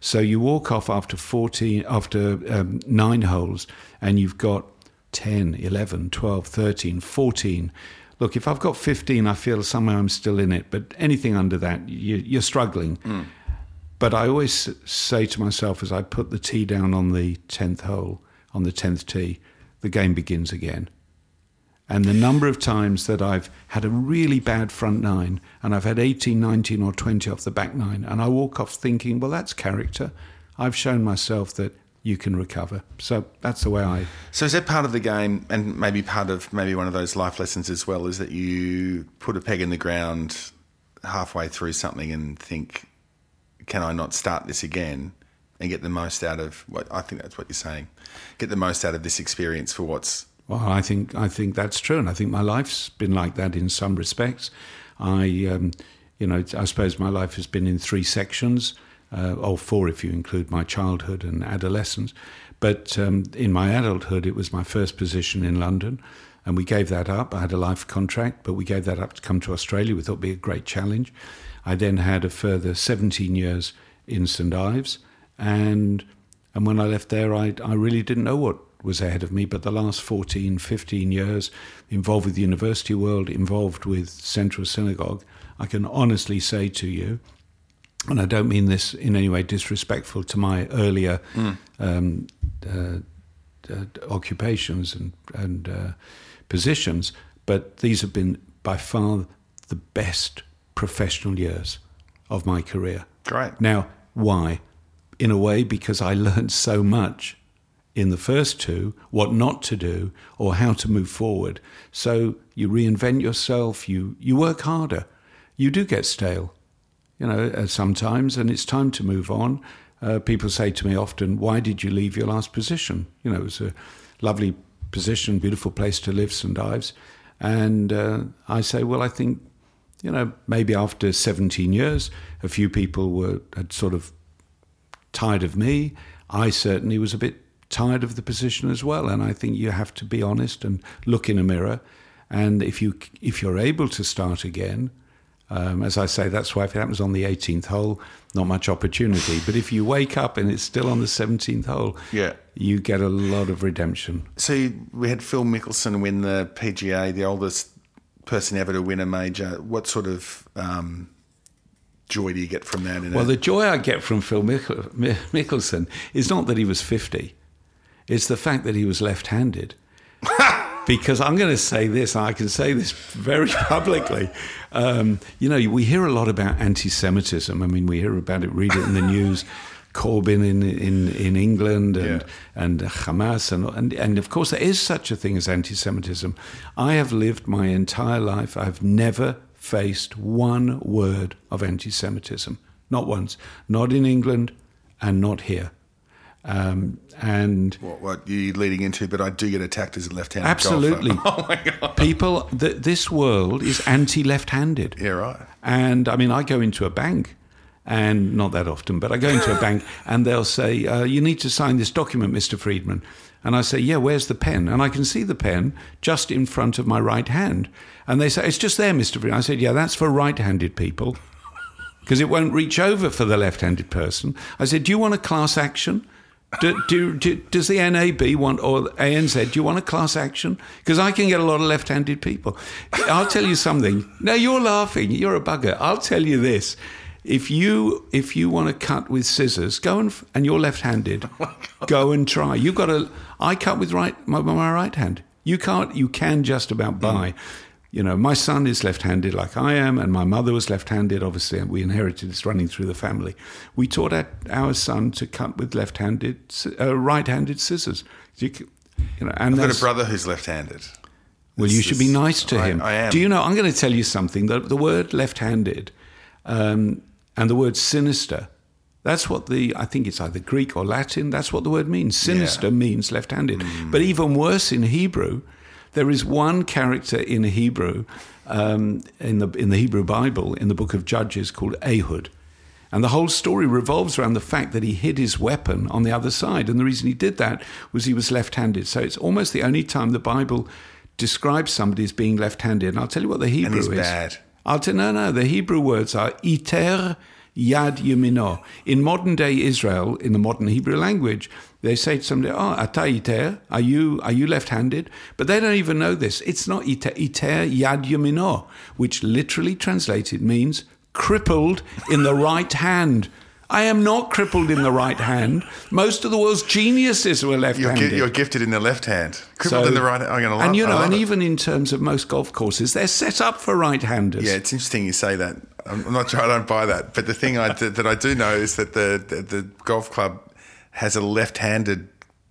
So 0.00 0.18
you 0.18 0.40
walk 0.40 0.72
off 0.72 0.90
after 0.90 1.16
14, 1.16 1.84
after 1.88 2.40
um, 2.52 2.80
nine 2.86 3.22
holes, 3.22 3.66
and 4.00 4.18
you've 4.18 4.38
got 4.38 4.66
10, 5.12 5.54
11, 5.54 6.10
12, 6.10 6.46
13, 6.46 7.00
14. 7.00 7.72
Look, 8.18 8.36
if 8.36 8.48
I've 8.48 8.58
got 8.58 8.76
15, 8.76 9.26
I 9.26 9.34
feel 9.34 9.62
somehow 9.62 9.98
I'm 9.98 10.08
still 10.08 10.38
in 10.38 10.52
it. 10.52 10.66
But 10.70 10.94
anything 10.98 11.36
under 11.36 11.58
that, 11.58 11.88
you, 11.88 12.16
you're 12.16 12.42
struggling. 12.42 12.98
But 13.98 14.14
I 14.14 14.26
always 14.26 14.68
say 14.84 15.26
to 15.26 15.40
myself 15.40 15.82
as 15.82 15.92
I 15.92 16.02
put 16.02 16.30
the 16.30 16.38
tee 16.38 16.64
down 16.64 16.94
on 16.94 17.12
the 17.12 17.36
10th 17.48 17.82
hole, 17.82 18.20
on 18.52 18.64
the 18.64 18.72
10th 18.72 19.06
tee, 19.06 19.38
the 19.82 19.88
game 19.88 20.14
begins 20.14 20.50
again. 20.50 20.88
And 21.88 22.06
the 22.06 22.14
number 22.14 22.48
of 22.48 22.58
times 22.58 23.06
that 23.06 23.20
I've 23.20 23.50
had 23.68 23.84
a 23.84 23.90
really 23.90 24.40
bad 24.40 24.72
front 24.72 25.02
nine 25.02 25.40
and 25.62 25.74
I've 25.74 25.84
had 25.84 25.98
18, 25.98 26.40
19, 26.40 26.82
or 26.82 26.92
20 26.92 27.30
off 27.30 27.44
the 27.44 27.50
back 27.50 27.74
nine, 27.74 28.04
and 28.04 28.22
I 28.22 28.28
walk 28.28 28.58
off 28.58 28.72
thinking, 28.72 29.20
well, 29.20 29.30
that's 29.30 29.52
character. 29.52 30.10
I've 30.56 30.74
shown 30.74 31.04
myself 31.04 31.52
that 31.54 31.76
you 32.02 32.16
can 32.16 32.34
recover. 32.34 32.82
So 32.98 33.26
that's 33.42 33.62
the 33.62 33.70
way 33.70 33.82
I. 33.82 34.06
So 34.30 34.46
is 34.46 34.52
that 34.52 34.66
part 34.66 34.84
of 34.84 34.92
the 34.92 35.00
game, 35.00 35.44
and 35.50 35.78
maybe 35.78 36.02
part 36.02 36.30
of 36.30 36.52
maybe 36.52 36.74
one 36.74 36.86
of 36.86 36.92
those 36.92 37.14
life 37.14 37.38
lessons 37.38 37.68
as 37.68 37.86
well, 37.86 38.06
is 38.06 38.18
that 38.18 38.30
you 38.30 39.04
put 39.18 39.36
a 39.36 39.40
peg 39.40 39.60
in 39.60 39.70
the 39.70 39.76
ground 39.76 40.50
halfway 41.04 41.48
through 41.48 41.72
something 41.72 42.10
and 42.10 42.38
think, 42.38 42.88
can 43.66 43.82
I 43.82 43.92
not 43.92 44.14
start 44.14 44.46
this 44.46 44.62
again? 44.62 45.12
And 45.62 45.70
get 45.70 45.80
the 45.80 45.88
most 45.88 46.24
out 46.24 46.40
of 46.40 46.64
what 46.68 46.88
I 46.90 47.02
think 47.02 47.22
that's 47.22 47.38
what 47.38 47.48
you're 47.48 47.54
saying. 47.54 47.86
Get 48.38 48.50
the 48.50 48.56
most 48.56 48.84
out 48.84 48.96
of 48.96 49.04
this 49.04 49.20
experience 49.20 49.72
for 49.72 49.84
what's 49.84 50.26
Well, 50.48 50.58
I 50.58 50.82
think 50.82 51.14
I 51.14 51.28
think 51.28 51.54
that's 51.54 51.78
true, 51.78 52.00
and 52.00 52.10
I 52.10 52.14
think 52.14 52.30
my 52.30 52.42
life's 52.42 52.88
been 52.88 53.12
like 53.12 53.36
that 53.36 53.54
in 53.54 53.68
some 53.68 53.94
respects. 53.94 54.50
I, 54.98 55.46
um, 55.48 55.70
you 56.18 56.26
know, 56.26 56.44
I 56.58 56.64
suppose 56.64 56.98
my 56.98 57.08
life 57.08 57.36
has 57.36 57.46
been 57.46 57.68
in 57.68 57.78
three 57.78 58.02
sections, 58.02 58.74
uh, 59.16 59.34
or 59.34 59.56
four 59.56 59.88
if 59.88 60.02
you 60.02 60.10
include 60.10 60.50
my 60.50 60.64
childhood 60.64 61.22
and 61.22 61.44
adolescence. 61.44 62.12
But 62.58 62.98
um, 62.98 63.24
in 63.36 63.52
my 63.52 63.70
adulthood, 63.70 64.26
it 64.26 64.34
was 64.34 64.52
my 64.52 64.64
first 64.64 64.96
position 64.96 65.44
in 65.44 65.60
London, 65.60 66.02
and 66.44 66.56
we 66.56 66.64
gave 66.64 66.88
that 66.88 67.08
up. 67.08 67.34
I 67.34 67.40
had 67.40 67.52
a 67.52 67.56
life 67.56 67.86
contract, 67.86 68.42
but 68.42 68.54
we 68.54 68.64
gave 68.64 68.84
that 68.86 68.98
up 68.98 69.12
to 69.12 69.22
come 69.22 69.38
to 69.40 69.52
Australia. 69.52 69.94
We 69.94 70.02
thought 70.02 70.14
it'd 70.14 70.20
be 70.22 70.32
a 70.32 70.36
great 70.36 70.64
challenge. 70.64 71.14
I 71.64 71.76
then 71.76 71.98
had 71.98 72.24
a 72.24 72.30
further 72.30 72.74
17 72.74 73.36
years 73.36 73.72
in 74.08 74.26
St 74.26 74.52
Ives, 74.52 74.98
and 75.42 76.04
and 76.54 76.66
when 76.66 76.78
I 76.78 76.84
left 76.84 77.08
there, 77.08 77.34
I 77.34 77.54
I 77.62 77.74
really 77.74 78.02
didn't 78.02 78.24
know 78.24 78.36
what 78.36 78.58
was 78.82 79.00
ahead 79.00 79.22
of 79.22 79.32
me. 79.32 79.44
But 79.44 79.62
the 79.62 79.70
last 79.72 80.00
14, 80.00 80.58
15 80.58 81.12
years, 81.12 81.50
involved 81.90 82.26
with 82.26 82.34
the 82.34 82.42
university 82.42 82.94
world, 82.94 83.28
involved 83.28 83.84
with 83.84 84.08
Central 84.08 84.66
Synagogue, 84.66 85.24
I 85.58 85.66
can 85.66 85.84
honestly 85.86 86.40
say 86.40 86.68
to 86.68 86.86
you, 86.86 87.20
and 88.08 88.20
I 88.20 88.26
don't 88.26 88.48
mean 88.48 88.66
this 88.66 88.94
in 88.94 89.14
any 89.14 89.28
way 89.28 89.42
disrespectful 89.42 90.24
to 90.24 90.38
my 90.38 90.66
earlier 90.68 91.20
um, 91.78 92.26
uh, 92.68 92.98
uh, 93.70 93.84
occupations 94.10 94.94
and, 94.94 95.12
and 95.34 95.68
uh, 95.68 95.92
positions, 96.48 97.12
but 97.46 97.78
these 97.78 98.00
have 98.00 98.12
been 98.12 98.38
by 98.62 98.76
far 98.76 99.26
the 99.68 99.76
best 99.76 100.42
professional 100.74 101.38
years 101.38 101.78
of 102.28 102.44
my 102.44 102.62
career. 102.62 103.04
Great. 103.24 103.60
Now, 103.60 103.86
why? 104.14 104.60
In 105.18 105.30
a 105.30 105.38
way, 105.38 105.62
because 105.62 106.00
I 106.00 106.14
learned 106.14 106.52
so 106.52 106.82
much 106.82 107.36
in 107.94 108.08
the 108.08 108.16
first 108.16 108.60
two, 108.60 108.94
what 109.10 109.32
not 109.32 109.62
to 109.62 109.76
do 109.76 110.12
or 110.38 110.54
how 110.54 110.72
to 110.72 110.90
move 110.90 111.08
forward. 111.08 111.60
So 111.90 112.36
you 112.54 112.68
reinvent 112.68 113.20
yourself, 113.20 113.88
you, 113.88 114.16
you 114.18 114.34
work 114.34 114.62
harder. 114.62 115.06
You 115.56 115.70
do 115.70 115.84
get 115.84 116.06
stale, 116.06 116.54
you 117.18 117.26
know, 117.26 117.52
uh, 117.54 117.66
sometimes, 117.66 118.38
and 118.38 118.50
it's 118.50 118.64
time 118.64 118.90
to 118.92 119.04
move 119.04 119.30
on. 119.30 119.60
Uh, 120.00 120.18
people 120.18 120.48
say 120.48 120.70
to 120.70 120.86
me 120.86 120.96
often, 120.96 121.38
Why 121.38 121.60
did 121.60 121.82
you 121.82 121.90
leave 121.90 122.16
your 122.16 122.26
last 122.26 122.52
position? 122.52 123.06
You 123.22 123.32
know, 123.32 123.40
it 123.40 123.44
was 123.44 123.60
a 123.60 123.74
lovely 124.22 124.54
position, 124.90 125.38
beautiful 125.38 125.70
place 125.70 126.00
to 126.00 126.12
live, 126.12 126.32
St. 126.32 126.58
Ives. 126.58 126.94
And 127.38 127.92
uh, 127.92 128.20
I 128.48 128.62
say, 128.62 128.82
Well, 128.82 129.02
I 129.02 129.08
think 129.08 129.40
you 130.02 130.10
know, 130.10 130.32
maybe 130.48 130.74
after 130.74 131.12
17 131.12 131.72
years, 131.72 132.10
a 132.42 132.48
few 132.48 132.68
people 132.68 133.12
were 133.12 133.40
had 133.54 133.72
sort 133.72 133.94
of 133.94 134.12
tired 135.12 135.42
of 135.42 135.56
me. 135.56 135.94
I 136.30 136.50
certainly 136.50 136.98
was 136.98 137.12
a 137.14 137.18
bit 137.18 137.36
tired 137.68 138.04
of 138.04 138.16
the 138.16 138.22
position 138.22 138.70
as 138.70 138.82
well, 138.84 139.08
and 139.08 139.22
I 139.22 139.32
think 139.32 139.56
you 139.56 139.70
have 139.70 139.94
to 139.94 140.04
be 140.04 140.22
honest 140.22 140.64
and 140.64 140.82
look 141.06 141.28
in 141.28 141.38
a 141.38 141.42
mirror. 141.42 141.80
And 142.30 142.62
if 142.62 142.80
you 142.82 142.94
if 143.20 143.42
you're 143.42 143.58
able 143.58 143.88
to 143.90 144.02
start 144.04 144.44
again, 144.44 144.90
um, 145.50 145.82
as 145.82 145.98
I 145.98 146.06
say, 146.06 146.28
that's 146.28 146.56
why 146.56 146.64
if 146.64 146.74
it 146.74 146.78
happens 146.78 147.00
on 147.00 147.12
the 147.12 147.24
18th 147.24 147.66
hole, 147.66 148.00
not 148.34 148.46
much 148.46 148.70
opportunity. 148.70 149.38
But 149.44 149.54
if 149.54 149.70
you 149.70 149.84
wake 149.84 150.16
up 150.16 150.38
and 150.38 150.50
it's 150.50 150.62
still 150.62 150.88
on 150.88 151.00
the 151.00 151.06
17th 151.06 151.66
hole, 151.66 151.94
Yeah. 152.10 152.32
you 152.54 152.80
get 152.80 153.02
a 153.02 153.08
lot 153.10 153.50
of 153.50 153.62
redemption. 153.62 154.22
So 154.38 154.72
we 154.94 155.10
had 155.10 155.22
Phil 155.22 155.44
Mickelson 155.44 156.00
win 156.00 156.22
the 156.22 156.50
PGA, 156.54 157.12
the 157.12 157.26
oldest 157.26 157.68
person 158.24 158.56
ever 158.56 158.72
to 158.72 158.80
win 158.80 158.98
a 159.00 159.04
major. 159.04 159.60
What 159.60 159.86
sort 159.86 160.06
of 160.06 160.48
um, 160.56 161.10
joy 162.08 162.32
do 162.32 162.40
you 162.40 162.46
get 162.46 162.64
from 162.64 162.84
that? 162.84 162.96
In 162.98 163.12
Well, 163.12 163.24
the 163.24 163.36
joy 163.36 163.62
I 163.66 163.76
get 163.78 164.02
from 164.02 164.20
Phil 164.20 164.42
Mick- 164.42 164.66
Mickelson 165.32 165.86
is 166.14 166.28
not 166.28 166.46
that 166.46 166.56
he 166.56 166.64
was 166.64 166.82
50, 166.82 167.34
it's 168.08 168.26
the 168.26 168.36
fact 168.36 168.64
that 168.64 168.74
he 168.74 168.84
was 168.84 169.00
left 169.00 169.28
handed. 169.28 169.74
because 170.86 171.20
I'm 171.20 171.36
going 171.36 171.50
to 171.50 171.56
say 171.56 171.86
this, 171.86 172.14
and 172.14 172.24
I 172.24 172.32
can 172.32 172.48
say 172.48 172.72
this 172.72 172.90
very 172.92 173.48
publicly. 173.68 174.28
Um, 174.72 175.20
you 175.38 175.48
know, 175.48 175.70
we 175.70 175.84
hear 175.84 176.04
a 176.04 176.12
lot 176.12 176.28
about 176.28 176.60
anti 176.60 176.88
Semitism. 176.88 177.62
I 177.62 177.66
mean, 177.66 177.86
we 177.86 178.00
hear 178.00 178.16
about 178.18 178.44
it, 178.44 178.52
read 178.52 178.74
it 178.74 178.82
in 178.84 178.94
the 178.94 179.00
news. 179.16 179.44
Corbyn 179.94 180.42
in, 180.42 180.62
in, 180.62 181.08
in 181.16 181.36
England 181.36 181.98
and, 181.98 182.22
Yeah. 182.22 182.26
and 182.54 182.80
Hamas, 182.80 183.52
and, 183.52 183.66
and, 183.76 183.92
and 183.92 184.16
of 184.18 184.30
course, 184.30 184.50
there 184.50 184.60
is 184.60 184.80
such 184.80 185.10
a 185.10 185.16
thing 185.16 185.36
as 185.36 185.48
anti 185.48 185.74
Semitism. 185.74 186.34
I 186.78 186.94
have 186.94 187.12
lived 187.12 187.46
my 187.46 187.66
entire 187.66 188.18
life, 188.20 188.56
I've 188.56 188.82
never 188.82 189.36
faced 189.62 190.18
one 190.18 190.80
word 190.80 191.36
of 191.48 191.62
anti 191.62 191.88
Semitism. 191.88 192.58
Not 192.90 193.06
once. 193.06 193.38
Not 193.68 193.92
in 193.92 194.04
England 194.04 194.50
and 195.00 195.20
not 195.20 195.42
here. 195.42 195.70
Um, 196.44 196.98
and 197.20 197.74
what, 197.76 198.00
what 198.00 198.28
you're 198.28 198.54
leading 198.54 198.82
into, 198.82 199.06
but 199.06 199.20
I 199.20 199.30
do 199.30 199.48
get 199.48 199.60
attacked 199.60 199.96
as 199.96 200.08
a 200.08 200.12
left-handed 200.14 200.48
Absolutely. 200.50 201.14
golfer. 201.14 201.42
Oh 201.42 201.46
my 201.48 201.76
god! 201.80 201.96
people, 201.96 202.42
th- 202.58 202.78
this 202.78 203.08
world 203.08 203.62
is 203.62 203.80
anti 203.86 204.24
left 204.24 204.50
handed. 204.50 204.96
Yeah, 205.00 205.10
right. 205.10 205.40
And 205.62 206.08
I 206.08 206.16
mean, 206.16 206.32
I 206.32 206.42
go 206.42 206.60
into 206.60 206.84
a 206.84 206.90
bank, 206.90 207.36
and 207.84 208.36
not 208.36 208.52
that 208.52 208.68
often, 208.68 209.00
but 209.00 209.10
I 209.10 209.16
go 209.16 209.28
into 209.28 209.56
a 209.56 209.60
bank 209.60 209.84
and 210.06 210.24
they'll 210.24 210.44
say, 210.44 210.86
uh, 210.86 211.04
You 211.04 211.20
need 211.20 211.40
to 211.40 211.50
sign 211.50 211.76
this 211.76 211.90
document, 211.90 212.32
Mr. 212.32 212.58
Friedman. 212.58 213.02
And 213.44 213.56
I 213.56 213.62
say, 213.62 213.78
Yeah, 213.78 213.96
where's 213.96 214.28
the 214.28 214.34
pen? 214.34 214.68
And 214.68 214.80
I 214.82 214.88
can 214.88 215.04
see 215.04 215.24
the 215.24 215.34
pen 215.34 215.74
just 216.00 216.30
in 216.30 216.46
front 216.46 216.78
of 216.78 216.86
my 216.86 217.00
right 217.00 217.26
hand. 217.26 217.68
And 218.06 218.20
they 218.20 218.28
say, 218.28 218.46
It's 218.46 218.58
just 218.58 218.76
there, 218.76 218.94
Mr. 218.94 219.20
Friedman. 219.20 219.34
I 219.34 219.40
said, 219.40 219.60
Yeah, 219.60 219.72
that's 219.72 219.96
for 219.96 220.10
right 220.10 220.38
handed 220.38 220.76
people 220.76 221.16
because 222.00 222.20
it 222.20 222.28
won't 222.28 222.52
reach 222.52 222.78
over 222.78 223.10
for 223.10 223.24
the 223.24 223.36
left 223.36 223.62
handed 223.62 223.90
person. 223.90 224.36
I 224.60 224.64
said, 224.64 224.84
Do 224.84 224.92
you 224.92 224.98
want 224.98 225.14
a 225.14 225.18
class 225.18 225.58
action? 225.58 226.06
Do, 226.60 226.80
do, 226.86 227.16
do, 227.16 227.36
does 227.36 227.68
the 227.68 227.78
NAB 227.78 228.34
want, 228.34 228.60
or 228.60 228.82
ANZ, 228.98 229.52
do 229.52 229.58
you 229.58 229.64
want 229.64 229.78
a 229.78 229.82
class 229.82 230.16
action? 230.16 230.58
Because 230.80 230.98
I 230.98 231.10
can 231.10 231.28
get 231.28 231.40
a 231.40 231.44
lot 231.44 231.56
of 231.56 231.62
left 231.62 231.88
handed 231.88 232.20
people. 232.20 232.58
I'll 233.06 233.26
tell 233.26 233.44
you 233.44 233.54
something. 233.54 234.04
No, 234.20 234.34
you're 234.34 234.60
laughing. 234.60 235.12
You're 235.12 235.34
a 235.34 235.40
bugger. 235.40 235.78
I'll 235.80 235.96
tell 235.96 236.22
you 236.22 236.38
this. 236.38 236.76
If 237.24 237.50
you 237.50 238.08
if 238.12 238.34
you 238.34 238.50
want 238.50 238.68
to 238.68 238.86
cut 238.86 239.08
with 239.08 239.24
scissors, 239.26 239.78
go 239.78 239.98
and 240.00 240.12
and 240.34 240.44
you're 240.44 240.58
left-handed, 240.58 241.28
go 241.86 242.10
and 242.12 242.26
try. 242.26 242.54
You 242.56 242.72
got 242.72 242.86
to. 242.86 243.08
I 243.38 243.54
cut 243.54 243.78
with 243.78 243.92
right 243.92 244.16
my, 244.26 244.40
my 244.40 244.72
right 244.72 244.94
hand. 244.94 245.22
You 245.44 245.58
can't. 245.58 245.94
You 245.94 246.08
can 246.08 246.42
just 246.42 246.70
about 246.70 247.00
buy. 247.00 247.34
You 247.92 248.02
know, 248.02 248.16
my 248.16 248.32
son 248.32 248.66
is 248.66 248.82
left-handed 248.82 249.34
like 249.34 249.54
I 249.56 249.74
am, 249.74 249.98
and 249.98 250.10
my 250.12 250.24
mother 250.24 250.52
was 250.52 250.70
left-handed. 250.70 251.22
Obviously, 251.22 251.58
and 251.58 251.70
we 251.70 251.82
inherited 251.82 252.30
this 252.30 252.44
running 252.46 252.66
through 252.66 252.86
the 252.86 252.94
family. 252.94 253.36
We 253.76 253.86
taught 253.86 254.12
our, 254.12 254.26
our 254.50 254.72
son 254.74 255.10
to 255.12 255.26
cut 255.26 255.58
with 255.58 255.74
left-handed, 255.74 256.54
uh, 256.80 256.96
right-handed 256.96 257.60
scissors. 257.60 258.02
You, 258.36 258.50
you 259.20 259.26
know, 259.26 259.32
and 259.36 259.54
I've 259.54 259.68
got 259.68 259.76
a 259.76 259.80
brother 259.80 260.04
who's 260.06 260.26
left-handed. 260.26 260.82
well, 261.58 261.68
you 261.70 261.82
should 261.82 261.98
be 261.98 262.08
nice 262.08 262.42
to 262.44 262.58
I- 262.58 262.68
him. 262.70 262.82
I 262.82 262.92
am. 262.94 263.10
Do 263.10 263.18
you 263.20 263.28
know? 263.28 263.42
I'm 263.42 263.54
going 263.54 263.70
to 263.70 263.78
tell 263.78 263.92
you 263.92 264.04
something. 264.04 264.46
The, 264.46 264.58
the 264.60 264.76
word 264.76 265.12
left-handed 265.12 265.92
um, 266.46 267.02
and 267.36 267.48
the 267.48 267.56
word 267.56 267.76
sinister. 267.76 268.48
That's 269.02 269.28
what 269.28 269.46
the 269.46 269.74
I 269.76 269.84
think 269.84 270.06
it's 270.06 270.20
either 270.20 270.38
Greek 270.38 270.76
or 270.76 270.84
Latin. 270.84 271.30
That's 271.30 271.52
what 271.52 271.64
the 271.64 271.70
word 271.70 271.88
means. 271.88 272.16
Sinister 272.16 272.70
means 272.70 273.10
left-handed. 273.10 273.62
But 273.90 274.00
even 274.00 274.34
worse 274.34 274.70
in 274.70 274.84
Hebrew, 274.84 275.42
there 275.92 276.10
is 276.10 276.24
one 276.24 276.64
character 276.64 277.18
in 277.18 277.44
Hebrew 277.44 278.04
um, 278.46 279.02
in 279.18 279.38
the 279.38 279.48
in 279.50 279.70
the 279.70 279.76
Hebrew 279.76 280.04
Bible 280.04 280.54
in 280.54 280.68
the 280.68 280.74
book 280.74 280.94
of 280.94 281.04
Judges 281.04 281.50
called 281.50 281.76
Ehud. 281.82 282.30
And 282.92 283.02
the 283.02 283.08
whole 283.08 283.28
story 283.28 283.66
revolves 283.66 284.18
around 284.18 284.34
the 284.34 284.40
fact 284.40 284.72
that 284.72 284.82
he 284.82 284.92
hid 284.92 285.16
his 285.16 285.38
weapon 285.38 285.88
on 285.88 286.02
the 286.02 286.12
other 286.12 286.30
side. 286.30 286.68
And 286.68 286.78
the 286.78 286.84
reason 286.84 287.08
he 287.08 287.14
did 287.14 287.38
that 287.38 287.62
was 287.90 288.04
he 288.04 288.12
was 288.12 288.30
left 288.30 288.54
handed. 288.54 288.86
So 288.86 289.00
it's 289.00 289.16
almost 289.16 289.54
the 289.54 289.62
only 289.62 289.82
time 289.82 290.10
the 290.10 290.18
Bible 290.18 290.68
describes 291.16 291.72
somebody 291.72 292.04
as 292.04 292.12
being 292.12 292.36
left 292.36 292.60
handed. 292.60 292.90
And 292.90 292.98
I'll 292.98 293.08
tell 293.08 293.22
you 293.22 293.30
what 293.30 293.40
the 293.40 293.48
Hebrew 293.48 293.76
he's 293.76 293.88
is. 293.88 293.98
bad. 293.98 294.38
No. 294.64 295.32
The 295.32 295.44
Hebrew 295.44 295.80
words 295.80 296.14
are 296.14 296.34
iter 296.44 297.16
yad 297.56 297.98
yamino. 297.98 298.62
In 298.86 299.02
modern 299.02 299.36
day 299.36 299.60
Israel, 299.60 300.16
in 300.16 300.32
the 300.32 300.38
modern 300.38 300.68
Hebrew 300.68 300.96
language, 300.96 301.50
they 301.82 301.96
say 301.96 302.18
to 302.18 302.22
somebody, 302.22 302.54
"Oh, 302.54 302.74
ata 302.78 303.06
iter, 303.06 303.60
are 303.70 303.80
you 303.80 304.20
are 304.22 304.32
you 304.32 304.46
left-handed?" 304.46 305.10
But 305.36 305.48
they 305.48 305.60
don't 305.60 305.74
even 305.74 305.98
know 305.98 306.14
this. 306.14 306.40
It's 306.42 306.68
not 306.68 306.86
iter, 306.86 307.10
iter 307.10 307.66
yad 307.66 308.04
yamino, 308.04 308.66
which 308.96 309.22
literally 309.22 309.74
translated 309.74 310.40
means 310.40 310.84
crippled 311.12 311.82
in 312.10 312.22
the 312.22 312.34
right 312.34 312.72
hand. 312.72 313.28
I 313.72 313.82
am 313.84 314.04
not 314.04 314.30
crippled 314.30 314.70
in 314.70 314.82
the 314.82 314.92
right 314.92 315.16
hand. 315.18 315.64
Most 315.90 316.24
of 316.26 316.30
the 316.30 316.36
world's 316.38 316.62
geniuses 316.62 317.42
were 317.42 317.52
You're, 317.52 317.60
left-handed. 317.60 318.10
gi- 318.10 318.16
you're 318.16 318.30
gifted 318.30 318.60
in 318.62 318.70
the 318.70 318.78
left 318.80 319.06
hand, 319.06 319.40
crippled 319.58 319.86
in 319.88 319.94
the 319.94 320.02
right. 320.02 320.20
I'm 320.20 320.42
going 320.42 320.58
to 320.58 320.64
and 320.64 320.76
you 320.76 320.86
know, 320.86 321.00
and 321.02 321.14
it. 321.14 321.18
even 321.18 321.40
in 321.40 321.56
terms 321.56 321.92
of 321.92 322.00
most 322.00 322.28
golf 322.28 322.52
courses, 322.52 322.92
they're 322.92 323.06
set 323.06 323.40
up 323.40 323.60
for 323.60 323.74
right-handers. 323.76 324.44
Yeah, 324.44 324.54
it's 324.54 324.72
interesting 324.72 325.06
you 325.06 325.12
say 325.12 325.36
that. 325.36 325.56
I'm 325.86 326.12
not 326.12 326.30
sure 326.30 326.40
I 326.40 326.46
don't 326.46 326.66
buy 326.68 326.86
that, 326.86 327.14
but 327.14 327.26
the 327.26 327.34
thing 327.34 327.56
I 327.58 327.72
d- 327.72 327.88
that 327.88 328.06
I 328.06 328.14
do 328.14 328.34
know 328.34 328.54
is 328.54 328.76
that 328.76 328.92
the, 328.92 329.24
the 329.26 329.42
the 329.42 329.62
golf 329.84 330.10
club 330.10 330.40
has 330.92 331.16
a 331.16 331.20
left-handed 331.20 332.08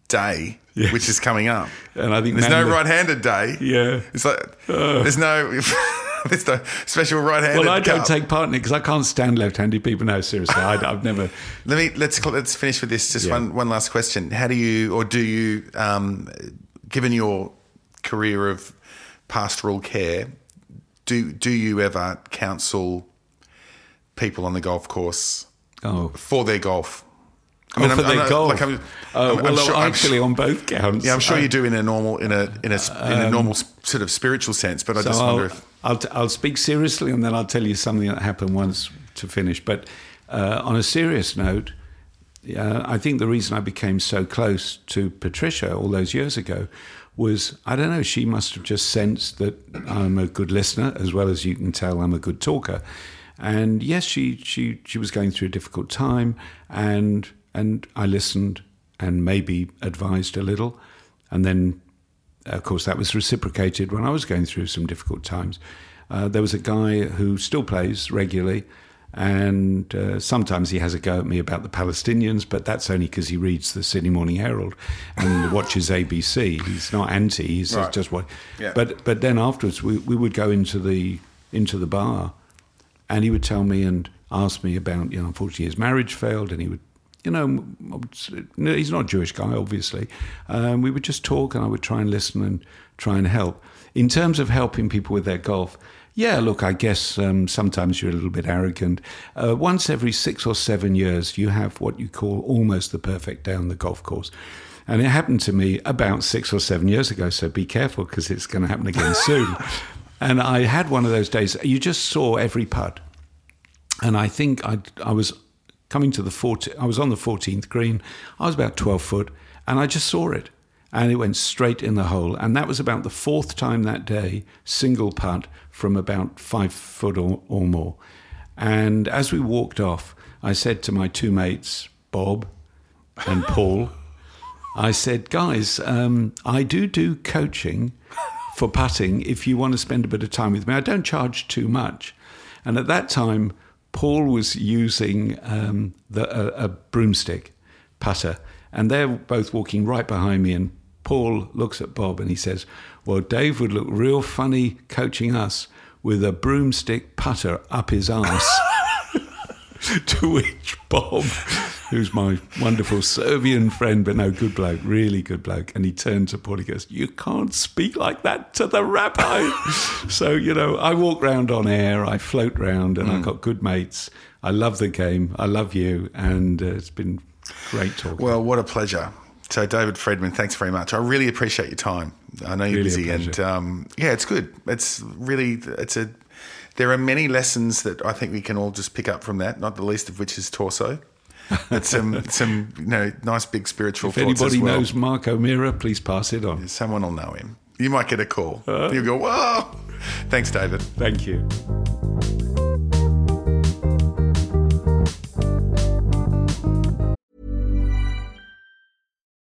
day, 0.08 0.58
Yes. 0.74 0.92
which 0.92 1.08
is 1.08 1.20
coming 1.20 1.48
up. 1.48 1.70
And 1.96 2.14
I 2.14 2.22
think 2.22 2.36
there's 2.38 2.50
no 2.50 2.68
right-handed 2.68 3.22
day. 3.22 3.56
Yeah. 3.62 4.02
it's 4.14 4.26
like 4.26 4.40
uh. 4.68 5.04
there's 5.04 5.18
no. 5.18 5.62
There's 6.30 6.46
no 6.48 6.60
special 6.86 7.20
right-handed. 7.22 7.60
Well, 7.66 7.70
I 7.70 7.80
don't 7.80 8.00
cup. 8.00 8.08
take 8.08 8.28
part 8.30 8.48
in 8.50 8.56
it 8.56 8.60
because 8.60 8.72
I 8.72 8.80
can't 8.80 9.06
stand 9.06 9.40
left-handed 9.40 9.84
people. 9.84 10.06
No, 10.06 10.22
seriously, 10.22 10.56
I, 10.62 10.78
have 10.78 11.04
never. 11.04 11.30
Let 11.66 11.78
me 11.78 11.90
let's 11.98 12.24
let's 12.26 12.56
finish 12.56 12.82
with 12.82 12.90
this. 12.90 13.12
Just 13.14 13.26
Yeah. 13.28 13.34
one 13.34 13.54
one 13.54 13.70
last 13.70 13.90
question. 13.92 14.32
How 14.32 14.48
do 14.48 14.56
you 14.56 14.94
or 14.94 15.04
do 15.04 15.20
you, 15.20 15.64
um, 15.76 16.28
given 16.90 17.12
your 17.12 17.52
career 18.04 18.50
of 18.50 18.74
pastoral 19.28 19.80
care, 19.80 20.28
do 21.06 21.32
do 21.32 21.50
you 21.50 21.82
ever 21.82 22.20
counsel 22.30 23.08
people 24.16 24.46
on 24.46 24.54
the 24.54 24.62
golf 24.62 24.88
course 24.88 25.48
Oh, 25.84 26.10
for 26.10 26.44
their 26.46 26.60
golf? 26.60 27.04
oh, 27.78 27.90
for 27.90 28.04
their 28.04 28.16
not- 28.18 28.30
golf. 28.30 28.50
like, 28.52 28.62
I'm- 28.62 28.80
oh, 29.16 29.30
I'm- 29.30 29.38
I'm 29.40 29.44
well, 29.56 29.58
sure- 29.66 29.76
I'm 29.76 29.88
actually, 29.92 30.18
sure- 30.18 30.24
on 30.26 30.34
both 30.36 30.68
counts. 30.68 31.06
yeah, 31.06 31.14
I'm 31.14 31.20
sure 31.20 31.38
I- 31.38 31.40
you 31.40 31.48
do 31.48 31.66
in 31.66 31.74
a 31.74 31.82
normal 31.82 32.18
in 32.18 32.32
a 32.32 32.54
in 32.64 32.72
a 32.72 32.80
in 33.12 33.20
a 33.22 33.30
normal 33.32 33.54
s- 33.54 33.64
sort 33.84 34.04
of 34.04 34.12
spiritual 34.12 34.54
sense. 34.54 34.84
But 34.84 34.98
I 34.98 35.02
So 35.02 35.10
just 35.10 35.22
I'll, 35.22 35.28
wonder 35.38 35.46
if 35.46 35.66
I'll, 35.84 35.98
t- 35.98 36.10
I'll 36.12 36.30
speak 36.30 36.58
seriously 36.58 37.12
and 37.12 37.24
then 37.24 37.34
I'll 37.34 37.46
tell 37.46 37.66
you 37.66 37.76
something 37.76 38.08
that 38.08 38.22
happened 38.22 38.56
once 38.56 38.90
to 39.16 39.28
finish. 39.28 39.64
But 39.64 39.88
uh, 40.30 40.62
on 40.64 40.76
a 40.76 40.84
serious 40.84 41.36
note, 41.36 41.74
uh, 42.58 42.84
I 42.86 42.98
think 42.98 43.20
the 43.20 43.28
reason 43.28 43.58
I 43.58 43.60
became 43.60 44.00
so 44.00 44.26
close 44.26 44.78
to 44.88 45.10
Patricia 45.10 45.76
all 45.76 45.90
those 45.90 46.14
years 46.14 46.38
ago 46.38 46.68
was 47.18 47.58
I 47.66 47.76
don't 47.76 47.90
know, 47.90 48.02
she 48.02 48.26
must 48.26 48.56
have 48.56 48.64
just 48.64 48.90
sensed 48.90 49.38
that 49.38 49.56
I'm 49.88 50.18
a 50.18 50.28
good 50.28 50.52
listener, 50.52 50.94
as 50.96 51.14
well 51.14 51.30
as 51.30 51.46
you 51.46 51.56
can 51.56 51.72
tell 51.72 52.02
I'm 52.02 52.14
a 52.14 52.20
good 52.20 52.42
talker. 52.42 52.82
And 53.38 53.84
yes, 53.84 54.04
she, 54.04 54.38
she, 54.38 54.82
she 54.86 54.98
was 54.98 55.12
going 55.12 55.32
through 55.32 55.48
a 55.48 55.52
difficult 55.52 55.90
time, 55.90 56.36
and, 56.70 57.28
and 57.54 57.88
I 57.96 58.06
listened 58.06 58.64
and 59.00 59.26
maybe 59.26 59.70
advised 59.82 60.38
a 60.38 60.44
little. 60.44 60.80
And 61.32 61.44
then 61.44 61.82
of 62.46 62.64
course, 62.64 62.86
that 62.86 62.98
was 62.98 63.14
reciprocated 63.16 63.92
when 63.92 64.04
I 64.06 64.10
was 64.10 64.26
going 64.26 64.46
through 64.46 64.68
some 64.68 64.86
difficult 64.88 65.24
times. 65.24 65.60
Uh, 66.10 66.28
there 66.28 66.42
was 66.42 66.54
a 66.54 66.60
guy 66.60 67.02
who 67.04 67.38
still 67.38 67.64
plays 67.64 68.12
regularly, 68.12 68.64
and 69.14 69.94
uh, 69.96 70.20
sometimes 70.20 70.70
he 70.70 70.80
has 70.80 70.94
a 70.94 71.00
go 71.00 71.20
at 71.20 71.26
me 71.26 71.38
about 71.40 71.64
the 71.64 71.70
Palestinians, 71.70 72.48
but 72.48 72.66
that's 72.66 72.90
only 72.90 73.06
because 73.08 73.28
he 73.30 73.38
reads 73.38 73.74
the 73.74 73.84
Sydney 73.84 74.10
Morning 74.10 74.38
Herald 74.38 74.74
and 75.18 75.52
watches 75.58 75.90
ABC. 75.90 76.62
He's 76.66 76.92
not 76.94 77.12
anti; 77.12 77.46
he's 77.46 77.76
Right. 77.76 77.92
just 77.92 78.12
what. 78.12 78.26
Yeah. 78.60 78.72
But 78.74 79.04
but 79.04 79.22
then 79.22 79.38
afterwards, 79.38 79.84
we, 79.84 79.98
we 80.00 80.16
would 80.16 80.34
go 80.34 80.50
into 80.50 80.80
the 80.80 81.20
into 81.54 81.78
the 81.78 81.88
bar, 81.88 82.34
and 83.10 83.24
he 83.24 83.30
would 83.30 83.44
tell 83.44 83.64
me 83.64 83.84
and 83.84 84.10
ask 84.32 84.64
me 84.64 84.76
about 84.78 85.12
you 85.12 85.22
know, 85.22 85.28
unfortunately 85.28 85.66
his 85.66 85.78
marriage 85.78 86.14
failed, 86.14 86.52
and 86.52 86.62
he 86.62 86.68
would. 86.68 86.80
You 87.24 87.32
know, 87.32 87.64
I 87.92 87.96
would 87.96 88.10
s- 88.14 88.32
no, 88.58 88.74
he's 88.74 88.92
not 88.92 89.02
a 89.02 89.08
Jewish 89.08 89.32
guy, 89.32 89.54
obviously. 89.54 90.08
Um, 90.50 90.82
we 90.82 90.90
would 90.92 91.04
just 91.04 91.24
talk, 91.24 91.54
and 91.56 91.64
I 91.64 91.68
would 91.68 91.82
try 91.84 92.02
and 92.02 92.10
listen 92.10 92.42
and 92.44 92.66
try 92.98 93.18
and 93.18 93.28
help. 93.28 93.64
In 93.94 94.10
terms 94.10 94.40
of 94.40 94.50
helping 94.50 94.90
people 94.90 95.14
with 95.14 95.26
their 95.26 95.38
golf, 95.38 95.78
yeah, 96.14 96.40
look, 96.40 96.64
I 96.64 96.74
guess 96.74 97.18
um, 97.18 97.48
sometimes 97.48 98.02
you're 98.02 98.12
a 98.12 98.14
little 98.14 98.30
bit 98.30 98.48
arrogant. 98.48 99.02
Uh, 99.36 99.56
once 99.56 99.90
every 99.90 100.12
six 100.12 100.46
or 100.46 100.56
seven 100.56 100.96
years, 100.96 101.38
you 101.38 101.50
have 101.50 101.80
what 101.80 102.00
you 102.00 102.08
call 102.10 102.42
almost 102.42 102.92
the 102.92 103.00
perfect 103.00 103.44
day 103.44 103.54
on 103.54 103.68
the 103.70 103.76
golf 103.76 104.02
course. 104.04 104.32
And 104.88 105.02
it 105.02 105.06
happened 105.06 105.42
to 105.42 105.54
me 105.54 105.80
about 105.86 106.24
six 106.24 106.52
or 106.52 106.60
seven 106.60 106.88
years 106.88 107.12
ago, 107.12 107.30
so 107.30 107.48
be 107.50 107.66
careful 107.66 108.04
because 108.04 108.30
it's 108.32 108.48
going 108.48 108.64
to 108.64 108.68
happen 108.68 108.88
again 108.88 109.14
soon. 109.26 109.56
and 110.20 110.42
I 110.42 110.62
had 110.64 110.90
one 110.90 111.06
of 111.06 111.12
those 111.12 111.30
days, 111.30 111.56
you 111.64 111.80
just 111.80 112.06
saw 112.06 112.36
every 112.36 112.66
putt. 112.66 113.00
And 114.02 114.18
I 114.18 114.28
think 114.28 114.66
I, 114.66 114.80
I 115.04 115.12
was 115.12 115.32
coming 115.92 116.10
to 116.10 116.22
the 116.22 116.32
14, 116.32 116.74
I 116.80 116.86
was 116.86 116.98
on 116.98 117.10
the 117.10 117.18
14th 117.18 117.68
green. 117.68 118.02
I 118.40 118.46
was 118.46 118.56
about 118.56 118.78
12 118.78 119.02
foot, 119.02 119.30
and 119.68 119.78
I 119.78 119.88
just 119.88 120.08
saw 120.08 120.32
it. 120.32 120.50
And 120.94 121.12
it 121.12 121.18
went 121.18 121.36
straight 121.36 121.84
in 121.84 121.96
the 121.96 122.06
hole. 122.06 122.36
And 122.36 122.56
that 122.56 122.68
was 122.68 122.80
about 122.80 123.04
the 123.04 123.10
fourth 123.10 123.58
time 123.58 123.84
that 123.84 124.06
day, 124.06 124.46
single 124.64 125.12
putt 125.12 125.48
from 125.70 125.98
about 125.98 126.40
five 126.40 126.72
foot 126.72 127.18
or, 127.18 127.42
or 127.50 127.66
more. 127.66 127.98
And 128.58 129.10
as 129.10 129.34
we 129.34 129.40
walked 129.42 129.82
off, 129.82 130.16
I 130.42 130.54
said 130.54 130.82
to 130.84 130.94
my 130.94 131.10
two 131.10 131.32
mates, 131.32 131.90
Bob 132.12 132.48
and 133.28 133.44
Paul, 133.44 133.90
I 134.78 134.92
said, 134.92 135.30
guys, 135.30 135.82
um, 135.82 136.34
I 136.46 136.64
do 136.64 136.88
do 136.88 137.16
coaching 137.18 137.92
for 138.56 138.70
putting 138.70 139.22
if 139.24 139.46
you 139.46 139.58
want 139.58 139.74
to 139.74 139.78
spend 139.78 140.06
a 140.06 140.08
bit 140.08 140.24
of 140.24 140.30
time 140.30 140.54
with 140.54 140.68
me. 140.68 140.74
I 140.74 140.80
don't 140.80 141.04
charge 141.04 141.50
too 141.50 141.68
much. 141.68 142.16
And 142.64 142.78
at 142.78 142.88
that 142.88 143.10
time, 143.10 143.52
Paul 143.92 144.26
was 144.26 144.56
using 144.56 145.38
um, 145.44 145.94
the, 146.10 146.30
a, 146.30 146.66
a 146.66 146.68
broomstick 146.68 147.54
putter, 148.00 148.38
and 148.72 148.90
they're 148.90 149.08
both 149.08 149.54
walking 149.54 149.86
right 149.86 150.08
behind 150.08 150.44
me. 150.44 150.54
And 150.54 150.72
Paul 151.04 151.50
looks 151.54 151.82
at 151.82 151.94
Bob 151.94 152.20
and 152.20 152.30
he 152.30 152.36
says, 152.36 152.66
Well, 153.06 153.20
Dave 153.20 153.60
would 153.60 153.74
look 153.74 153.88
real 153.90 154.22
funny 154.22 154.78
coaching 154.88 155.36
us 155.36 155.68
with 156.04 156.24
a 156.24 156.32
broomstick 156.32 157.16
putter 157.16 157.62
up 157.70 157.90
his 157.90 158.10
arse. 158.10 158.50
to 160.06 160.30
which 160.30 160.78
Bob, 160.90 161.26
who's 161.92 162.14
my 162.14 162.40
wonderful 162.60 163.02
Serbian 163.02 163.70
friend, 163.70 164.04
but 164.04 164.16
no, 164.16 164.32
good 164.32 164.56
bloke, 164.56 164.80
really 164.84 165.22
good 165.22 165.44
bloke, 165.44 165.76
and 165.76 165.86
he 165.86 165.92
turned 165.92 166.30
to 166.30 166.38
Paul, 166.38 166.58
he 166.58 166.64
goes, 166.64 166.88
You 166.90 167.08
can't 167.10 167.54
speak 167.54 167.96
like 167.98 168.24
that 168.24 168.54
to 168.56 168.66
the 168.66 168.84
rabbi. 168.84 169.50
so, 170.10 170.32
you 170.32 170.54
know, 170.54 170.78
I 170.78 170.94
walk 170.94 171.22
round 171.22 171.52
on 171.52 171.68
air, 171.68 172.06
I 172.06 172.18
float 172.18 172.58
round, 172.58 172.98
and 172.98 173.12
I've 173.12 173.24
got 173.24 173.42
good 173.42 173.62
mates. 173.62 174.10
I 174.42 174.50
love 174.50 174.80
the 174.80 174.88
game, 174.88 175.36
I 175.38 175.46
love 175.46 175.76
you, 175.76 176.10
and 176.14 176.64
uh, 176.64 176.68
it's 176.68 176.90
been 176.90 177.20
great 177.70 177.96
talking. 177.98 178.26
Well, 178.26 178.42
what 178.42 178.58
a 178.58 178.64
pleasure. 178.64 179.12
So, 179.50 179.66
David 179.66 179.98
Friedman, 179.98 180.32
thanks 180.32 180.56
very 180.56 180.72
much. 180.72 180.94
I 180.94 180.98
really 180.98 181.28
appreciate 181.28 181.68
your 181.68 181.76
time. 181.76 182.14
I 182.48 182.56
know 182.56 182.64
you're 182.64 182.78
Really 182.78 182.84
busy, 182.84 183.10
and 183.10 183.40
um, 183.42 183.88
yeah, 183.98 184.14
it's 184.14 184.26
good. 184.26 184.56
It's 184.66 185.02
really, 185.02 185.60
it's 185.78 185.98
a. 185.98 186.10
There 186.78 186.90
are 186.94 186.98
many 186.98 187.28
lessons 187.28 187.84
that 187.84 188.04
I 188.06 188.14
think 188.14 188.32
we 188.32 188.40
can 188.40 188.58
all 188.58 188.72
just 188.72 188.94
pick 188.94 189.10
up 189.10 189.26
from 189.26 189.40
that. 189.40 189.60
Not 189.60 189.76
the 189.76 189.84
least 189.84 190.08
of 190.08 190.20
which 190.20 190.38
is 190.38 190.50
torso. 190.50 191.00
But 191.70 191.86
some, 191.86 192.24
some, 192.30 192.74
you 192.78 192.86
know, 192.86 193.12
nice 193.24 193.46
big 193.46 193.68
spiritual 193.68 194.10
if 194.10 194.18
anybody 194.18 194.60
well. 194.60 194.78
knows 194.78 194.94
Mark 194.94 195.28
O'Meara, 195.28 195.74
please 195.74 196.00
pass 196.00 196.34
it 196.34 196.46
on. 196.46 196.68
Someone 196.68 197.02
will 197.02 197.12
know 197.12 197.32
him. 197.34 197.58
You 197.80 197.90
might 197.90 198.08
get 198.08 198.20
a 198.20 198.26
call. 198.26 198.64
Uh-huh. 198.68 198.92
You'll 198.94 199.06
go, 199.06 199.18
whoa. 199.18 199.76
Thanks, 200.30 200.52
David. 200.52 200.82
Thank 200.82 201.26
you. 201.28 201.48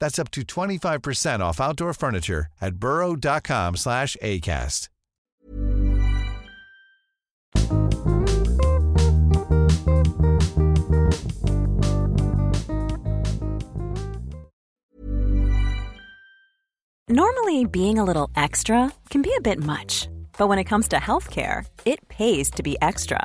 That's 0.00 0.18
up 0.18 0.30
to 0.32 0.42
25% 0.42 1.40
off 1.40 1.60
outdoor 1.60 1.94
furniture 1.94 2.48
at 2.60 2.74
burrow.com/acast. 2.74 4.88
Normally, 17.10 17.64
being 17.64 17.98
a 17.98 18.04
little 18.04 18.28
extra 18.36 18.92
can 19.08 19.22
be 19.22 19.32
a 19.34 19.40
bit 19.40 19.58
much, 19.58 20.10
but 20.36 20.48
when 20.48 20.58
it 20.58 20.64
comes 20.64 20.88
to 20.88 20.96
healthcare, 20.96 21.64
it 21.86 22.06
pays 22.08 22.50
to 22.50 22.62
be 22.62 22.76
extra. 22.82 23.24